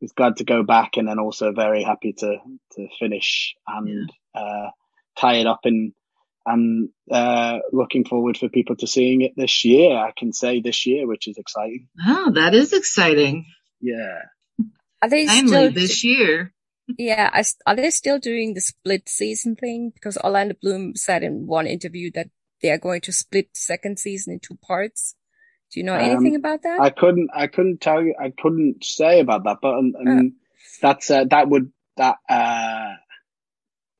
was 0.00 0.12
glad 0.12 0.36
to 0.36 0.44
go 0.44 0.62
back, 0.62 0.96
and 0.96 1.08
then 1.08 1.18
also 1.18 1.52
very 1.52 1.82
happy 1.82 2.12
to 2.14 2.36
to 2.72 2.88
finish 2.98 3.54
and 3.66 4.10
uh, 4.34 4.68
tie 5.18 5.36
it 5.36 5.46
up 5.46 5.60
and 5.64 5.92
and 6.44 6.88
uh, 7.10 7.58
looking 7.72 8.04
forward 8.04 8.36
for 8.36 8.48
people 8.48 8.76
to 8.76 8.86
seeing 8.86 9.20
it 9.22 9.32
this 9.36 9.64
year. 9.64 9.96
I 9.96 10.12
can 10.16 10.32
say 10.32 10.60
this 10.60 10.86
year, 10.86 11.06
which 11.06 11.28
is 11.28 11.38
exciting. 11.38 11.88
Oh, 12.04 12.32
that 12.34 12.54
is 12.54 12.72
exciting. 12.72 13.46
Yeah, 13.80 14.22
Are 15.02 15.08
they 15.08 15.26
Finally, 15.26 15.46
still 15.48 15.72
this 15.72 16.04
year. 16.04 16.52
Yeah, 16.98 17.30
I, 17.32 17.44
are 17.66 17.76
they 17.76 17.90
still 17.90 18.18
doing 18.18 18.54
the 18.54 18.60
split 18.60 19.08
season 19.08 19.56
thing? 19.56 19.90
Because 19.94 20.16
Orlando 20.18 20.54
Bloom 20.60 20.94
said 20.96 21.22
in 21.22 21.46
one 21.46 21.66
interview 21.66 22.10
that 22.14 22.28
they 22.60 22.70
are 22.70 22.78
going 22.78 23.00
to 23.02 23.12
split 23.12 23.46
the 23.54 23.58
second 23.60 23.98
season 23.98 24.34
in 24.34 24.40
two 24.40 24.56
parts. 24.56 25.14
Do 25.72 25.80
you 25.80 25.84
know 25.86 25.94
Um, 25.94 26.00
anything 26.00 26.36
about 26.36 26.62
that? 26.62 26.80
I 26.80 26.90
couldn't 26.90 27.30
I 27.34 27.46
couldn't 27.46 27.80
tell 27.80 28.02
you 28.02 28.14
I 28.20 28.30
couldn't 28.30 28.84
say 28.84 29.20
about 29.20 29.44
that, 29.44 29.58
but 29.62 29.74
um, 29.74 29.92
um, 30.06 30.32
that's 30.80 31.10
uh, 31.10 31.24
that 31.30 31.48
would 31.48 31.72
that 31.96 32.16
uh, 32.28 32.92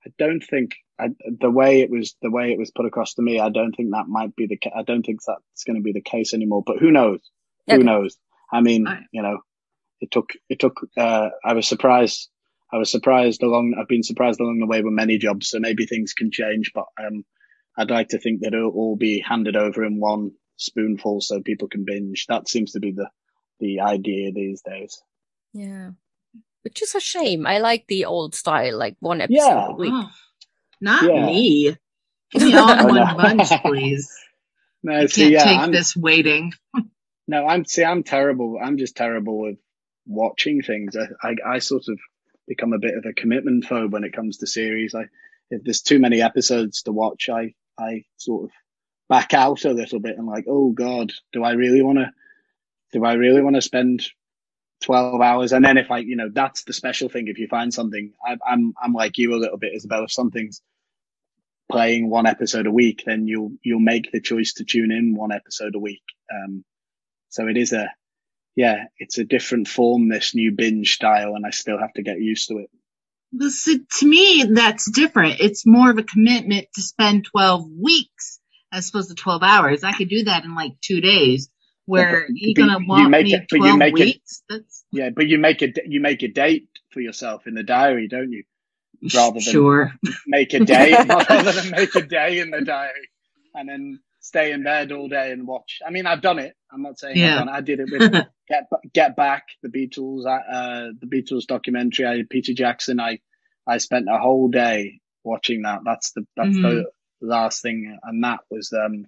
I 0.04 0.10
don't 0.18 0.40
think 0.42 0.76
I, 0.98 1.08
the 1.40 1.50
way 1.50 1.80
it 1.80 1.90
was 1.90 2.14
the 2.22 2.30
way 2.30 2.52
it 2.52 2.58
was 2.58 2.70
put 2.70 2.86
across 2.86 3.14
to 3.14 3.22
me. 3.22 3.40
I 3.40 3.48
don't 3.48 3.72
think 3.74 3.90
that 3.92 4.06
might 4.06 4.36
be 4.36 4.46
the 4.46 4.56
ca- 4.58 4.76
I 4.76 4.82
don't 4.82 5.02
think 5.04 5.20
that's 5.26 5.64
going 5.64 5.76
to 5.76 5.82
be 5.82 5.92
the 5.92 6.02
case 6.02 6.34
anymore. 6.34 6.62
But 6.64 6.78
who 6.78 6.90
knows? 6.90 7.20
Who 7.68 7.78
knows? 7.82 8.16
I 8.52 8.60
mean, 8.60 8.84
Right. 8.84 9.04
you 9.12 9.22
know, 9.22 9.38
it 10.00 10.10
took 10.10 10.30
it 10.48 10.58
took. 10.60 10.80
Uh, 10.96 11.30
I 11.44 11.54
was 11.54 11.66
surprised. 11.66 12.28
I 12.72 12.78
was 12.78 12.90
surprised 12.90 13.42
along. 13.42 13.74
I've 13.78 13.88
been 13.88 14.02
surprised 14.02 14.40
along 14.40 14.58
the 14.60 14.66
way 14.66 14.82
with 14.82 14.92
many 14.92 15.18
jobs, 15.18 15.50
so 15.50 15.58
maybe 15.60 15.86
things 15.86 16.14
can 16.14 16.30
change. 16.30 16.72
But 16.74 16.86
um, 16.98 17.24
I'd 17.76 17.90
like 17.90 18.08
to 18.08 18.18
think 18.18 18.40
that 18.42 18.54
it'll 18.54 18.70
all 18.70 18.96
be 18.96 19.20
handed 19.26 19.56
over 19.56 19.84
in 19.84 20.00
one 20.00 20.32
spoonful, 20.56 21.20
so 21.20 21.42
people 21.42 21.68
can 21.68 21.84
binge. 21.84 22.26
That 22.28 22.48
seems 22.48 22.72
to 22.72 22.80
be 22.80 22.92
the 22.92 23.08
the 23.60 23.80
idea 23.80 24.32
these 24.32 24.62
days. 24.62 25.00
Yeah. 25.52 25.90
Which 26.62 26.80
is 26.82 26.94
a 26.94 27.00
shame. 27.00 27.46
I 27.46 27.58
like 27.58 27.86
the 27.88 28.04
old 28.06 28.34
style, 28.34 28.78
like 28.78 28.96
one 29.00 29.20
episode 29.20 29.36
Yeah. 29.36 29.66
a 29.68 29.74
week. 29.74 29.90
Oh, 29.92 30.10
not 30.80 31.02
Yeah. 31.04 31.26
me. 31.26 31.76
Give 32.32 32.42
me 32.44 32.54
all 32.56 32.72
in 32.72 32.84
one 32.86 32.94
no. 32.94 33.14
bunch, 33.16 33.48
please. 33.64 34.10
No, 34.82 34.94
I 34.96 35.06
see, 35.06 35.22
can't 35.22 35.32
yeah, 35.32 35.44
take 35.44 35.58
I'm, 35.58 35.72
this 35.72 35.94
waiting. 35.96 36.52
no, 37.28 37.46
I'm 37.46 37.64
see, 37.66 37.84
I'm 37.84 38.02
terrible. 38.02 38.58
I'm 38.62 38.78
just 38.78 38.96
terrible 38.96 39.38
with 39.38 39.58
watching 40.06 40.62
things. 40.62 40.96
I, 40.96 41.28
I, 41.28 41.34
I 41.56 41.58
sort 41.58 41.82
of 41.88 41.98
become 42.46 42.72
a 42.72 42.78
bit 42.78 42.96
of 42.96 43.04
a 43.04 43.12
commitment 43.12 43.64
phobe 43.64 43.90
when 43.90 44.04
it 44.04 44.12
comes 44.12 44.38
to 44.38 44.46
series. 44.46 44.94
I, 44.94 45.04
if 45.50 45.62
there's 45.64 45.82
too 45.82 45.98
many 45.98 46.22
episodes 46.22 46.82
to 46.82 46.92
watch, 46.92 47.28
I, 47.28 47.54
I 47.78 48.04
sort 48.16 48.44
of 48.44 48.50
back 49.08 49.34
out 49.34 49.64
a 49.64 49.72
little 49.72 50.00
bit 50.00 50.16
and 50.16 50.26
like, 50.26 50.46
oh 50.48 50.72
God, 50.72 51.12
do 51.32 51.44
I 51.44 51.52
really 51.52 51.82
want 51.82 51.98
to, 51.98 52.10
do 52.92 53.04
I 53.04 53.14
really 53.14 53.42
want 53.42 53.56
to 53.56 53.62
spend 53.62 54.06
12 54.82 55.20
hours? 55.20 55.52
And 55.52 55.64
then 55.64 55.78
if 55.78 55.90
I, 55.90 55.98
you 55.98 56.16
know, 56.16 56.30
that's 56.32 56.64
the 56.64 56.72
special 56.72 57.08
thing. 57.08 57.28
If 57.28 57.38
you 57.38 57.46
find 57.48 57.72
something, 57.72 58.12
I, 58.26 58.36
I'm, 58.46 58.74
I'm 58.82 58.92
like 58.92 59.18
you 59.18 59.34
a 59.34 59.40
little 59.40 59.58
bit, 59.58 59.74
Isabel. 59.74 60.04
If 60.04 60.12
something's 60.12 60.62
playing 61.70 62.08
one 62.08 62.26
episode 62.26 62.66
a 62.66 62.72
week, 62.72 63.02
then 63.06 63.26
you'll, 63.26 63.52
you'll 63.62 63.80
make 63.80 64.10
the 64.12 64.20
choice 64.20 64.54
to 64.54 64.64
tune 64.64 64.92
in 64.92 65.14
one 65.14 65.32
episode 65.32 65.74
a 65.74 65.78
week. 65.80 66.02
Um, 66.32 66.64
so 67.28 67.46
it 67.48 67.56
is 67.56 67.72
a, 67.72 67.90
yeah, 68.56 68.84
it's 68.98 69.18
a 69.18 69.24
different 69.24 69.68
form, 69.68 70.08
this 70.08 70.34
new 70.34 70.52
binge 70.52 70.94
style, 70.94 71.34
and 71.34 71.44
I 71.46 71.50
still 71.50 71.78
have 71.78 71.92
to 71.94 72.02
get 72.02 72.18
used 72.20 72.48
to 72.48 72.58
it. 72.58 72.70
Well, 73.32 73.50
see, 73.50 73.80
to 74.00 74.06
me, 74.06 74.44
that's 74.52 74.90
different. 74.90 75.40
It's 75.40 75.66
more 75.66 75.90
of 75.90 75.98
a 75.98 76.02
commitment 76.02 76.66
to 76.74 76.82
spend 76.82 77.24
12 77.24 77.64
weeks 77.82 78.38
as 78.72 78.88
opposed 78.90 79.08
to 79.08 79.14
12 79.14 79.42
hours. 79.42 79.84
I 79.84 79.92
could 79.92 80.08
do 80.08 80.24
that 80.24 80.44
in 80.44 80.54
like 80.54 80.72
two 80.82 81.00
days. 81.00 81.48
Where 81.84 82.26
but 82.28 82.36
you're 82.36 82.54
gonna 82.54 82.78
you 82.80 82.86
want 82.86 83.10
make 83.10 83.24
me 83.24 83.34
it- 83.34 83.46
but 83.50 83.56
you 83.56 83.62
12 83.62 83.78
make 83.78 83.98
it- 83.98 84.04
weeks? 84.04 84.42
That's 84.48 84.84
Yeah, 84.92 85.10
but 85.10 85.26
you 85.26 85.38
make 85.38 85.62
a, 85.62 85.72
you 85.84 86.00
make 86.00 86.22
a 86.22 86.28
date 86.28 86.68
for 86.90 87.00
yourself 87.00 87.46
in 87.46 87.54
the 87.54 87.64
diary, 87.64 88.06
don't 88.08 88.30
you? 88.30 88.44
rather 89.14 89.34
than- 89.40 89.52
sure. 89.52 89.92
Make 90.26 90.54
a 90.54 90.60
day 90.64 90.92
rather 91.08 91.50
than 91.52 91.70
make 91.72 91.94
a 91.96 92.02
day 92.02 92.38
in 92.38 92.50
the 92.50 92.60
diary 92.60 93.08
and 93.54 93.68
then 93.68 93.98
stay 94.22 94.52
in 94.52 94.62
bed 94.64 94.90
all 94.92 95.08
day 95.08 95.32
and 95.32 95.46
watch. 95.46 95.80
I 95.86 95.90
mean, 95.90 96.06
I've 96.06 96.22
done 96.22 96.38
it. 96.38 96.56
I'm 96.72 96.82
not 96.82 96.98
saying 96.98 97.18
Yeah. 97.18 97.34
I've 97.34 97.38
done 97.40 97.48
it. 97.48 97.52
I 97.52 97.60
did 97.60 97.80
it 97.80 97.88
with 97.90 98.00
Get 98.48 98.68
Get 98.94 99.16
Back, 99.16 99.44
the 99.62 99.68
Beatles, 99.68 100.24
uh, 100.26 100.92
the 100.98 101.06
Beatles 101.06 101.46
documentary. 101.46 102.06
I 102.06 102.22
Peter 102.28 102.54
Jackson. 102.54 102.98
I 103.00 103.20
I 103.66 103.78
spent 103.78 104.08
a 104.10 104.18
whole 104.18 104.48
day 104.48 105.00
watching 105.24 105.62
that. 105.62 105.80
That's 105.84 106.12
the 106.12 106.26
that's 106.36 106.56
the 106.56 106.86
last 107.20 107.62
thing, 107.62 107.98
and 108.02 108.24
that 108.24 108.40
was 108.50 108.72
um 108.72 109.06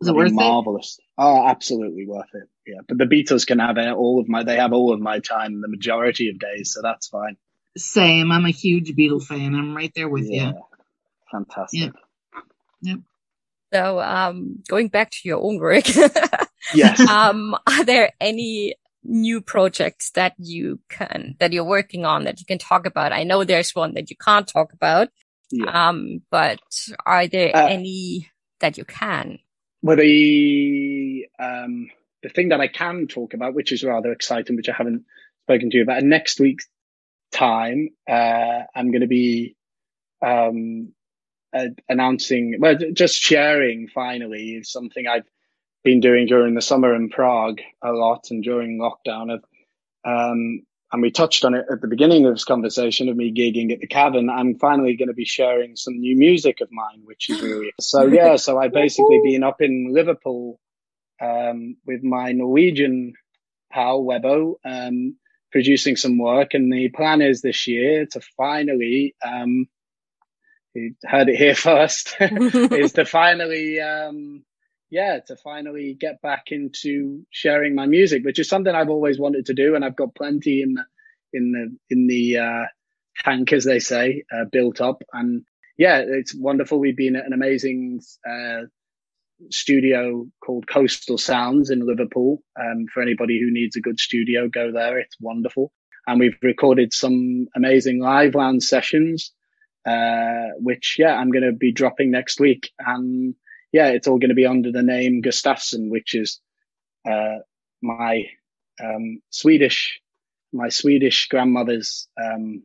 Was 0.00 0.08
it 0.08 0.14
worth 0.14 0.30
it? 0.30 0.34
marvelous. 0.34 0.98
Oh, 1.18 1.46
absolutely 1.46 2.06
worth 2.06 2.34
it. 2.34 2.48
Yeah, 2.66 2.80
but 2.88 2.98
the 2.98 3.04
Beatles 3.04 3.46
can 3.46 3.58
have 3.60 3.78
all 3.78 4.20
of 4.20 4.28
my. 4.28 4.42
They 4.42 4.56
have 4.56 4.72
all 4.72 4.92
of 4.92 5.00
my 5.00 5.20
time, 5.20 5.60
the 5.60 5.68
majority 5.68 6.28
of 6.30 6.38
days, 6.38 6.72
so 6.72 6.80
that's 6.82 7.08
fine. 7.08 7.36
Same. 7.76 8.32
I'm 8.32 8.44
a 8.46 8.50
huge 8.50 8.92
Beatle 8.96 9.22
fan. 9.22 9.54
I'm 9.54 9.76
right 9.76 9.92
there 9.94 10.08
with 10.08 10.24
yeah, 10.30 10.48
you. 10.52 10.62
fantastic. 11.30 11.92
So, 13.72 14.00
um, 14.00 14.62
going 14.68 14.88
back 14.88 15.10
to 15.10 15.18
your 15.24 15.42
own 15.42 15.58
work, 15.58 15.84
Yes. 16.74 17.00
um, 17.00 17.54
are 17.66 17.84
there 17.84 18.12
any 18.20 18.74
new 19.04 19.40
projects 19.40 20.10
that 20.12 20.34
you 20.38 20.80
can, 20.88 21.36
that 21.40 21.52
you're 21.52 21.64
working 21.64 22.04
on 22.04 22.24
that 22.24 22.40
you 22.40 22.46
can 22.46 22.58
talk 22.58 22.86
about? 22.86 23.12
I 23.12 23.24
know 23.24 23.44
there's 23.44 23.74
one 23.74 23.94
that 23.94 24.10
you 24.10 24.16
can't 24.16 24.46
talk 24.46 24.72
about. 24.72 25.08
Yeah. 25.50 25.88
Um, 25.88 26.22
but 26.30 26.58
are 27.04 27.26
there 27.28 27.54
Uh, 27.56 27.66
any 27.68 28.28
that 28.60 28.78
you 28.78 28.84
can? 28.84 29.38
Well, 29.82 29.96
the 29.96 31.26
um, 31.38 31.90
the 32.22 32.28
thing 32.30 32.48
that 32.48 32.60
I 32.60 32.66
can 32.68 33.06
talk 33.06 33.34
about, 33.34 33.54
which 33.54 33.70
is 33.70 33.84
rather 33.84 34.10
exciting, 34.10 34.56
which 34.56 34.68
I 34.68 34.72
haven't 34.72 35.04
spoken 35.44 35.70
to 35.70 35.76
you 35.76 35.82
about, 35.84 36.02
next 36.02 36.40
week's 36.40 36.66
time, 37.32 37.90
uh, 38.08 38.62
I'm 38.74 38.90
going 38.90 39.02
to 39.02 39.06
be 39.06 39.54
um, 40.24 40.92
uh, 41.56 41.68
announcing, 41.88 42.56
well, 42.58 42.76
just 42.92 43.20
sharing 43.20 43.88
finally 43.88 44.50
is 44.50 44.70
something 44.70 45.06
I've 45.06 45.28
been 45.84 46.00
doing 46.00 46.26
during 46.26 46.54
the 46.54 46.62
summer 46.62 46.94
in 46.94 47.08
Prague 47.08 47.60
a 47.82 47.92
lot 47.92 48.26
and 48.30 48.42
during 48.42 48.78
lockdown. 48.78 49.32
Of, 49.32 49.44
um, 50.04 50.62
and 50.92 51.02
we 51.02 51.10
touched 51.10 51.44
on 51.44 51.54
it 51.54 51.66
at 51.70 51.80
the 51.80 51.88
beginning 51.88 52.26
of 52.26 52.34
this 52.34 52.44
conversation 52.44 53.08
of 53.08 53.16
me 53.16 53.32
gigging 53.32 53.72
at 53.72 53.80
the 53.80 53.86
Cavern. 53.86 54.30
I'm 54.30 54.58
finally 54.58 54.96
going 54.96 55.08
to 55.08 55.14
be 55.14 55.24
sharing 55.24 55.76
some 55.76 55.98
new 55.98 56.16
music 56.16 56.60
of 56.60 56.68
mine, 56.70 57.02
which 57.04 57.28
is 57.30 57.40
really 57.40 57.72
so. 57.80 58.06
Yeah, 58.06 58.36
so 58.36 58.58
I've 58.58 58.72
basically 58.72 59.20
been 59.24 59.42
up 59.42 59.60
in 59.60 59.92
Liverpool 59.92 60.60
um, 61.20 61.76
with 61.86 62.02
my 62.02 62.32
Norwegian 62.32 63.14
pal 63.72 64.02
Webbo, 64.02 64.54
um, 64.64 65.16
producing 65.50 65.96
some 65.96 66.18
work, 66.18 66.54
and 66.54 66.72
the 66.72 66.88
plan 66.90 67.20
is 67.20 67.42
this 67.42 67.66
year 67.66 68.06
to 68.12 68.20
finally. 68.36 69.14
Um, 69.24 69.66
you 70.76 70.94
heard 71.04 71.28
it 71.28 71.36
here 71.36 71.54
first. 71.68 72.16
is 72.20 72.92
to 72.92 73.04
finally, 73.04 73.80
um, 73.80 74.44
yeah, 74.90 75.18
to 75.26 75.36
finally 75.36 75.96
get 75.98 76.20
back 76.22 76.44
into 76.48 77.24
sharing 77.30 77.74
my 77.74 77.86
music, 77.86 78.24
which 78.24 78.38
is 78.38 78.48
something 78.48 78.74
I've 78.74 78.90
always 78.90 79.18
wanted 79.18 79.46
to 79.46 79.54
do, 79.54 79.74
and 79.74 79.84
I've 79.84 79.96
got 79.96 80.14
plenty 80.14 80.62
in 80.62 80.74
the 80.74 80.84
in 81.32 81.52
the 81.52 81.94
in 81.94 82.06
the 82.06 82.38
uh, 82.38 82.64
tank, 83.24 83.52
as 83.52 83.64
they 83.64 83.78
say, 83.78 84.24
uh, 84.32 84.44
built 84.50 84.80
up. 84.80 85.02
And 85.12 85.44
yeah, 85.78 86.02
it's 86.06 86.34
wonderful. 86.34 86.78
We've 86.78 86.96
been 86.96 87.16
at 87.16 87.26
an 87.26 87.32
amazing 87.32 88.00
uh, 88.28 88.62
studio 89.50 90.26
called 90.44 90.66
Coastal 90.66 91.18
Sounds 91.18 91.70
in 91.70 91.86
Liverpool. 91.86 92.42
Um, 92.58 92.86
for 92.92 93.02
anybody 93.02 93.40
who 93.40 93.52
needs 93.52 93.76
a 93.76 93.80
good 93.80 94.00
studio, 94.00 94.48
go 94.48 94.72
there. 94.72 94.98
It's 94.98 95.16
wonderful. 95.20 95.72
And 96.06 96.20
we've 96.20 96.38
recorded 96.42 96.92
some 96.92 97.48
amazing 97.54 98.00
live 98.00 98.34
lounge 98.34 98.62
sessions, 98.62 99.32
uh, 99.86 100.48
which, 100.58 100.96
yeah, 100.98 101.14
I'm 101.14 101.30
going 101.30 101.44
to 101.44 101.52
be 101.52 101.72
dropping 101.72 102.10
next 102.10 102.40
week. 102.40 102.70
And 102.78 103.34
yeah, 103.72 103.88
it's 103.88 104.08
all 104.08 104.18
going 104.18 104.30
to 104.30 104.34
be 104.34 104.46
under 104.46 104.72
the 104.72 104.82
name 104.82 105.22
Gustafsson, 105.22 105.90
which 105.90 106.14
is, 106.14 106.40
uh, 107.08 107.38
my, 107.80 108.24
um, 108.82 109.20
Swedish, 109.30 110.00
my 110.52 110.70
Swedish 110.70 111.28
grandmother's, 111.28 112.08
um, 112.20 112.64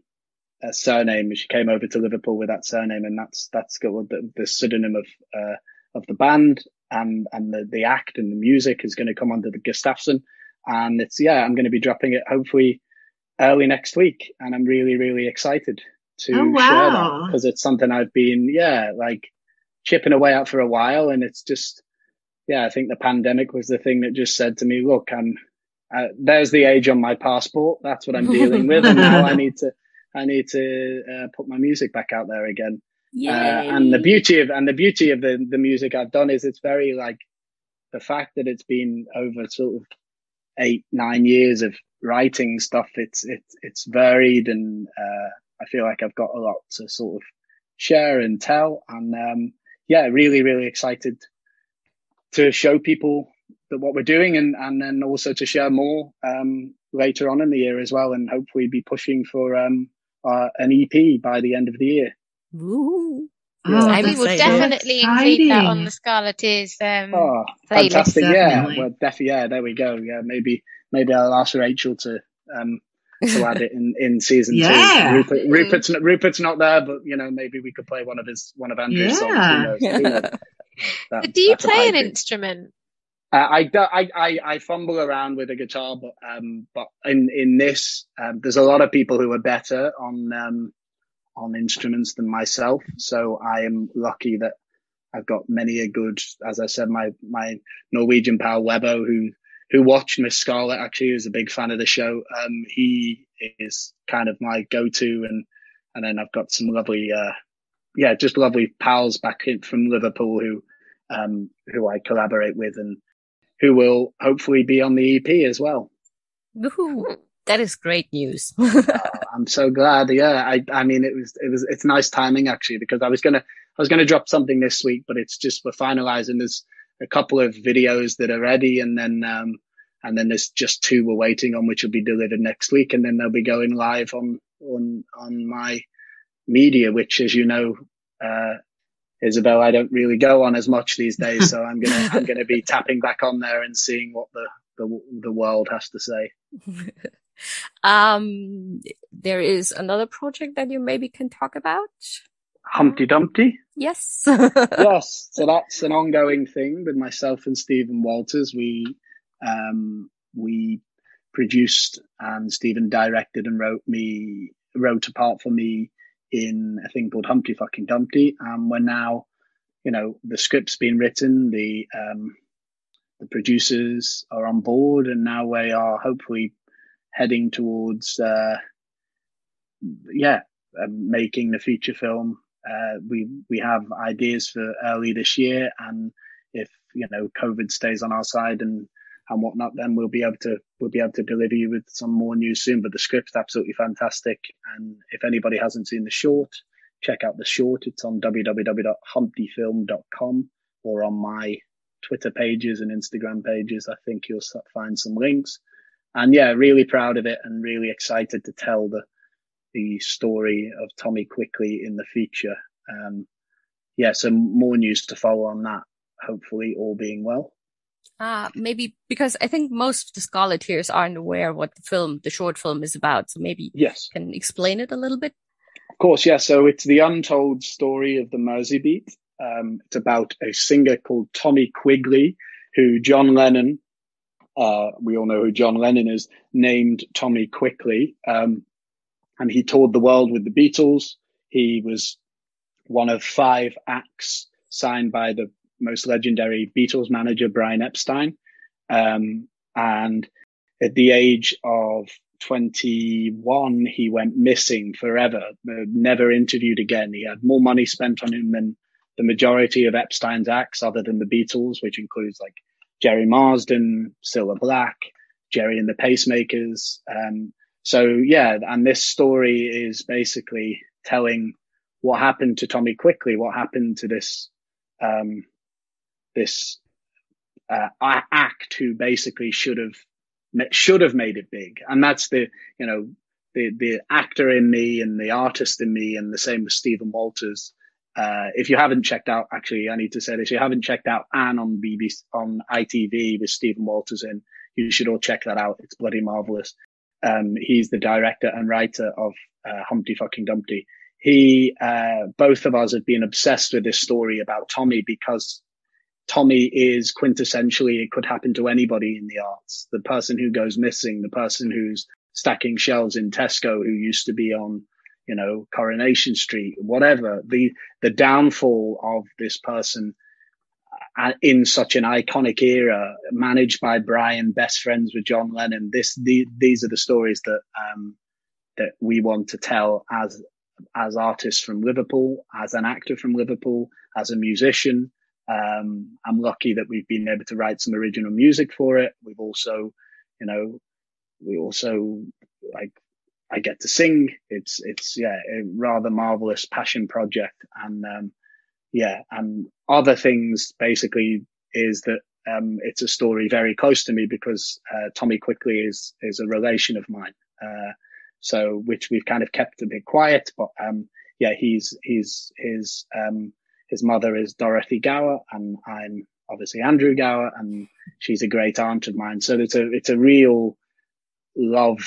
uh, 0.63 0.71
surname. 0.71 1.33
She 1.35 1.47
came 1.47 1.69
over 1.69 1.85
to 1.85 1.99
Liverpool 1.99 2.37
with 2.37 2.49
that 2.49 2.65
surname 2.65 3.05
and 3.05 3.17
that's, 3.17 3.49
that's 3.53 3.77
got 3.77 4.09
the, 4.09 4.31
the 4.35 4.47
pseudonym 4.47 4.95
of, 4.95 5.05
uh, 5.35 5.55
of 5.93 6.05
the 6.07 6.13
band 6.15 6.63
and, 6.89 7.27
and 7.31 7.53
the, 7.53 7.67
the 7.69 7.83
act 7.83 8.17
and 8.17 8.31
the 8.31 8.35
music 8.35 8.81
is 8.83 8.95
going 8.95 9.07
to 9.07 9.15
come 9.15 9.31
under 9.31 9.51
the 9.51 9.59
Gustafsson. 9.59 10.23
And 10.65 10.99
it's, 10.99 11.19
yeah, 11.19 11.43
I'm 11.43 11.55
going 11.55 11.65
to 11.65 11.71
be 11.71 11.79
dropping 11.79 12.13
it 12.13 12.23
hopefully 12.27 12.81
early 13.39 13.67
next 13.67 13.95
week. 13.95 14.33
And 14.39 14.55
I'm 14.55 14.63
really, 14.65 14.95
really 14.95 15.27
excited 15.27 15.81
to 16.25 16.33
Oh, 16.33 16.37
share 16.37 16.53
that 16.55 16.93
wow. 16.93 17.25
because 17.27 17.45
it's 17.45 17.61
something 17.61 17.91
I've 17.91 18.13
been, 18.13 18.47
yeah, 18.51 18.91
like 18.95 19.27
chipping 19.85 20.13
away 20.13 20.33
at 20.33 20.47
for 20.47 20.59
a 20.59 20.67
while. 20.67 21.09
And 21.09 21.23
it's 21.23 21.43
just, 21.43 21.81
yeah, 22.47 22.65
I 22.65 22.69
think 22.69 22.89
the 22.89 22.95
pandemic 22.95 23.53
was 23.53 23.67
the 23.67 23.77
thing 23.77 24.01
that 24.01 24.13
just 24.13 24.35
said 24.35 24.57
to 24.57 24.65
me, 24.65 24.81
look, 24.85 25.09
I'm, 25.11 25.35
uh, 25.95 26.07
there's 26.19 26.51
the 26.51 26.63
age 26.65 26.87
on 26.89 27.01
my 27.01 27.15
passport. 27.15 27.79
That's 27.83 28.07
what 28.07 28.15
I'm 28.15 28.31
dealing 28.31 28.67
with, 28.67 28.85
and 28.85 28.97
now 28.97 29.25
I 29.25 29.35
need 29.43 29.57
to 29.57 29.71
I 30.15 30.25
need 30.25 30.47
to 30.49 31.03
uh, 31.09 31.27
put 31.35 31.47
my 31.49 31.57
music 31.57 31.91
back 31.91 32.11
out 32.13 32.27
there 32.29 32.45
again. 32.45 32.81
Uh, 33.13 33.75
and 33.75 33.93
the 33.93 33.99
beauty 33.99 34.39
of 34.39 34.49
and 34.49 34.65
the 34.65 34.73
beauty 34.73 35.11
of 35.11 35.19
the 35.19 35.45
the 35.49 35.57
music 35.57 35.93
I've 35.93 36.11
done 36.11 36.29
is 36.29 36.45
it's 36.45 36.61
very 36.61 36.93
like 36.93 37.17
the 37.91 37.99
fact 37.99 38.35
that 38.37 38.47
it's 38.47 38.63
been 38.63 39.05
over 39.13 39.47
sort 39.49 39.75
of 39.81 39.87
eight 40.57 40.85
nine 40.93 41.25
years 41.25 41.61
of 41.61 41.75
writing 42.01 42.59
stuff. 42.61 42.89
It's 42.95 43.25
it's 43.25 43.53
it's 43.61 43.85
varied, 43.85 44.47
and 44.47 44.87
uh, 44.87 45.29
I 45.61 45.65
feel 45.65 45.83
like 45.83 46.03
I've 46.03 46.15
got 46.15 46.31
a 46.35 46.39
lot 46.39 46.57
to 46.77 46.89
sort 46.89 47.17
of 47.17 47.21
share 47.77 48.19
and 48.19 48.41
tell. 48.41 48.83
And 48.89 49.13
um, 49.15 49.53
yeah, 49.87 50.07
really 50.07 50.43
really 50.43 50.67
excited 50.67 51.17
to 52.33 52.51
show 52.51 52.79
people 52.79 53.31
that 53.69 53.79
what 53.79 53.93
we're 53.93 54.03
doing, 54.03 54.37
and 54.37 54.55
and 54.55 54.81
then 54.81 55.03
also 55.03 55.33
to 55.33 55.45
share 55.45 55.69
more 55.69 56.11
um, 56.25 56.73
later 56.93 57.29
on 57.29 57.41
in 57.41 57.49
the 57.49 57.57
year 57.57 57.79
as 57.79 57.91
well, 57.91 58.13
and 58.13 58.29
hopefully 58.29 58.67
be 58.67 58.81
pushing 58.81 59.23
for 59.25 59.55
um, 59.55 59.89
uh, 60.27 60.49
an 60.57 60.71
EP 60.71 61.21
by 61.21 61.41
the 61.41 61.55
end 61.55 61.67
of 61.69 61.77
the 61.77 61.85
year. 61.85 62.11
Ooh. 62.55 63.27
Oh, 63.63 63.89
I'm 63.89 64.03
we 64.05 64.15
will 64.15 64.23
excited. 64.25 64.39
definitely 64.57 65.01
include 65.01 65.51
that 65.51 65.65
on 65.65 65.83
the 65.85 65.91
Scarleteers 65.91 66.81
um, 66.81 67.13
Oh, 67.13 67.45
playlist. 67.69 67.89
fantastic! 67.91 68.23
Yeah, 68.23 68.49
Definitely. 68.49 68.79
well, 68.79 68.95
def- 68.99 69.21
yeah, 69.21 69.47
there 69.47 69.61
we 69.61 69.75
go. 69.75 69.97
Yeah, 69.97 70.21
maybe 70.23 70.63
maybe 70.91 71.13
I'll 71.13 71.33
ask 71.33 71.53
Rachel 71.53 71.95
to 71.97 72.19
um 72.59 72.79
to 73.21 73.45
add 73.45 73.61
it 73.61 73.71
in 73.71 73.93
in 73.99 74.19
season 74.19 74.55
Yeah. 74.55 75.11
two. 75.11 75.17
Rupert, 75.17 75.49
Rupert's 75.49 75.89
not, 75.89 76.01
Rupert's 76.01 76.39
not 76.39 76.57
there, 76.59 76.81
but 76.85 76.99
you 77.05 77.17
know 77.17 77.29
maybe 77.31 77.59
we 77.63 77.71
could 77.71 77.87
play 77.87 78.03
one 78.03 78.19
of 78.19 78.25
his 78.27 78.53
one 78.55 78.71
of 78.71 78.79
Andrew's 78.79 79.19
songs. 79.19 79.33
Who 79.33 79.63
knows? 79.63 79.79
Who 79.81 79.99
knows? 80.01 80.21
That- 81.11 81.33
do 81.33 81.41
you 81.41 81.57
play 81.57 81.89
an 81.89 81.95
instrument? 81.95 82.73
Uh, 83.33 83.47
I, 83.49 83.63
do- 83.63 83.77
I, 83.79 84.09
I, 84.13 84.39
I 84.43 84.59
fumble 84.59 84.99
around 84.99 85.37
with 85.37 85.49
a 85.51 85.55
guitar, 85.55 85.95
but, 85.95 86.11
um, 86.27 86.67
but 86.75 86.87
in, 87.05 87.29
in 87.33 87.57
this, 87.57 88.05
um, 88.21 88.39
there's 88.41 88.57
a 88.57 88.61
lot 88.61 88.81
of 88.81 88.91
people 88.91 89.19
who 89.19 89.31
are 89.31 89.39
better 89.39 89.93
on, 89.97 90.31
um, 90.33 90.73
on 91.37 91.55
instruments 91.55 92.13
than 92.15 92.29
myself. 92.29 92.81
So 92.97 93.37
I 93.41 93.61
am 93.61 93.89
lucky 93.95 94.37
that 94.41 94.53
I've 95.15 95.25
got 95.25 95.43
many 95.47 95.79
a 95.79 95.87
good, 95.87 96.19
as 96.45 96.59
I 96.59 96.65
said, 96.65 96.89
my, 96.89 97.11
my 97.21 97.55
Norwegian 97.93 98.37
pal 98.37 98.63
Webbo, 98.63 98.97
who, 99.05 99.29
who 99.71 99.83
watched 99.83 100.19
Miss 100.19 100.37
Scarlet 100.37 100.79
actually 100.79 101.11
is 101.11 101.25
a 101.25 101.31
big 101.31 101.49
fan 101.49 101.71
of 101.71 101.79
the 101.79 101.85
show. 101.85 102.21
Um, 102.43 102.65
he 102.67 103.25
is 103.59 103.93
kind 104.09 104.29
of 104.29 104.37
my 104.39 104.63
go-to 104.69 105.25
and, 105.27 105.45
and 105.95 106.05
then 106.05 106.19
I've 106.19 106.31
got 106.31 106.51
some 106.51 106.67
lovely, 106.67 107.09
uh, 107.11 107.31
yeah, 107.95 108.13
just 108.15 108.37
lovely 108.37 108.73
pals 108.79 109.17
back 109.17 109.41
in 109.47 109.61
from 109.61 109.87
Liverpool 109.87 110.39
who, 110.39 110.63
um, 111.09 111.49
who 111.67 111.87
I 111.87 111.99
collaborate 111.99 112.55
with 112.55 112.73
and, 112.77 112.97
who 113.61 113.75
will 113.75 114.13
hopefully 114.19 114.63
be 114.63 114.81
on 114.81 114.95
the 114.95 115.17
EP 115.17 115.47
as 115.47 115.59
well. 115.59 115.91
Woohoo. 116.57 117.17
That 117.45 117.59
is 117.59 117.75
great 117.75 118.11
news. 118.11 118.53
I'm 119.33 119.47
so 119.47 119.69
glad. 119.69 120.09
Yeah, 120.09 120.43
I 120.45 120.63
I 120.71 120.83
mean 120.83 121.03
it 121.03 121.15
was 121.15 121.33
it 121.41 121.49
was 121.49 121.65
it's 121.69 121.83
nice 121.83 122.09
timing 122.09 122.47
actually 122.47 122.77
because 122.77 123.01
I 123.01 123.07
was 123.07 123.21
gonna 123.21 123.39
I 123.39 123.81
was 123.81 123.89
gonna 123.89 124.05
drop 124.05 124.29
something 124.29 124.59
this 124.59 124.83
week, 124.83 125.05
but 125.07 125.17
it's 125.17 125.37
just 125.37 125.65
we're 125.65 125.71
finalizing. 125.71 126.37
There's 126.37 126.63
a 127.01 127.07
couple 127.07 127.39
of 127.39 127.55
videos 127.55 128.17
that 128.17 128.31
are 128.31 128.39
ready, 128.39 128.79
and 128.79 128.97
then 128.97 129.23
um 129.23 129.57
and 130.03 130.17
then 130.17 130.29
there's 130.29 130.49
just 130.49 130.83
two 130.83 131.05
we're 131.05 131.13
waiting 131.15 131.55
on, 131.55 131.67
which 131.67 131.83
will 131.83 131.91
be 131.91 132.03
delivered 132.03 132.39
next 132.39 132.71
week, 132.71 132.93
and 132.93 133.03
then 133.03 133.17
they'll 133.17 133.29
be 133.29 133.43
going 133.43 133.73
live 133.75 134.13
on 134.13 134.39
on 134.61 135.03
on 135.17 135.47
my 135.47 135.81
media, 136.47 136.91
which 136.91 137.21
as 137.21 137.33
you 137.33 137.45
know. 137.45 137.77
uh 138.23 138.55
Isabel, 139.23 139.61
I 139.61 139.69
don't 139.69 139.91
really 139.91 140.17
go 140.17 140.43
on 140.45 140.55
as 140.55 140.67
much 140.67 140.97
these 140.97 141.15
days, 141.15 141.51
so 141.51 141.63
I'm 141.63 141.79
gonna 141.79 142.09
I'm 142.11 142.25
gonna 142.25 142.43
be 142.43 142.61
tapping 142.67 142.99
back 142.99 143.21
on 143.21 143.39
there 143.39 143.61
and 143.61 143.77
seeing 143.77 144.13
what 144.13 144.29
the 144.33 144.47
the, 144.77 145.01
the 145.21 145.31
world 145.31 145.69
has 145.71 145.89
to 145.89 145.99
say. 145.99 146.31
um, 147.83 148.81
there 149.11 149.41
is 149.41 149.71
another 149.71 150.05
project 150.05 150.55
that 150.55 150.71
you 150.71 150.79
maybe 150.79 151.09
can 151.09 151.29
talk 151.29 151.55
about. 151.55 151.89
Humpty 152.65 153.05
Dumpty. 153.05 153.59
Yes. 153.81 154.21
yes, 154.27 155.29
so 155.31 155.47
that's 155.47 155.81
an 155.81 155.91
ongoing 155.91 156.45
thing 156.45 156.83
with 156.85 156.95
myself 156.95 157.47
and 157.47 157.57
Stephen 157.57 158.03
Walters. 158.03 158.53
We 158.55 158.95
um, 159.43 160.11
we 160.35 160.81
produced 161.33 161.99
and 162.19 162.53
Stephen 162.53 162.89
directed 162.89 163.47
and 163.47 163.59
wrote 163.59 163.81
me 163.87 164.51
wrote 164.75 165.07
a 165.07 165.13
part 165.13 165.41
for 165.41 165.49
me 165.49 165.89
in 166.31 166.77
a 166.85 166.89
thing 166.89 167.09
called 167.09 167.25
Humpty 167.25 167.55
Fucking 167.55 167.87
Dumpty, 167.87 168.35
and 168.39 168.69
we're 168.69 168.77
now, 168.77 169.25
you 169.83 169.91
know, 169.91 170.19
the 170.23 170.37
script's 170.37 170.77
been 170.77 170.99
written, 170.99 171.49
the 171.49 171.87
um, 171.91 172.35
the 173.19 173.25
producers 173.25 174.27
are 174.29 174.45
on 174.45 174.59
board, 174.59 175.07
and 175.07 175.23
now 175.23 175.47
we 175.47 175.71
are 175.71 175.97
hopefully 175.97 176.53
heading 177.11 177.49
towards, 177.49 178.19
uh, 178.19 178.57
yeah, 180.13 180.41
uh, 180.79 180.85
making 180.87 181.49
the 181.49 181.57
feature 181.57 181.95
film 181.95 182.37
uh, 182.69 182.99
we 183.07 183.27
we 183.49 183.59
have 183.59 183.83
ideas 183.91 184.49
for 184.49 184.73
early 184.85 185.13
this 185.13 185.37
year, 185.37 185.71
and 185.79 186.11
if 186.53 186.69
you 186.93 187.07
know 187.11 187.29
COVID 187.41 187.71
stays 187.71 188.03
on 188.03 188.11
our 188.11 188.23
side 188.23 188.61
and 188.61 188.87
and 189.29 189.41
whatnot, 189.41 189.71
then 189.75 189.95
we'll 189.95 190.09
be 190.09 190.23
able 190.23 190.37
to 190.41 190.57
we'll 190.79 190.89
be 190.89 190.99
able 190.99 191.13
to 191.13 191.23
deliver 191.23 191.55
you 191.55 191.69
with 191.69 191.85
some 191.87 192.11
more 192.11 192.35
news 192.35 192.61
soon. 192.61 192.81
But 192.81 192.91
the 192.91 192.99
script's 192.99 193.35
absolutely 193.35 193.73
fantastic, 193.73 194.39
and 194.77 194.97
if 195.11 195.23
anybody 195.23 195.57
hasn't 195.57 195.87
seen 195.87 196.03
the 196.03 196.11
short, 196.11 196.49
check 197.01 197.23
out 197.23 197.37
the 197.37 197.45
short. 197.45 197.87
It's 197.87 198.05
on 198.05 198.21
www.humptyfilm.com 198.21 200.49
or 200.83 201.03
on 201.03 201.13
my 201.13 201.57
Twitter 202.01 202.31
pages 202.31 202.81
and 202.81 202.91
Instagram 202.91 203.43
pages. 203.43 203.87
I 203.89 203.95
think 204.05 204.27
you'll 204.27 204.41
find 204.73 204.97
some 204.97 205.15
links. 205.15 205.59
And 206.13 206.33
yeah, 206.33 206.51
really 206.51 206.83
proud 206.83 207.17
of 207.17 207.25
it 207.25 207.39
and 207.43 207.63
really 207.63 207.89
excited 207.89 208.43
to 208.45 208.51
tell 208.51 208.89
the 208.89 209.03
the 209.73 209.99
story 209.99 210.71
of 210.81 210.89
Tommy 210.97 211.25
Quickly 211.25 211.81
in 211.83 211.95
the 211.95 212.05
future. 212.13 212.55
Um, 212.89 213.27
yeah, 213.97 214.13
so 214.13 214.29
more 214.29 214.77
news 214.77 215.05
to 215.07 215.15
follow 215.15 215.45
on 215.45 215.63
that. 215.63 215.81
Hopefully, 216.25 216.75
all 216.77 216.95
being 216.95 217.23
well. 217.23 217.53
Uh, 218.19 218.49
maybe 218.55 218.95
because 219.09 219.35
I 219.41 219.47
think 219.47 219.71
most 219.71 220.09
of 220.09 220.13
the 220.13 220.27
Scarleteers 220.27 220.93
aren't 220.93 221.17
aware 221.17 221.53
what 221.53 221.73
the 221.75 221.81
film, 221.81 222.19
the 222.23 222.29
short 222.29 222.57
film 222.57 222.83
is 222.83 222.95
about. 222.95 223.31
So 223.31 223.39
maybe 223.39 223.71
Yes, 223.73 224.09
you 224.13 224.19
can 224.21 224.33
explain 224.33 224.79
it 224.79 224.91
a 224.91 224.95
little 224.97 225.17
bit. 225.17 225.33
of 225.89 225.97
course. 225.97 226.25
Yeah, 226.25 226.37
so 226.37 226.67
it's 226.67 226.83
the 226.83 226.99
untold 226.99 227.63
story 227.63 228.17
of 228.17 228.29
the 228.29 228.37
Mersey 228.37 228.77
Beat. 228.77 229.09
Um, 229.43 229.79
it's 229.87 229.95
about 229.95 230.35
a 230.43 230.51
singer 230.53 230.97
called 230.97 231.29
Tommy 231.33 231.71
Quigley, 231.73 232.37
who 232.75 232.99
John 232.99 233.33
Lennon, 233.33 233.79
uh, 234.55 234.91
we 235.01 235.17
all 235.17 235.25
know 235.25 235.41
who 235.41 235.51
John 235.51 235.73
Lennon 235.75 236.07
is, 236.07 236.27
named 236.53 237.03
Tommy 237.15 237.47
Quickly. 237.47 238.15
Um, 238.27 238.63
and 239.41 239.51
he 239.51 239.63
toured 239.63 239.91
the 239.91 239.99
world 239.99 240.31
with 240.31 240.45
the 240.45 240.51
Beatles. 240.51 241.15
He 241.49 241.81
was 241.83 242.19
one 242.85 243.09
of 243.09 243.23
five 243.23 243.75
acts 243.87 244.47
signed 244.69 245.11
by 245.11 245.33
the 245.33 245.49
most 245.79 246.05
legendary 246.05 246.71
Beatles 246.77 247.09
manager, 247.09 247.49
Brian 247.49 247.81
Epstein. 247.81 248.37
Um, 248.87 249.47
and 249.75 250.29
at 250.79 250.93
the 250.93 251.09
age 251.09 251.57
of 251.63 252.07
21, 252.41 253.87
he 253.87 254.11
went 254.11 254.37
missing 254.37 254.93
forever, 254.93 255.41
never 255.65 256.31
interviewed 256.31 256.77
again. 256.77 257.11
He 257.11 257.25
had 257.27 257.43
more 257.43 257.61
money 257.61 257.87
spent 257.87 258.21
on 258.21 258.33
him 258.33 258.51
than 258.51 258.77
the 259.17 259.23
majority 259.23 259.85
of 259.85 259.95
Epstein's 259.95 260.49
acts, 260.49 260.83
other 260.83 261.01
than 261.01 261.17
the 261.17 261.25
Beatles, 261.25 261.77
which 261.81 261.97
includes 261.97 262.39
like 262.39 262.57
Gerry 263.01 263.25
Marsden, 263.25 264.15
Cilla 264.23 264.59
Black, 264.59 264.97
Gerry 265.51 265.79
and 265.79 265.89
the 265.89 265.95
Pacemakers. 265.95 266.99
Um, 267.09 267.53
so 267.83 268.05
yeah, 268.05 268.57
and 268.61 268.85
this 268.85 269.03
story 269.03 269.67
is 269.67 270.03
basically 270.03 270.81
telling 271.03 271.53
what 272.01 272.19
happened 272.19 272.59
to 272.59 272.67
Tommy 272.67 272.95
Quickly, 272.95 273.35
what 273.35 273.55
happened 273.55 273.97
to 273.97 274.07
this, 274.07 274.49
um, 275.01 275.43
this, 276.35 276.79
uh, 277.69 277.89
act 278.01 278.73
who 278.77 278.95
basically 278.95 279.51
should 279.51 279.77
have, 279.77 280.71
should 280.71 281.01
have 281.01 281.13
made 281.13 281.37
it 281.37 281.49
big. 281.51 281.79
And 281.87 282.03
that's 282.03 282.29
the, 282.29 282.47
you 282.77 282.85
know, 282.85 283.09
the, 283.53 283.71
the 283.77 284.01
actor 284.09 284.49
in 284.49 284.69
me 284.69 285.01
and 285.01 285.19
the 285.19 285.31
artist 285.31 285.81
in 285.81 285.93
me 285.93 286.15
and 286.15 286.33
the 286.33 286.37
same 286.37 286.63
with 286.63 286.73
Stephen 286.73 287.11
Walters. 287.11 287.73
Uh, 288.15 288.47
if 288.55 288.69
you 288.69 288.75
haven't 288.75 289.03
checked 289.03 289.29
out, 289.29 289.47
actually, 289.53 289.87
I 289.89 289.95
need 289.95 290.13
to 290.13 290.21
say 290.21 290.35
this, 290.35 290.47
if 290.47 290.51
you 290.51 290.59
haven't 290.59 290.83
checked 290.83 291.07
out 291.07 291.25
Anne 291.33 291.59
on 291.59 291.81
BBC, 291.83 292.23
on 292.33 292.61
ITV 292.69 293.39
with 293.39 293.49
Stephen 293.49 293.85
Walters 293.85 294.23
in, 294.23 294.41
you 294.75 294.91
should 294.91 295.07
all 295.07 295.19
check 295.19 295.43
that 295.45 295.57
out. 295.57 295.77
It's 295.79 295.95
bloody 295.95 296.21
marvelous. 296.21 296.73
Um, 297.23 297.55
he's 297.59 297.89
the 297.89 297.99
director 297.99 298.47
and 298.47 298.67
writer 298.67 299.11
of 299.15 299.33
uh, 299.67 299.83
Humpty 299.87 300.15
Fucking 300.15 300.45
Dumpty. 300.45 300.87
He, 301.17 301.75
uh, 301.79 302.27
both 302.37 302.65
of 302.65 302.73
us 302.73 302.93
have 302.93 303.05
been 303.05 303.23
obsessed 303.23 303.73
with 303.73 303.83
this 303.83 303.99
story 303.99 304.39
about 304.39 304.69
Tommy 304.69 305.03
because 305.05 305.61
Tommy 306.27 306.63
is 306.63 307.13
quintessentially, 307.13 308.01
it 308.01 308.09
could 308.09 308.25
happen 308.25 308.53
to 308.55 308.67
anybody 308.67 309.17
in 309.17 309.27
the 309.27 309.39
arts. 309.39 309.87
The 309.91 309.99
person 309.99 310.39
who 310.39 310.51
goes 310.51 310.77
missing, 310.77 311.21
the 311.21 311.29
person 311.29 311.69
who's 311.69 312.07
stacking 312.33 312.77
shelves 312.77 313.15
in 313.15 313.31
Tesco 313.31 313.83
who 313.83 313.91
used 313.91 314.27
to 314.27 314.33
be 314.33 314.53
on, 314.53 314.83
you 315.27 315.35
know, 315.35 315.67
Coronation 315.75 316.33
Street, 316.33 316.75
whatever. 316.79 317.43
The, 317.45 317.71
the 318.01 318.09
downfall 318.09 318.99
of 319.03 319.27
this 319.37 319.57
person 319.57 320.15
in 321.41 321.65
such 321.65 321.95
an 321.95 322.03
iconic 322.03 322.61
era, 322.61 323.15
managed 323.31 323.81
by 323.81 323.99
Brian, 323.99 324.51
best 324.51 324.79
friends 324.79 325.11
with 325.13 325.25
John 325.25 325.51
Lennon. 325.53 325.89
This, 325.91 326.15
the, 326.15 326.47
these 326.57 326.83
are 326.83 326.89
the 326.89 326.97
stories 326.97 327.41
that, 327.45 327.61
um, 327.77 328.15
that 328.77 328.91
we 329.01 329.21
want 329.21 329.49
to 329.49 329.57
tell 329.57 330.05
as, 330.11 330.41
as 330.95 331.15
artists 331.15 331.63
from 331.63 331.81
Liverpool, 331.81 332.45
as 332.57 332.73
an 332.73 332.85
actor 332.85 333.17
from 333.17 333.33
Liverpool, 333.33 333.89
as 334.15 334.31
a 334.31 334.37
musician. 334.37 335.11
Um, 335.51 336.17
I'm 336.25 336.39
lucky 336.39 336.75
that 336.75 336.85
we've 336.87 337.07
been 337.07 337.27
able 337.27 337.45
to 337.45 337.55
write 337.55 337.81
some 337.81 337.93
original 337.93 338.31
music 338.31 338.73
for 338.73 338.97
it. 338.97 339.13
We've 339.25 339.39
also, 339.39 339.93
you 340.39 340.47
know, 340.47 340.79
we 341.45 341.57
also 341.57 342.21
like 342.73 342.91
I 343.51 343.59
get 343.59 343.81
to 343.81 343.87
sing. 343.87 344.29
It's 344.49 344.79
it's 344.81 345.17
yeah, 345.17 345.35
a 345.35 345.63
rather 345.75 346.09
marvelous 346.09 346.65
passion 346.65 347.07
project, 347.07 347.55
and 347.75 348.03
um, 348.05 348.31
yeah, 348.91 349.21
and 349.31 349.67
other 349.87 350.15
things 350.15 350.73
basically 350.77 351.45
is 351.73 352.01
that 352.01 352.19
um, 352.47 352.79
it's 352.81 353.01
a 353.01 353.07
story 353.07 353.47
very 353.49 353.75
close 353.75 354.05
to 354.05 354.13
me 354.13 354.25
because 354.29 354.79
uh, 354.93 355.09
Tommy 355.15 355.37
Quickly 355.37 355.79
is 355.79 356.13
is 356.21 356.39
a 356.39 356.47
relation 356.47 356.97
of 356.97 357.07
mine. 357.09 357.33
Uh, 357.61 357.93
so 358.39 358.81
which 358.85 359.09
we've 359.11 359.25
kind 359.25 359.43
of 359.43 359.51
kept 359.51 359.81
a 359.81 359.87
bit 359.87 360.03
quiet, 360.03 360.51
but 360.57 360.69
um, 360.79 361.07
yeah, 361.39 361.53
he's 361.57 361.97
he's 362.03 362.51
his 362.57 363.05
um, 363.15 363.53
his 363.87 364.03
mother 364.03 364.35
is 364.35 364.53
Dorothy 364.53 364.99
Gower, 364.99 365.39
and 365.51 365.77
I'm 365.87 366.27
obviously 366.49 366.81
Andrew 366.81 367.15
Gower, 367.15 367.51
and 367.55 367.87
she's 368.19 368.41
a 368.41 368.47
great 368.47 368.79
aunt 368.79 369.07
of 369.07 369.15
mine. 369.15 369.41
So 369.41 369.59
it's 369.59 369.75
a 369.75 369.91
it's 369.91 370.09
a 370.09 370.17
real 370.17 370.77
love 371.55 371.99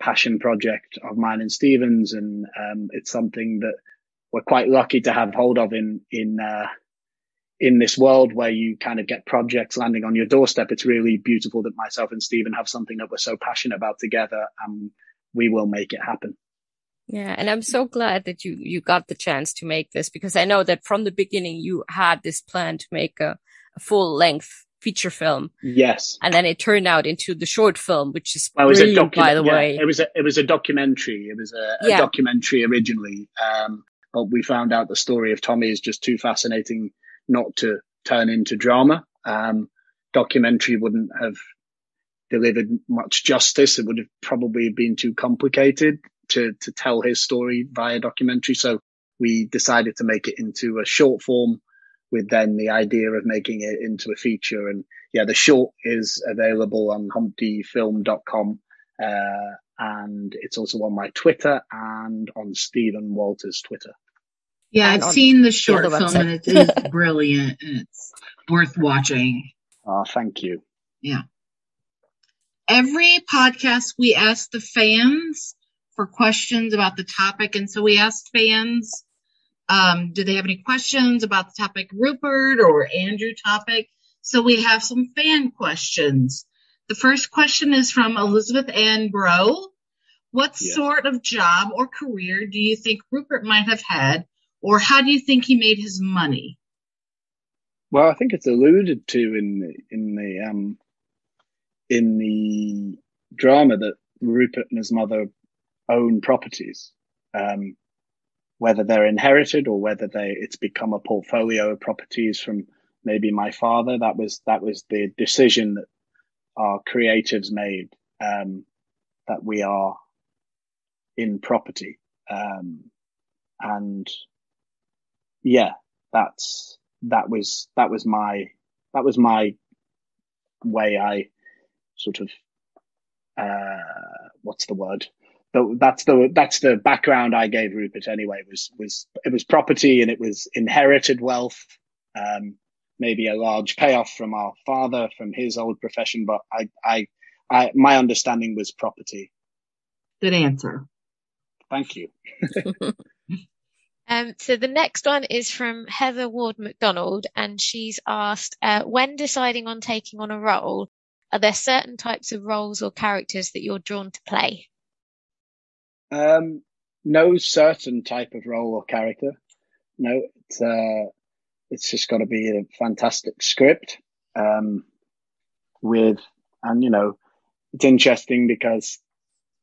passion 0.00 0.38
project 0.38 0.98
of 1.08 1.18
mine 1.18 1.40
and 1.42 1.52
Stephen's, 1.52 2.14
and 2.14 2.46
um, 2.58 2.88
it's 2.92 3.10
something 3.10 3.60
that 3.60 3.74
we're 4.32 4.42
quite 4.42 4.68
lucky 4.68 5.00
to 5.02 5.12
have 5.12 5.34
hold 5.34 5.58
of 5.58 5.72
in 5.72 6.00
in 6.10 6.38
uh, 6.40 6.66
in 7.58 7.78
this 7.78 7.98
world 7.98 8.32
where 8.32 8.50
you 8.50 8.76
kind 8.76 9.00
of 9.00 9.06
get 9.06 9.26
projects 9.26 9.76
landing 9.76 10.04
on 10.04 10.14
your 10.14 10.26
doorstep. 10.26 10.68
It's 10.70 10.86
really 10.86 11.18
beautiful 11.18 11.62
that 11.62 11.76
myself 11.76 12.10
and 12.12 12.22
Stephen 12.22 12.54
have 12.54 12.68
something 12.68 12.96
that 12.98 13.10
we're 13.10 13.18
so 13.18 13.36
passionate 13.40 13.76
about 13.76 13.98
together, 13.98 14.46
and 14.64 14.90
we 15.34 15.48
will 15.48 15.66
make 15.66 15.92
it 15.92 16.00
happen. 16.04 16.36
Yeah, 17.06 17.34
and 17.36 17.50
I'm 17.50 17.62
so 17.62 17.86
glad 17.86 18.24
that 18.24 18.44
you 18.44 18.56
you 18.58 18.80
got 18.80 19.08
the 19.08 19.14
chance 19.14 19.52
to 19.54 19.66
make 19.66 19.90
this 19.90 20.08
because 20.08 20.36
I 20.36 20.44
know 20.44 20.62
that 20.62 20.84
from 20.84 21.04
the 21.04 21.12
beginning 21.12 21.56
you 21.56 21.84
had 21.88 22.22
this 22.22 22.40
plan 22.40 22.78
to 22.78 22.86
make 22.92 23.20
a, 23.20 23.36
a 23.76 23.80
full 23.80 24.14
length 24.14 24.64
feature 24.80 25.10
film. 25.10 25.50
Yes. 25.62 26.18
And 26.22 26.32
then 26.32 26.46
it 26.46 26.58
turned 26.58 26.88
out 26.88 27.06
into 27.06 27.34
the 27.34 27.46
short 27.46 27.76
film, 27.76 28.12
which 28.12 28.34
is 28.34 28.50
well, 28.54 28.68
brilliant, 28.68 29.12
docu- 29.12 29.16
by 29.16 29.34
the 29.34 29.44
yeah, 29.44 29.52
way. 29.52 29.76
It 29.76 29.84
was 29.84 30.00
a, 30.00 30.06
it 30.14 30.22
was 30.22 30.38
a 30.38 30.42
documentary. 30.42 31.28
It 31.30 31.36
was 31.36 31.52
a, 31.52 31.84
a 31.84 31.88
yeah. 31.90 31.98
documentary 31.98 32.64
originally. 32.64 33.28
Um, 33.42 33.84
but 34.12 34.24
we 34.24 34.42
found 34.42 34.72
out 34.72 34.88
the 34.88 34.96
story 34.96 35.32
of 35.32 35.40
Tommy 35.40 35.70
is 35.70 35.80
just 35.80 36.02
too 36.02 36.18
fascinating 36.18 36.90
not 37.28 37.56
to 37.56 37.78
turn 38.04 38.28
into 38.28 38.56
drama. 38.56 39.04
Um, 39.24 39.68
documentary 40.12 40.76
wouldn't 40.76 41.10
have 41.20 41.36
delivered 42.30 42.68
much 42.88 43.24
justice. 43.24 43.78
It 43.78 43.86
would 43.86 43.98
have 43.98 44.08
probably 44.20 44.70
been 44.70 44.96
too 44.96 45.14
complicated 45.14 45.98
to, 46.28 46.52
to 46.62 46.72
tell 46.72 47.02
his 47.02 47.20
story 47.20 47.66
via 47.70 48.00
documentary. 48.00 48.54
So 48.54 48.80
we 49.18 49.46
decided 49.46 49.96
to 49.96 50.04
make 50.04 50.28
it 50.28 50.36
into 50.38 50.80
a 50.80 50.86
short 50.86 51.22
form 51.22 51.60
with 52.10 52.28
then 52.28 52.56
the 52.56 52.70
idea 52.70 53.10
of 53.10 53.24
making 53.24 53.60
it 53.60 53.78
into 53.84 54.10
a 54.12 54.16
feature. 54.16 54.68
And 54.68 54.84
yeah, 55.12 55.24
the 55.24 55.34
short 55.34 55.72
is 55.84 56.24
available 56.26 56.90
on 56.90 57.08
humptyfilm.com. 57.08 58.58
Uh, 59.02 59.54
and 59.80 60.36
it's 60.38 60.58
also 60.58 60.78
on 60.80 60.94
my 60.94 61.08
Twitter 61.14 61.62
and 61.72 62.30
on 62.36 62.54
Stephen 62.54 63.14
Walter's 63.14 63.62
Twitter. 63.62 63.94
Yeah, 64.70 64.90
I've 64.90 65.04
seen 65.04 65.42
the 65.42 65.50
short 65.50 65.90
the 65.90 65.98
film 65.98 66.14
and 66.14 66.30
it 66.30 66.46
is 66.46 66.70
brilliant 66.90 67.62
and 67.62 67.80
it's 67.80 68.12
worth 68.48 68.76
watching. 68.76 69.50
Oh, 69.84 70.04
thank 70.06 70.42
you. 70.42 70.62
Yeah. 71.00 71.22
Every 72.68 73.18
podcast 73.32 73.94
we 73.98 74.14
ask 74.14 74.50
the 74.50 74.60
fans 74.60 75.56
for 75.96 76.06
questions 76.06 76.74
about 76.74 76.96
the 76.96 77.04
topic. 77.04 77.56
And 77.56 77.68
so 77.68 77.82
we 77.82 77.98
asked 77.98 78.30
fans 78.32 79.04
um, 79.70 80.12
do 80.12 80.24
they 80.24 80.34
have 80.34 80.44
any 80.44 80.62
questions 80.64 81.22
about 81.22 81.46
the 81.46 81.62
topic 81.62 81.90
Rupert 81.92 82.60
or 82.60 82.88
Andrew 82.92 83.32
topic? 83.44 83.88
So 84.20 84.42
we 84.42 84.62
have 84.62 84.82
some 84.82 85.12
fan 85.16 85.52
questions. 85.52 86.44
The 86.88 86.96
first 86.96 87.30
question 87.30 87.72
is 87.72 87.92
from 87.92 88.16
Elizabeth 88.16 88.68
Ann 88.68 89.10
Bro. 89.10 89.69
What 90.32 90.56
sort 90.56 91.06
of 91.06 91.22
job 91.22 91.70
or 91.74 91.88
career 91.88 92.46
do 92.46 92.60
you 92.60 92.76
think 92.76 93.00
Rupert 93.10 93.44
might 93.44 93.68
have 93.68 93.82
had, 93.86 94.26
or 94.60 94.78
how 94.78 95.02
do 95.02 95.10
you 95.10 95.18
think 95.18 95.44
he 95.44 95.56
made 95.56 95.78
his 95.78 96.00
money? 96.00 96.58
Well, 97.90 98.08
I 98.08 98.14
think 98.14 98.32
it's 98.32 98.46
alluded 98.46 99.08
to 99.08 99.18
in 99.18 99.58
the, 99.60 99.74
in 99.90 100.14
the 100.14 100.48
um, 100.48 100.78
in 101.88 102.18
the 102.18 102.98
drama 103.34 103.76
that 103.76 103.94
Rupert 104.20 104.66
and 104.70 104.78
his 104.78 104.92
mother 104.92 105.26
own 105.88 106.20
properties. 106.20 106.92
Um, 107.34 107.76
whether 108.58 108.84
they're 108.84 109.06
inherited 109.06 109.66
or 109.68 109.80
whether 109.80 110.06
they 110.06 110.36
it's 110.38 110.56
become 110.56 110.92
a 110.92 110.98
portfolio 110.98 111.70
of 111.70 111.80
properties 111.80 112.38
from 112.38 112.66
maybe 113.02 113.32
my 113.32 113.50
father. 113.50 113.98
That 113.98 114.16
was 114.16 114.42
that 114.46 114.62
was 114.62 114.84
the 114.90 115.10
decision 115.16 115.74
that 115.74 115.86
our 116.56 116.80
creatives 116.86 117.50
made 117.50 117.88
um, 118.22 118.66
that 119.28 119.42
we 119.42 119.62
are 119.62 119.96
in 121.16 121.38
property, 121.38 121.98
um, 122.30 122.84
and 123.60 124.08
yeah, 125.42 125.72
that's 126.12 126.78
that 127.02 127.28
was 127.28 127.68
that 127.76 127.90
was 127.90 128.06
my 128.06 128.50
that 128.94 129.04
was 129.04 129.18
my 129.18 129.54
way. 130.64 130.98
I 130.98 131.28
sort 131.96 132.20
of 132.20 132.30
uh, 133.36 134.28
what's 134.42 134.66
the 134.66 134.74
word? 134.74 135.06
that's 135.52 136.04
the 136.04 136.30
that's 136.32 136.60
the 136.60 136.76
background 136.76 137.34
I 137.34 137.48
gave 137.48 137.74
Rupert 137.74 138.06
anyway. 138.08 138.42
Was 138.48 138.70
was 138.78 139.06
it 139.24 139.32
was 139.32 139.44
property 139.44 140.02
and 140.02 140.10
it 140.10 140.20
was 140.20 140.46
inherited 140.54 141.20
wealth, 141.20 141.58
um, 142.16 142.56
maybe 142.98 143.26
a 143.26 143.34
large 143.34 143.76
payoff 143.76 144.10
from 144.10 144.34
our 144.34 144.52
father 144.64 145.08
from 145.16 145.32
his 145.32 145.58
old 145.58 145.80
profession, 145.80 146.24
but 146.24 146.40
I 146.52 146.68
I, 146.84 147.06
I 147.50 147.72
my 147.74 147.96
understanding 147.96 148.54
was 148.56 148.70
property. 148.70 149.32
Good 150.20 150.34
answer. 150.34 150.86
Thank 151.70 151.96
you. 151.96 152.08
um, 154.08 154.34
so 154.38 154.56
the 154.56 154.68
next 154.68 155.06
one 155.06 155.24
is 155.24 155.50
from 155.50 155.86
Heather 155.86 156.28
Ward 156.28 156.58
McDonald, 156.58 157.26
and 157.36 157.60
she's 157.60 158.00
asked, 158.06 158.56
uh, 158.60 158.82
when 158.82 159.16
deciding 159.16 159.66
on 159.68 159.80
taking 159.80 160.20
on 160.20 160.30
a 160.30 160.38
role, 160.38 160.90
are 161.32 161.38
there 161.38 161.54
certain 161.54 161.96
types 161.96 162.32
of 162.32 162.42
roles 162.42 162.82
or 162.82 162.90
characters 162.90 163.52
that 163.52 163.62
you're 163.62 163.78
drawn 163.78 164.10
to 164.10 164.20
play? 164.26 164.66
Um, 166.10 166.62
no 167.04 167.36
certain 167.38 168.02
type 168.02 168.34
of 168.34 168.46
role 168.46 168.74
or 168.74 168.84
character. 168.84 169.32
No, 169.96 170.22
it's 170.48 170.60
uh, 170.60 171.10
it's 171.70 171.88
just 171.88 172.08
got 172.08 172.18
to 172.18 172.26
be 172.26 172.48
a 172.50 172.64
fantastic 172.78 173.42
script. 173.42 173.98
Um, 174.34 174.84
with 175.82 176.18
and 176.62 176.82
you 176.82 176.90
know, 176.90 177.16
it's 177.72 177.84
interesting 177.84 178.48
because 178.48 178.98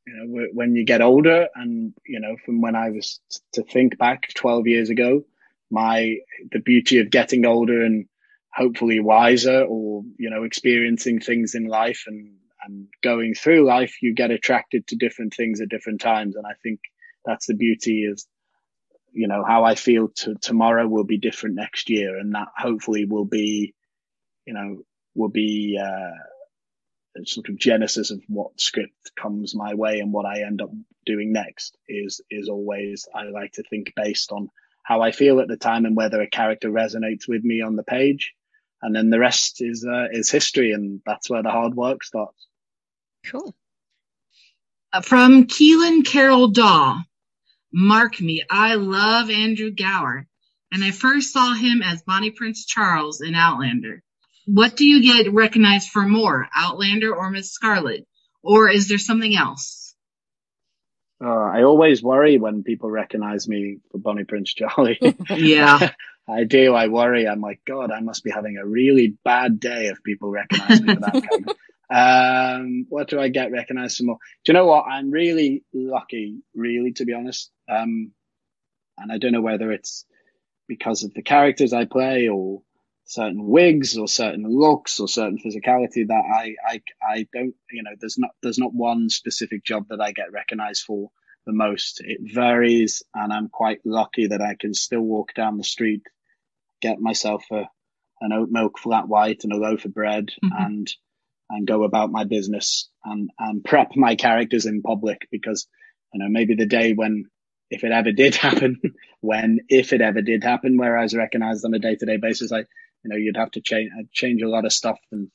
you 0.08 0.14
know 0.16 0.48
when 0.54 0.76
you 0.76 0.86
get 0.86 1.02
older 1.02 1.48
and 1.56 1.94
you 2.06 2.20
know 2.20 2.36
from 2.46 2.62
when 2.62 2.76
I 2.76 2.90
was 2.92 3.20
to 3.54 3.64
think 3.64 3.98
back 3.98 4.34
12 4.34 4.68
years 4.68 4.90
ago, 4.90 5.24
my 5.70 6.16
the 6.52 6.60
beauty 6.60 7.00
of 7.00 7.12
getting 7.12 7.46
older 7.46 7.84
and 7.84 8.06
hopefully 8.54 9.00
wiser 9.00 9.64
or 9.64 10.04
you 10.18 10.30
know 10.30 10.44
experiencing 10.44 11.20
things 11.20 11.54
in 11.54 11.66
life 11.66 12.06
and 12.08 12.38
and 12.68 12.88
going 13.04 13.34
through 13.34 13.66
life, 13.66 13.98
you 14.02 14.14
get 14.14 14.32
attracted 14.32 14.88
to 14.88 14.96
different 14.96 15.34
things 15.34 15.62
at 15.62 15.70
different 15.70 16.02
times. 16.02 16.36
And 16.36 16.46
I 16.46 16.54
think 16.64 16.80
that's 17.26 17.48
the 17.48 17.54
beauty 17.54 18.04
is, 18.04 18.28
you 19.12 19.28
know, 19.28 19.44
how 19.46 19.64
I 19.64 19.76
feel 19.76 20.10
to 20.10 20.36
tomorrow 20.36 20.88
will 20.88 21.04
be 21.04 21.18
different 21.18 21.56
next 21.56 21.90
year. 21.90 22.18
And 22.18 22.34
that 22.36 22.50
hopefully 22.56 23.06
will 23.06 23.26
be, 23.26 23.74
you 24.46 24.54
know, 24.54 24.84
will 25.16 25.30
be, 25.30 25.80
uh, 25.82 26.18
sort 27.26 27.50
of 27.50 27.58
genesis 27.58 28.12
of 28.12 28.22
what 28.28 28.60
script 28.60 29.12
comes 29.16 29.56
my 29.56 29.74
way 29.74 30.00
and 30.00 30.12
what 30.12 30.26
I 30.26 30.42
end 30.42 30.62
up 30.62 30.72
doing 31.06 31.32
next 31.34 31.78
is, 31.88 32.22
is 32.30 32.50
always, 32.50 33.08
I 33.14 33.24
like 33.24 33.54
to 33.54 33.64
think 33.64 33.94
based 33.96 34.32
on 34.32 34.50
how 34.84 35.02
I 35.02 35.12
feel 35.12 35.40
at 35.40 35.48
the 35.48 35.58
time 35.58 35.86
and 35.86 35.96
whether 35.96 36.22
a 36.22 36.30
character 36.30 36.70
resonates 36.70 37.28
with 37.28 37.44
me 37.44 37.62
on 37.62 37.76
the 37.76 37.84
page 37.84 38.34
and 38.82 38.96
then 38.96 39.10
the 39.10 39.20
rest 39.20 39.62
is 39.62 39.86
uh, 39.86 40.08
is 40.12 40.30
history, 40.30 40.72
and 40.72 41.02
that's 41.06 41.30
where 41.30 41.44
the 41.44 41.50
hard 41.50 41.76
work 41.76 42.04
starts. 42.04 42.48
Cool. 43.26 43.56
Uh, 44.94 45.02
from 45.02 45.46
Keelan 45.46 46.06
Carroll 46.06 46.50
Daw, 46.50 47.00
mark 47.72 48.22
me, 48.22 48.44
I 48.50 48.76
love 48.76 49.30
Andrew 49.30 49.72
Gower, 49.72 50.28
and 50.72 50.84
I 50.84 50.92
first 50.92 51.34
saw 51.34 51.54
him 51.54 51.82
as 51.82 52.04
Bonnie 52.04 52.32
Prince 52.32 52.66
Charles 52.66 53.22
in 53.22 53.36
Outlander. 53.36 54.04
What 54.48 54.78
do 54.78 54.86
you 54.86 55.04
get 55.04 55.34
recognized 55.34 55.90
for 55.90 56.04
more, 56.04 56.48
Outlander 56.56 57.14
or 57.14 57.30
Miss 57.30 57.52
Scarlet, 57.52 58.08
or 58.42 58.70
is 58.70 58.88
there 58.88 58.98
something 58.98 59.36
else? 59.36 59.94
Uh, 61.22 61.28
I 61.28 61.64
always 61.64 62.02
worry 62.02 62.38
when 62.38 62.64
people 62.64 62.90
recognize 62.90 63.46
me 63.46 63.80
for 63.92 63.98
Bonnie 63.98 64.24
Prince 64.24 64.54
Charlie. 64.54 65.00
yeah. 65.30 65.92
I 66.30 66.46
do. 66.46 66.74
I 66.74 66.88
worry. 66.88 67.28
I'm 67.28 67.42
like, 67.42 67.60
God, 67.66 67.92
I 67.92 68.00
must 68.00 68.24
be 68.24 68.32
having 68.32 68.58
a 68.58 68.66
really 68.66 69.18
bad 69.26 69.60
day 69.60 69.88
if 69.88 70.02
people 70.04 70.30
recognize 70.30 70.82
me 70.82 70.96
for 70.96 71.02
that. 71.02 71.56
um, 72.60 72.86
what 72.88 73.10
do 73.10 73.20
I 73.20 73.28
get 73.28 73.52
recognized 73.52 73.98
for 73.98 74.04
more? 74.04 74.18
Do 74.46 74.52
you 74.52 74.54
know 74.54 74.66
what? 74.66 74.86
I'm 74.86 75.12
really 75.12 75.64
lucky, 75.74 76.40
really, 76.54 76.94
to 76.94 77.06
be 77.06 77.14
honest. 77.14 77.52
Um, 77.70 78.12
and 78.98 79.12
I 79.12 79.18
don't 79.18 79.34
know 79.34 79.42
whether 79.42 79.72
it's 79.72 80.06
because 80.68 81.04
of 81.04 81.14
the 81.14 81.22
characters 81.22 81.74
I 81.74 81.86
play 81.86 82.28
or 82.28 82.62
certain 83.08 83.48
wigs 83.48 83.98
or 83.98 84.08
certain 84.08 84.46
looks 84.46 85.00
or 85.00 85.08
certain 85.08 85.38
physicality 85.38 86.06
that 86.08 86.24
I, 86.36 86.56
I, 86.68 86.82
I 87.02 87.28
don't, 87.34 87.56
you 87.72 87.82
know, 87.82 87.96
there's 88.00 88.18
not, 88.18 88.32
there's 88.44 88.60
not 88.60 88.74
one 88.74 89.10
specific 89.10 89.64
job 89.64 89.86
that 89.90 90.02
I 90.02 90.12
get 90.12 90.34
recognized 90.34 90.84
for 90.84 91.10
the 91.46 91.54
most. 91.54 92.02
It 92.04 92.20
varies 92.34 93.04
and 93.16 93.32
I'm 93.32 93.48
quite 93.48 93.80
lucky 93.86 94.28
that 94.28 94.42
I 94.42 94.56
can 94.60 94.74
still 94.74 95.02
walk 95.02 95.34
down 95.34 95.58
the 95.58 95.64
street, 95.64 96.04
get 96.82 97.00
myself 97.00 97.46
a, 97.50 97.70
an 98.20 98.34
oat 98.34 98.50
milk 98.52 98.78
flat 98.78 99.08
white 99.08 99.46
and 99.46 99.54
a 99.54 99.58
loaf 99.58 99.86
of 99.86 99.94
bread 99.94 100.28
mm-hmm. 100.44 100.66
and, 100.66 100.94
and 101.50 101.66
go 101.66 101.84
about 101.84 102.12
my 102.12 102.26
business 102.26 102.90
and, 103.06 103.30
and 103.40 103.64
prep 103.64 103.96
my 103.96 104.16
characters 104.16 104.66
in 104.66 104.82
public 104.82 105.30
because, 105.32 105.66
you 106.14 106.20
know, 106.20 106.30
maybe 106.30 106.56
the 106.56 106.66
day 106.66 106.92
when 106.92 107.24
if 107.70 107.86
it 107.86 107.92
ever 107.94 108.12
did 108.12 108.36
happen, 108.48 108.82
when, 109.22 109.60
if 109.70 109.94
it 109.94 110.02
ever 110.02 110.22
did 110.22 110.44
happen, 110.44 110.78
where 110.78 110.98
I 110.98 111.04
was 111.04 111.16
recognized 111.16 111.64
on 111.64 111.74
a 111.74 111.80
day 111.80 111.96
to 111.96 112.06
day 112.06 112.18
basis, 112.18 112.52
I, 112.52 112.66
you 113.04 113.10
know, 113.10 113.16
you'd 113.16 113.38
have 113.38 113.52
to 113.52 113.62
change, 113.62 113.92
uh, 113.98 114.04
change 114.12 114.42
a 114.42 114.50
lot 114.50 114.66
of 114.66 114.74
stuff 114.74 115.00
and 115.12 115.30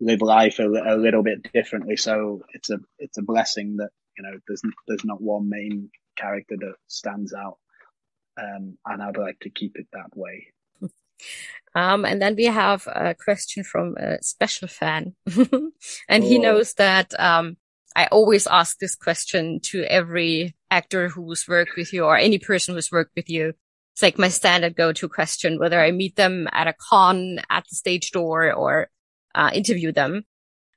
live 0.00 0.22
life 0.22 0.58
a, 0.58 0.66
a, 0.66 0.96
little 0.96 1.22
bit 1.22 1.52
differently. 1.52 1.96
So 1.96 2.42
it's 2.52 2.70
a, 2.70 2.78
it's 2.98 3.18
a 3.18 3.22
blessing 3.22 3.76
that, 3.78 3.90
you 4.16 4.24
know, 4.24 4.38
there's, 4.46 4.62
there's 4.86 5.04
not 5.04 5.22
one 5.22 5.48
main 5.48 5.90
character 6.16 6.56
that 6.58 6.74
stands 6.88 7.32
out. 7.32 7.58
Um, 8.38 8.76
and 8.84 9.02
I'd 9.02 9.16
like 9.16 9.38
to 9.40 9.50
keep 9.50 9.76
it 9.76 9.86
that 9.92 10.14
way. 10.14 10.48
Um, 11.74 12.06
and 12.06 12.22
then 12.22 12.36
we 12.36 12.46
have 12.46 12.86
a 12.86 13.14
question 13.14 13.62
from 13.62 13.96
a 13.98 14.22
special 14.22 14.66
fan, 14.66 15.14
and 15.36 15.72
oh. 16.08 16.20
he 16.26 16.38
knows 16.38 16.72
that 16.74 17.12
um, 17.20 17.58
I 17.94 18.06
always 18.06 18.46
ask 18.46 18.78
this 18.78 18.94
question 18.94 19.60
to 19.64 19.82
every 19.84 20.54
actor 20.70 21.08
who's 21.08 21.46
worked 21.46 21.72
with 21.76 21.92
you 21.92 22.04
or 22.04 22.16
any 22.16 22.38
person 22.38 22.74
who's 22.74 22.92
worked 22.92 23.12
with 23.14 23.28
you. 23.28 23.54
It's 23.96 24.02
like 24.02 24.18
my 24.18 24.28
standard 24.28 24.76
go-to 24.76 25.08
question, 25.08 25.58
whether 25.58 25.80
I 25.80 25.90
meet 25.90 26.16
them 26.16 26.48
at 26.52 26.66
a 26.66 26.74
con, 26.78 27.38
at 27.48 27.64
the 27.70 27.76
stage 27.76 28.10
door 28.10 28.52
or 28.52 28.90
uh, 29.34 29.48
interview 29.54 29.90
them. 29.90 30.26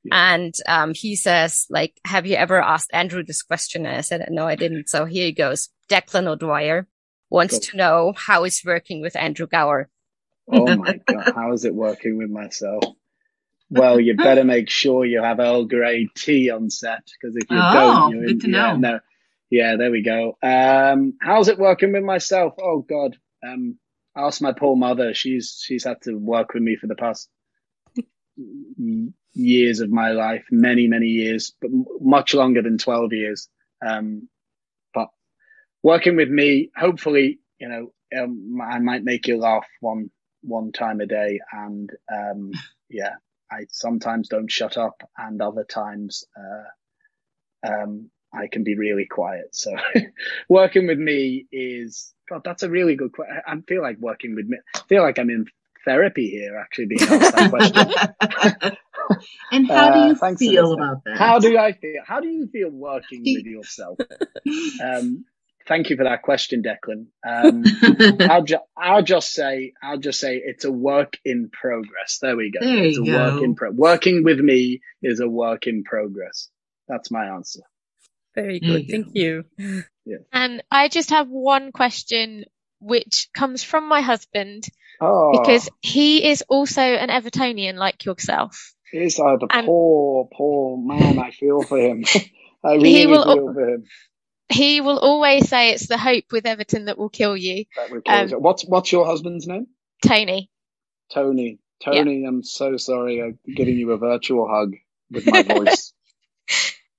Yeah. 0.05 0.31
And 0.33 0.53
um, 0.65 0.93
he 0.93 1.17
says, 1.17 1.65
like, 1.69 1.99
have 2.05 2.25
you 2.25 2.37
ever 2.37 2.61
asked 2.61 2.91
Andrew 2.93 3.21
this 3.21 3.41
question? 3.41 3.85
And 3.85 3.97
I 3.97 4.01
said, 4.01 4.25
no, 4.29 4.47
I 4.47 4.55
didn't. 4.55 4.87
So 4.87 5.03
here 5.03 5.25
he 5.25 5.33
goes. 5.33 5.67
Declan 5.89 6.27
O'Dwyer 6.27 6.87
wants 7.29 7.55
cool. 7.55 7.59
to 7.59 7.77
know 7.77 8.13
how 8.15 8.45
it's 8.45 8.63
working 8.63 9.01
with 9.01 9.17
Andrew 9.17 9.47
Gower. 9.47 9.89
Oh 10.49 10.73
my 10.77 11.01
God. 11.05 11.33
How 11.35 11.51
is 11.51 11.65
it 11.65 11.75
working 11.75 12.17
with 12.17 12.29
myself? 12.29 12.85
well, 13.69 13.99
you 13.99 14.15
better 14.15 14.45
make 14.45 14.69
sure 14.69 15.05
you 15.05 15.21
have 15.21 15.39
Earl 15.39 15.65
Grey 15.65 16.07
tea 16.15 16.49
on 16.49 16.69
set 16.69 17.03
because 17.03 17.35
if 17.35 17.49
you 17.49 17.57
oh, 17.59 17.73
don't, 17.73 18.11
you're 18.15 18.39
to 18.39 18.49
yeah. 18.49 18.75
No, 18.77 18.99
yeah, 19.49 19.75
there 19.77 19.91
we 19.91 20.03
go. 20.03 20.37
Um, 20.43 21.13
how's 21.21 21.47
it 21.47 21.57
working 21.59 21.93
with 21.93 22.03
myself? 22.03 22.53
Oh 22.61 22.81
God, 22.81 23.17
um, 23.43 23.77
ask 24.15 24.41
my 24.41 24.53
poor 24.53 24.75
mother. 24.75 25.13
She's 25.13 25.61
she's 25.65 25.83
had 25.83 26.01
to 26.03 26.13
work 26.15 26.53
with 26.53 26.63
me 26.63 26.75
for 26.75 26.87
the 26.87 26.95
past 26.95 27.29
years 29.33 29.79
of 29.79 29.89
my 29.89 30.11
life, 30.11 30.45
many 30.51 30.87
many 30.87 31.07
years, 31.07 31.53
but 31.61 31.71
much 31.99 32.33
longer 32.33 32.61
than 32.61 32.77
twelve 32.77 33.11
years. 33.13 33.49
Um, 33.85 34.29
but 34.93 35.07
working 35.83 36.15
with 36.15 36.29
me, 36.29 36.69
hopefully, 36.75 37.39
you 37.59 37.69
know, 37.69 37.93
um, 38.21 38.59
I 38.61 38.79
might 38.79 39.03
make 39.03 39.27
you 39.27 39.37
laugh 39.37 39.67
one 39.79 40.11
one 40.41 40.71
time 40.71 41.01
a 41.01 41.07
day, 41.07 41.39
and 41.51 41.89
um, 42.11 42.51
yeah, 42.89 43.15
I 43.51 43.65
sometimes 43.69 44.29
don't 44.29 44.51
shut 44.51 44.77
up, 44.77 45.01
and 45.17 45.41
other 45.41 45.63
times 45.63 46.25
uh, 46.37 47.67
um, 47.67 48.11
I 48.33 48.47
can 48.47 48.63
be 48.63 48.77
really 48.77 49.05
quiet. 49.05 49.55
So 49.55 49.71
working 50.49 50.87
with 50.87 50.99
me 50.99 51.47
is 51.51 52.13
God. 52.29 52.41
That's 52.43 52.63
a 52.63 52.69
really 52.69 52.95
good 52.95 53.11
question. 53.11 53.41
I 53.45 53.55
feel 53.67 53.81
like 53.81 53.97
working 53.99 54.35
with 54.35 54.47
me. 54.47 54.57
I 54.75 54.81
feel 54.87 55.01
like 55.01 55.19
I'm 55.19 55.29
in 55.29 55.45
therapy 55.85 56.29
here, 56.29 56.57
actually 56.57 56.85
being 56.87 57.01
asked 57.01 57.35
that 57.35 57.49
question. 57.49 58.77
and 59.51 59.67
how 59.67 59.91
do 59.91 59.99
you 59.99 60.15
uh, 60.21 60.35
feel 60.35 60.73
about 60.73 61.03
that? 61.05 61.17
How 61.17 61.39
do 61.39 61.57
I 61.57 61.73
feel? 61.73 62.01
How 62.05 62.19
do 62.19 62.27
you 62.27 62.47
feel 62.47 62.69
working 62.69 63.23
with 63.25 63.45
yourself? 63.45 63.97
Um, 64.83 65.25
thank 65.67 65.89
you 65.89 65.97
for 65.97 66.03
that 66.03 66.21
question, 66.21 66.61
Declan. 66.61 67.07
Um, 67.27 67.63
I'll, 68.29 68.43
ju- 68.43 68.57
I'll 68.77 69.03
just 69.03 69.33
say, 69.33 69.73
I'll 69.81 69.97
just 69.97 70.19
say 70.19 70.41
it's 70.43 70.65
a 70.65 70.71
work 70.71 71.17
in 71.25 71.49
progress. 71.51 72.19
There 72.21 72.35
we 72.35 72.51
go. 72.51 72.59
There 72.63 72.83
it's 72.83 72.97
a 72.97 73.03
go. 73.03 73.11
work 73.13 73.43
in 73.43 73.55
pro- 73.55 73.71
working 73.71 74.23
with 74.23 74.39
me 74.39 74.81
is 75.01 75.19
a 75.19 75.27
work 75.27 75.65
in 75.67 75.83
progress. 75.83 76.49
That's 76.87 77.09
my 77.11 77.25
answer. 77.27 77.61
Very 78.35 78.59
good. 78.59 78.87
You 78.87 78.91
thank 78.91 79.15
you. 79.15 79.43
Yeah. 80.05 80.17
And 80.31 80.63
I 80.71 80.87
just 80.87 81.11
have 81.11 81.27
one 81.27 81.71
question, 81.71 82.45
which 82.79 83.29
comes 83.33 83.63
from 83.63 83.87
my 83.87 84.01
husband, 84.01 84.65
oh. 85.01 85.31
because 85.39 85.69
he 85.81 86.29
is 86.29 86.43
also 86.47 86.81
an 86.81 87.09
Evertonian 87.09 87.75
like 87.75 88.05
yourself. 88.05 88.73
He's 88.91 89.19
uh, 89.19 89.37
the 89.37 89.47
and 89.51 89.67
poor, 89.67 90.27
poor 90.31 90.77
man. 90.77 91.19
I 91.19 91.31
feel 91.31 91.61
for 91.61 91.77
him. 91.77 92.03
I 92.63 92.73
really 92.73 93.07
will, 93.07 93.23
feel 93.23 93.53
for 93.53 93.69
him 93.69 93.85
he 94.49 94.81
will 94.81 94.97
always 94.97 95.47
say 95.47 95.71
it's 95.71 95.87
the 95.87 95.97
hope 95.97 96.25
with 96.31 96.45
Everton 96.45 96.85
that 96.85 96.97
will 96.97 97.09
kill 97.09 97.37
you. 97.37 97.65
Will 97.91 98.01
kill 98.01 98.15
um, 98.15 98.29
what's 98.41 98.63
what's 98.63 98.91
your 98.91 99.05
husband's 99.05 99.47
name? 99.47 99.67
Tony. 100.05 100.49
Tony. 101.13 101.59
Tony, 101.83 102.21
yeah. 102.21 102.27
I'm 102.27 102.43
so 102.43 102.77
sorry. 102.77 103.21
I'm 103.21 103.39
giving 103.55 103.77
you 103.77 103.91
a 103.91 103.97
virtual 103.97 104.49
hug 104.49 104.75
with 105.09 105.27
my 105.27 105.43
voice. 105.43 105.93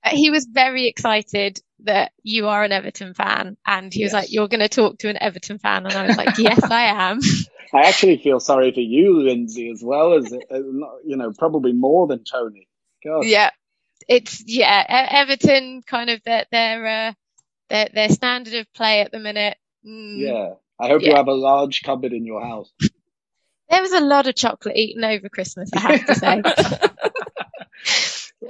He 0.06 0.30
was 0.30 0.46
very 0.46 0.86
excited 0.86 1.60
that 1.84 2.12
you 2.22 2.48
are 2.48 2.64
an 2.64 2.72
Everton 2.72 3.14
fan, 3.14 3.56
and 3.66 3.92
he 3.92 4.00
yes. 4.00 4.08
was 4.08 4.12
like, 4.12 4.32
"You're 4.32 4.48
going 4.48 4.60
to 4.60 4.68
talk 4.68 4.98
to 4.98 5.08
an 5.08 5.18
Everton 5.20 5.58
fan," 5.58 5.86
and 5.86 5.94
I 5.94 6.06
was 6.06 6.16
like, 6.16 6.38
"Yes, 6.38 6.62
I 6.70 7.10
am." 7.10 7.20
I 7.72 7.82
actually 7.82 8.18
feel 8.18 8.40
sorry 8.40 8.72
for 8.72 8.80
you, 8.80 9.22
Lindsay, 9.22 9.70
as 9.70 9.82
well 9.82 10.14
as, 10.14 10.24
as 10.24 10.64
you 11.04 11.16
know, 11.16 11.32
probably 11.38 11.72
more 11.72 12.06
than 12.06 12.24
Tony. 12.24 12.68
God. 13.04 13.24
Yeah, 13.24 13.50
it's 14.08 14.42
yeah, 14.46 14.84
Everton 15.10 15.82
kind 15.86 16.10
of 16.10 16.22
their 16.24 16.46
their 16.50 16.86
uh, 16.86 17.12
their 17.68 17.88
their 17.94 18.08
standard 18.08 18.54
of 18.54 18.72
play 18.74 19.00
at 19.00 19.12
the 19.12 19.18
minute. 19.18 19.56
Mm, 19.86 20.18
yeah, 20.18 20.48
I 20.78 20.88
hope 20.88 21.02
yeah. 21.02 21.10
you 21.10 21.16
have 21.16 21.28
a 21.28 21.32
large 21.32 21.82
cupboard 21.82 22.12
in 22.12 22.24
your 22.24 22.42
house. 22.42 22.70
There 23.70 23.80
was 23.80 23.92
a 23.92 24.00
lot 24.00 24.26
of 24.26 24.34
chocolate 24.34 24.76
eaten 24.76 25.04
over 25.04 25.28
Christmas, 25.28 25.70
I 25.72 25.80
have 25.80 26.06
to 26.06 26.14
say. 26.16 26.42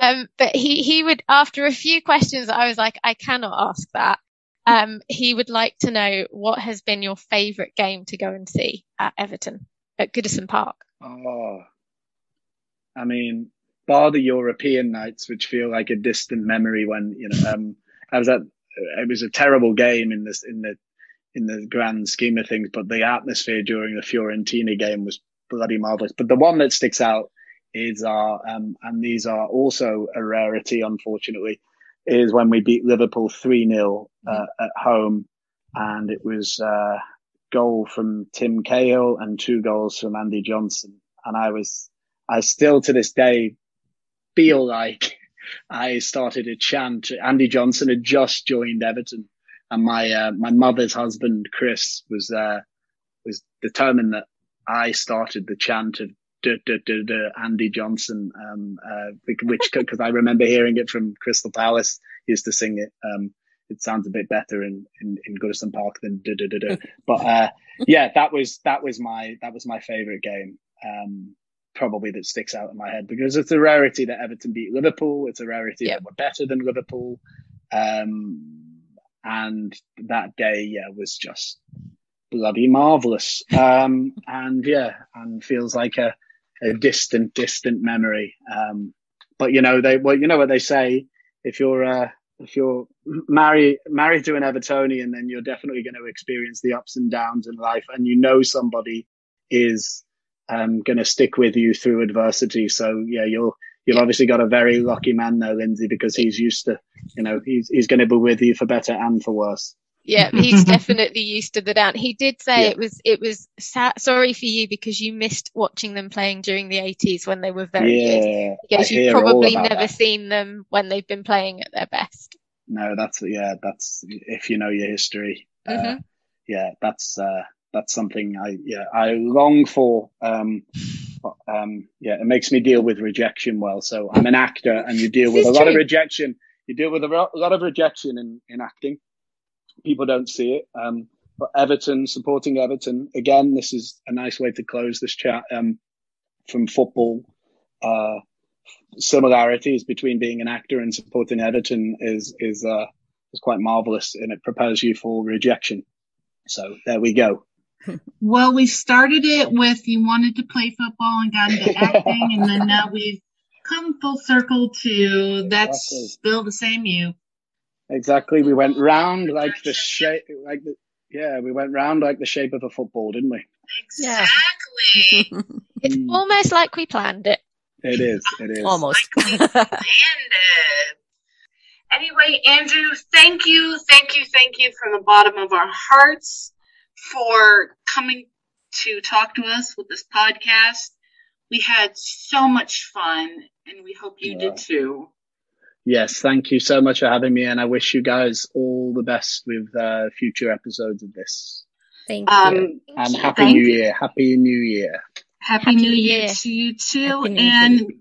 um, 0.00 0.28
but 0.38 0.56
he 0.56 0.82
he 0.82 1.02
would 1.02 1.22
after 1.28 1.66
a 1.66 1.72
few 1.72 2.02
questions, 2.02 2.48
I 2.48 2.66
was 2.66 2.78
like, 2.78 2.98
I 3.04 3.14
cannot 3.14 3.70
ask 3.70 3.88
that. 3.92 4.18
Um, 4.66 5.00
he 5.08 5.34
would 5.34 5.48
like 5.48 5.76
to 5.80 5.90
know 5.90 6.26
what 6.30 6.58
has 6.58 6.82
been 6.82 7.02
your 7.02 7.16
favourite 7.16 7.74
game 7.74 8.04
to 8.06 8.16
go 8.16 8.28
and 8.28 8.48
see 8.48 8.84
at 8.98 9.14
Everton 9.18 9.66
at 9.98 10.12
Goodison 10.12 10.48
Park. 10.48 10.76
Oh, 11.02 11.62
I 12.96 13.04
mean, 13.04 13.50
bar 13.86 14.10
the 14.10 14.20
European 14.20 14.90
nights, 14.90 15.28
which 15.28 15.46
feel 15.46 15.70
like 15.70 15.90
a 15.90 15.96
distant 15.96 16.42
memory 16.44 16.86
when 16.86 17.16
you 17.18 17.28
know 17.28 17.50
um, 17.50 17.76
I 18.12 18.18
was 18.18 18.28
at 18.28 18.40
it 18.98 19.08
was 19.08 19.22
a 19.22 19.30
terrible 19.30 19.74
game 19.74 20.12
in 20.12 20.24
this 20.24 20.44
in 20.44 20.62
the 20.62 20.76
in 21.34 21.46
the 21.46 21.66
grand 21.68 22.08
scheme 22.08 22.38
of 22.38 22.48
things, 22.48 22.70
but 22.72 22.88
the 22.88 23.04
atmosphere 23.04 23.62
during 23.62 23.94
the 23.94 24.02
Fiorentina 24.02 24.78
game 24.78 25.04
was 25.04 25.20
bloody 25.48 25.78
marvelous. 25.78 26.12
But 26.12 26.28
the 26.28 26.36
one 26.36 26.58
that 26.58 26.72
sticks 26.72 27.00
out 27.00 27.30
is 27.74 28.02
our 28.02 28.40
um, 28.48 28.76
and 28.82 29.02
these 29.02 29.26
are 29.26 29.46
also 29.46 30.06
a 30.14 30.24
rarity, 30.24 30.80
unfortunately, 30.80 31.60
is 32.06 32.32
when 32.32 32.50
we 32.50 32.60
beat 32.60 32.84
Liverpool 32.84 33.28
three 33.28 33.66
0 33.68 34.08
uh, 34.26 34.46
at 34.58 34.70
home, 34.76 35.26
and 35.74 36.10
it 36.10 36.24
was 36.24 36.60
uh, 36.60 36.98
goal 37.52 37.86
from 37.86 38.26
Tim 38.32 38.62
Cahill 38.62 39.18
and 39.18 39.38
two 39.38 39.62
goals 39.62 39.98
from 39.98 40.16
Andy 40.16 40.42
Johnson, 40.42 41.00
and 41.24 41.36
I 41.36 41.50
was 41.50 41.90
I 42.28 42.40
still 42.40 42.80
to 42.82 42.92
this 42.92 43.12
day 43.12 43.56
feel 44.36 44.64
like 44.64 45.16
I 45.68 45.98
started 45.98 46.46
a 46.46 46.56
chant. 46.56 47.10
Andy 47.22 47.48
Johnson 47.48 47.88
had 47.88 48.02
just 48.02 48.46
joined 48.46 48.82
Everton, 48.82 49.28
and 49.70 49.84
my 49.84 50.10
uh, 50.10 50.32
my 50.32 50.50
mother's 50.50 50.92
husband 50.92 51.48
Chris 51.52 52.02
was 52.10 52.30
uh, 52.30 52.60
was 53.24 53.42
determined 53.62 54.14
that 54.14 54.24
I 54.66 54.92
started 54.92 55.46
the 55.46 55.56
chant 55.56 56.00
of 56.00 56.10
duh, 56.42 56.56
duh, 56.66 57.02
duh, 57.04 57.30
Andy 57.42 57.70
Johnson, 57.70 58.30
um, 58.34 58.78
uh, 58.84 59.10
which 59.42 59.70
because 59.72 60.00
I 60.00 60.08
remember 60.08 60.44
hearing 60.44 60.76
it 60.76 60.90
from 60.90 61.14
Crystal 61.20 61.50
Palace. 61.50 62.00
He 62.26 62.32
used 62.32 62.44
to 62.46 62.52
sing 62.52 62.78
it. 62.78 62.92
Um, 63.04 63.32
it 63.68 63.82
sounds 63.82 64.06
a 64.06 64.10
bit 64.10 64.28
better 64.28 64.62
in 64.62 64.86
in, 65.00 65.18
in 65.24 65.36
Goodison 65.36 65.72
Park 65.72 66.00
than 66.02 66.20
duh, 66.24 66.34
duh, 66.36 66.46
duh, 66.48 66.68
duh. 66.68 66.76
but 67.06 67.24
uh, 67.24 67.50
yeah, 67.86 68.10
that 68.14 68.32
was 68.32 68.58
that 68.64 68.82
was 68.82 69.00
my 69.00 69.36
that 69.42 69.54
was 69.54 69.66
my 69.66 69.80
favorite 69.80 70.22
game. 70.22 70.58
Um, 70.84 71.36
probably 71.74 72.10
that 72.10 72.26
sticks 72.26 72.54
out 72.54 72.70
in 72.70 72.76
my 72.76 72.90
head 72.90 73.06
because 73.06 73.36
it's 73.36 73.52
a 73.52 73.60
rarity 73.60 74.06
that 74.06 74.20
Everton 74.20 74.52
beat 74.52 74.72
Liverpool. 74.72 75.26
It's 75.28 75.40
a 75.40 75.46
rarity 75.46 75.86
yep. 75.86 75.98
that 75.98 76.04
we're 76.04 76.12
better 76.12 76.46
than 76.46 76.64
Liverpool. 76.64 77.20
Um, 77.72 78.80
and 79.22 79.72
that 80.08 80.34
day, 80.36 80.62
yeah, 80.62 80.88
was 80.96 81.16
just, 81.16 81.58
bloody 82.30 82.68
marvelous. 82.68 83.42
Um, 83.56 84.14
and 84.26 84.64
yeah, 84.64 84.92
and 85.14 85.44
feels 85.44 85.74
like 85.74 85.98
a, 85.98 86.14
a 86.62 86.74
distant, 86.74 87.34
distant 87.34 87.82
memory. 87.82 88.34
Um, 88.54 88.94
but 89.38 89.52
you 89.52 89.62
know, 89.62 89.80
they, 89.80 89.96
well, 89.96 90.16
you 90.16 90.26
know 90.26 90.38
what 90.38 90.48
they 90.48 90.58
say, 90.58 91.06
if 91.44 91.60
you're, 91.60 91.84
uh, 91.84 92.08
if 92.38 92.56
you're 92.56 92.86
married, 93.04 93.78
married 93.88 94.24
to 94.26 94.36
an 94.36 94.42
Evertonian, 94.42 95.12
then 95.12 95.28
you're 95.28 95.42
definitely 95.42 95.82
going 95.82 95.94
to 95.94 96.08
experience 96.08 96.60
the 96.60 96.74
ups 96.74 96.96
and 96.96 97.10
downs 97.10 97.46
in 97.46 97.54
life. 97.54 97.84
And 97.88 98.06
you 98.06 98.16
know, 98.16 98.42
somebody 98.42 99.06
is, 99.50 100.04
um, 100.48 100.80
going 100.80 100.96
to 100.98 101.04
stick 101.04 101.36
with 101.36 101.56
you 101.56 101.74
through 101.74 102.02
adversity. 102.02 102.68
So 102.68 103.04
yeah, 103.06 103.24
you'll, 103.24 103.56
you've 103.86 103.98
obviously 103.98 104.26
got 104.26 104.40
a 104.40 104.46
very 104.46 104.80
lucky 104.80 105.12
man 105.12 105.38
there, 105.38 105.54
Lindsay, 105.54 105.86
because 105.88 106.16
he's 106.16 106.38
used 106.38 106.64
to, 106.66 106.78
you 107.16 107.22
know, 107.22 107.40
he's, 107.44 107.68
he's 107.68 107.86
going 107.86 108.00
to 108.00 108.06
be 108.06 108.16
with 108.16 108.40
you 108.40 108.54
for 108.54 108.66
better 108.66 108.92
and 108.92 109.22
for 109.22 109.32
worse. 109.32 109.74
Yeah, 110.02 110.30
he's 110.32 110.64
definitely 110.64 111.22
used 111.22 111.54
to 111.54 111.60
the 111.60 111.74
down. 111.74 111.94
He 111.94 112.14
did 112.14 112.40
say 112.40 112.62
yeah. 112.62 112.70
it 112.70 112.78
was 112.78 113.00
it 113.04 113.20
was 113.20 113.48
sad, 113.58 113.92
sorry 113.98 114.32
for 114.32 114.46
you 114.46 114.68
because 114.68 115.00
you 115.00 115.12
missed 115.12 115.50
watching 115.54 115.94
them 115.94 116.10
playing 116.10 116.42
during 116.42 116.68
the 116.68 116.78
80s 116.78 117.26
when 117.26 117.40
they 117.40 117.50
were 117.50 117.66
very 117.66 118.00
yeah, 118.00 118.20
good. 118.20 118.56
Because 118.68 118.90
you've 118.90 119.12
probably 119.12 119.54
never 119.54 119.74
that. 119.74 119.90
seen 119.90 120.28
them 120.28 120.66
when 120.68 120.88
they've 120.88 121.06
been 121.06 121.24
playing 121.24 121.62
at 121.62 121.72
their 121.72 121.86
best. 121.86 122.36
No, 122.66 122.94
that's 122.96 123.20
yeah, 123.22 123.54
that's 123.62 124.04
if 124.06 124.48
you 124.48 124.58
know 124.58 124.70
your 124.70 124.88
history. 124.88 125.48
Uh, 125.66 125.72
mm-hmm. 125.72 125.96
Uh, 125.98 126.00
yeah, 126.46 126.70
that's 126.80 127.18
uh, 127.18 127.42
that's 127.72 127.92
something 127.92 128.36
I 128.36 128.56
yeah 128.64 128.84
I 128.92 129.12
long 129.12 129.66
for. 129.66 130.10
Um, 130.22 130.62
um, 131.46 131.88
yeah, 132.00 132.14
it 132.14 132.24
makes 132.24 132.50
me 132.50 132.60
deal 132.60 132.80
with 132.80 132.98
rejection 132.98 133.60
well. 133.60 133.82
So 133.82 134.10
I'm 134.12 134.26
an 134.26 134.34
actor, 134.34 134.72
and 134.72 134.98
you 134.98 135.08
deal 135.08 135.32
with 135.32 135.46
a 135.46 135.50
lot 135.50 135.68
of 135.68 135.74
rejection. 135.74 136.36
You 136.66 136.74
deal 136.76 136.90
with 136.90 137.02
a 137.02 137.28
lot 137.34 137.52
of 137.52 137.60
rejection 137.60 138.16
in 138.18 138.40
in 138.48 138.60
acting 138.60 138.98
people 139.84 140.06
don't 140.06 140.28
see 140.28 140.54
it. 140.54 140.68
Um, 140.78 141.08
but 141.38 141.50
Everton, 141.56 142.06
supporting 142.06 142.58
Everton, 142.58 143.08
again, 143.14 143.54
this 143.54 143.72
is 143.72 144.00
a 144.06 144.12
nice 144.12 144.38
way 144.38 144.52
to 144.52 144.62
close 144.62 145.00
this 145.00 145.14
chat 145.14 145.44
um, 145.50 145.78
from 146.48 146.66
football. 146.66 147.24
Uh, 147.82 148.20
similarities 148.98 149.84
between 149.84 150.18
being 150.18 150.40
an 150.40 150.48
actor 150.48 150.80
and 150.80 150.94
supporting 150.94 151.40
Everton 151.40 151.96
is 152.00 152.34
is 152.38 152.64
uh, 152.64 152.86
is 153.32 153.40
quite 153.40 153.60
marvelous, 153.60 154.14
and 154.14 154.32
it 154.32 154.42
prepares 154.42 154.82
you 154.82 154.94
for 154.94 155.24
rejection. 155.24 155.84
So 156.46 156.76
there 156.86 157.00
we 157.00 157.14
go. 157.14 157.44
Well, 158.22 158.52
we 158.52 158.66
started 158.66 159.24
it 159.24 159.50
with 159.50 159.88
you 159.88 160.04
wanted 160.04 160.36
to 160.36 160.42
play 160.42 160.68
football 160.68 161.22
and 161.22 161.32
got 161.32 161.50
into 161.50 161.74
acting, 161.78 162.28
and 162.38 162.46
then 162.46 162.66
now 162.66 162.90
we've 162.92 163.22
come 163.64 163.98
full 163.98 164.18
circle 164.18 164.68
to 164.82 165.48
that's 165.48 165.90
exactly. 165.90 166.08
still 166.08 166.44
the 166.44 166.52
same 166.52 166.84
you. 166.84 167.14
Exactly. 167.90 168.42
We 168.42 168.54
went 168.54 168.78
round 168.78 169.30
like 169.30 169.62
the 169.64 169.72
shape, 169.72 170.22
like 170.44 170.62
the, 170.62 170.76
yeah, 171.10 171.40
we 171.40 171.52
went 171.52 171.72
round 171.72 172.00
like 172.00 172.18
the 172.18 172.26
shape 172.26 172.52
of 172.52 172.62
a 172.62 172.70
football, 172.70 173.12
didn't 173.12 173.30
we? 173.30 173.44
Exactly. 173.84 175.44
it's 175.82 175.96
mm. 175.96 176.10
almost 176.10 176.52
like 176.52 176.76
we 176.76 176.86
planned 176.86 177.26
it. 177.26 177.40
It 177.82 178.00
is. 178.00 178.24
It 178.38 178.50
is. 178.58 178.64
Almost. 178.64 179.08
Like 179.16 179.50
planned 179.50 179.70
it. 179.72 180.96
Anyway, 181.92 182.40
Andrew, 182.46 182.90
thank 183.12 183.46
you, 183.46 183.76
thank 183.88 184.16
you, 184.16 184.24
thank 184.24 184.58
you 184.58 184.70
from 184.80 184.92
the 184.92 185.02
bottom 185.04 185.36
of 185.38 185.52
our 185.52 185.68
hearts 185.68 186.52
for 187.12 187.76
coming 187.84 188.26
to 188.84 189.00
talk 189.00 189.34
to 189.34 189.42
us 189.42 189.74
with 189.76 189.88
this 189.88 190.04
podcast. 190.04 190.90
We 191.50 191.60
had 191.60 191.96
so 191.96 192.46
much 192.46 192.90
fun, 192.94 193.28
and 193.66 193.82
we 193.82 193.96
hope 194.00 194.16
you 194.20 194.32
yeah. 194.32 194.38
did 194.38 194.56
too. 194.58 195.08
Yes, 195.84 196.20
thank 196.20 196.50
you 196.50 196.60
so 196.60 196.80
much 196.80 197.00
for 197.00 197.06
having 197.06 197.32
me, 197.32 197.44
and 197.44 197.60
I 197.60 197.64
wish 197.64 197.94
you 197.94 198.02
guys 198.02 198.46
all 198.54 198.92
the 198.94 199.02
best 199.02 199.44
with 199.46 199.74
uh, 199.74 200.10
future 200.18 200.52
episodes 200.52 201.02
of 201.02 201.12
this. 201.12 201.64
Thank 202.06 202.30
um, 202.30 202.54
you. 202.54 202.80
And 202.96 203.16
Happy 203.16 203.42
Thank 203.42 203.56
New 203.56 203.62
you. 203.62 203.74
Year. 203.74 203.94
Happy 203.98 204.36
New 204.36 204.58
Year. 204.58 205.02
Happy, 205.38 205.64
Happy 205.64 205.76
New 205.76 205.90
Year. 205.90 206.24
Year 206.24 206.28
to 206.28 206.52
you 206.52 206.74
too. 206.76 207.24
And 207.24 207.92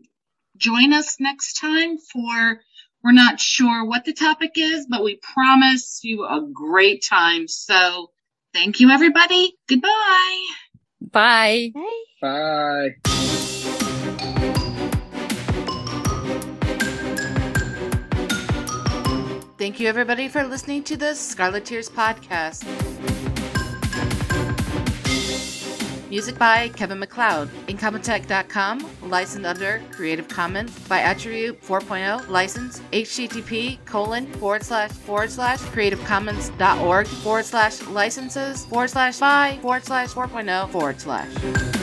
join 0.57 0.93
us 0.93 1.17
next 1.19 1.53
time 1.59 1.97
for, 1.97 2.59
we're 3.03 3.11
not 3.11 3.39
sure 3.39 3.85
what 3.85 4.05
the 4.05 4.13
topic 4.13 4.53
is, 4.55 4.87
but 4.89 5.03
we 5.03 5.17
promise 5.21 6.01
you 6.03 6.25
a 6.25 6.41
great 6.51 7.05
time. 7.07 7.47
So 7.47 8.11
thank 8.53 8.79
you, 8.79 8.89
everybody. 8.89 9.53
Goodbye. 9.67 10.45
Bye. 10.99 11.71
Bye. 12.21 12.95
Thank 19.69 19.81
you, 19.81 19.87
everybody, 19.87 20.27
for 20.27 20.43
listening 20.43 20.83
to 20.85 20.97
the 20.97 21.13
Scarleteers 21.13 21.91
podcast. 21.91 22.65
Music 26.09 26.39
by 26.39 26.69
Kevin 26.69 26.97
MacLeod. 26.97 27.49
Incompetech.com, 27.67 28.89
licensed 29.03 29.45
under 29.45 29.83
Creative 29.91 30.27
Commons 30.27 30.71
by 30.87 31.01
Attribute 31.01 31.61
4.0, 31.61 32.29
license 32.29 32.81
http 32.91 33.77
colon 33.85 34.25
forward 34.33 34.63
slash 34.63 34.89
forward 34.89 35.29
slash 35.29 35.59
creativecommons.org 35.59 37.05
forward 37.05 37.45
slash 37.45 37.79
licenses 37.89 38.65
forward 38.65 38.89
slash 38.89 39.19
by 39.19 39.59
forward 39.61 39.85
slash 39.85 40.09
4.0 40.09 40.69
forward 40.71 40.99
slash. 40.99 41.78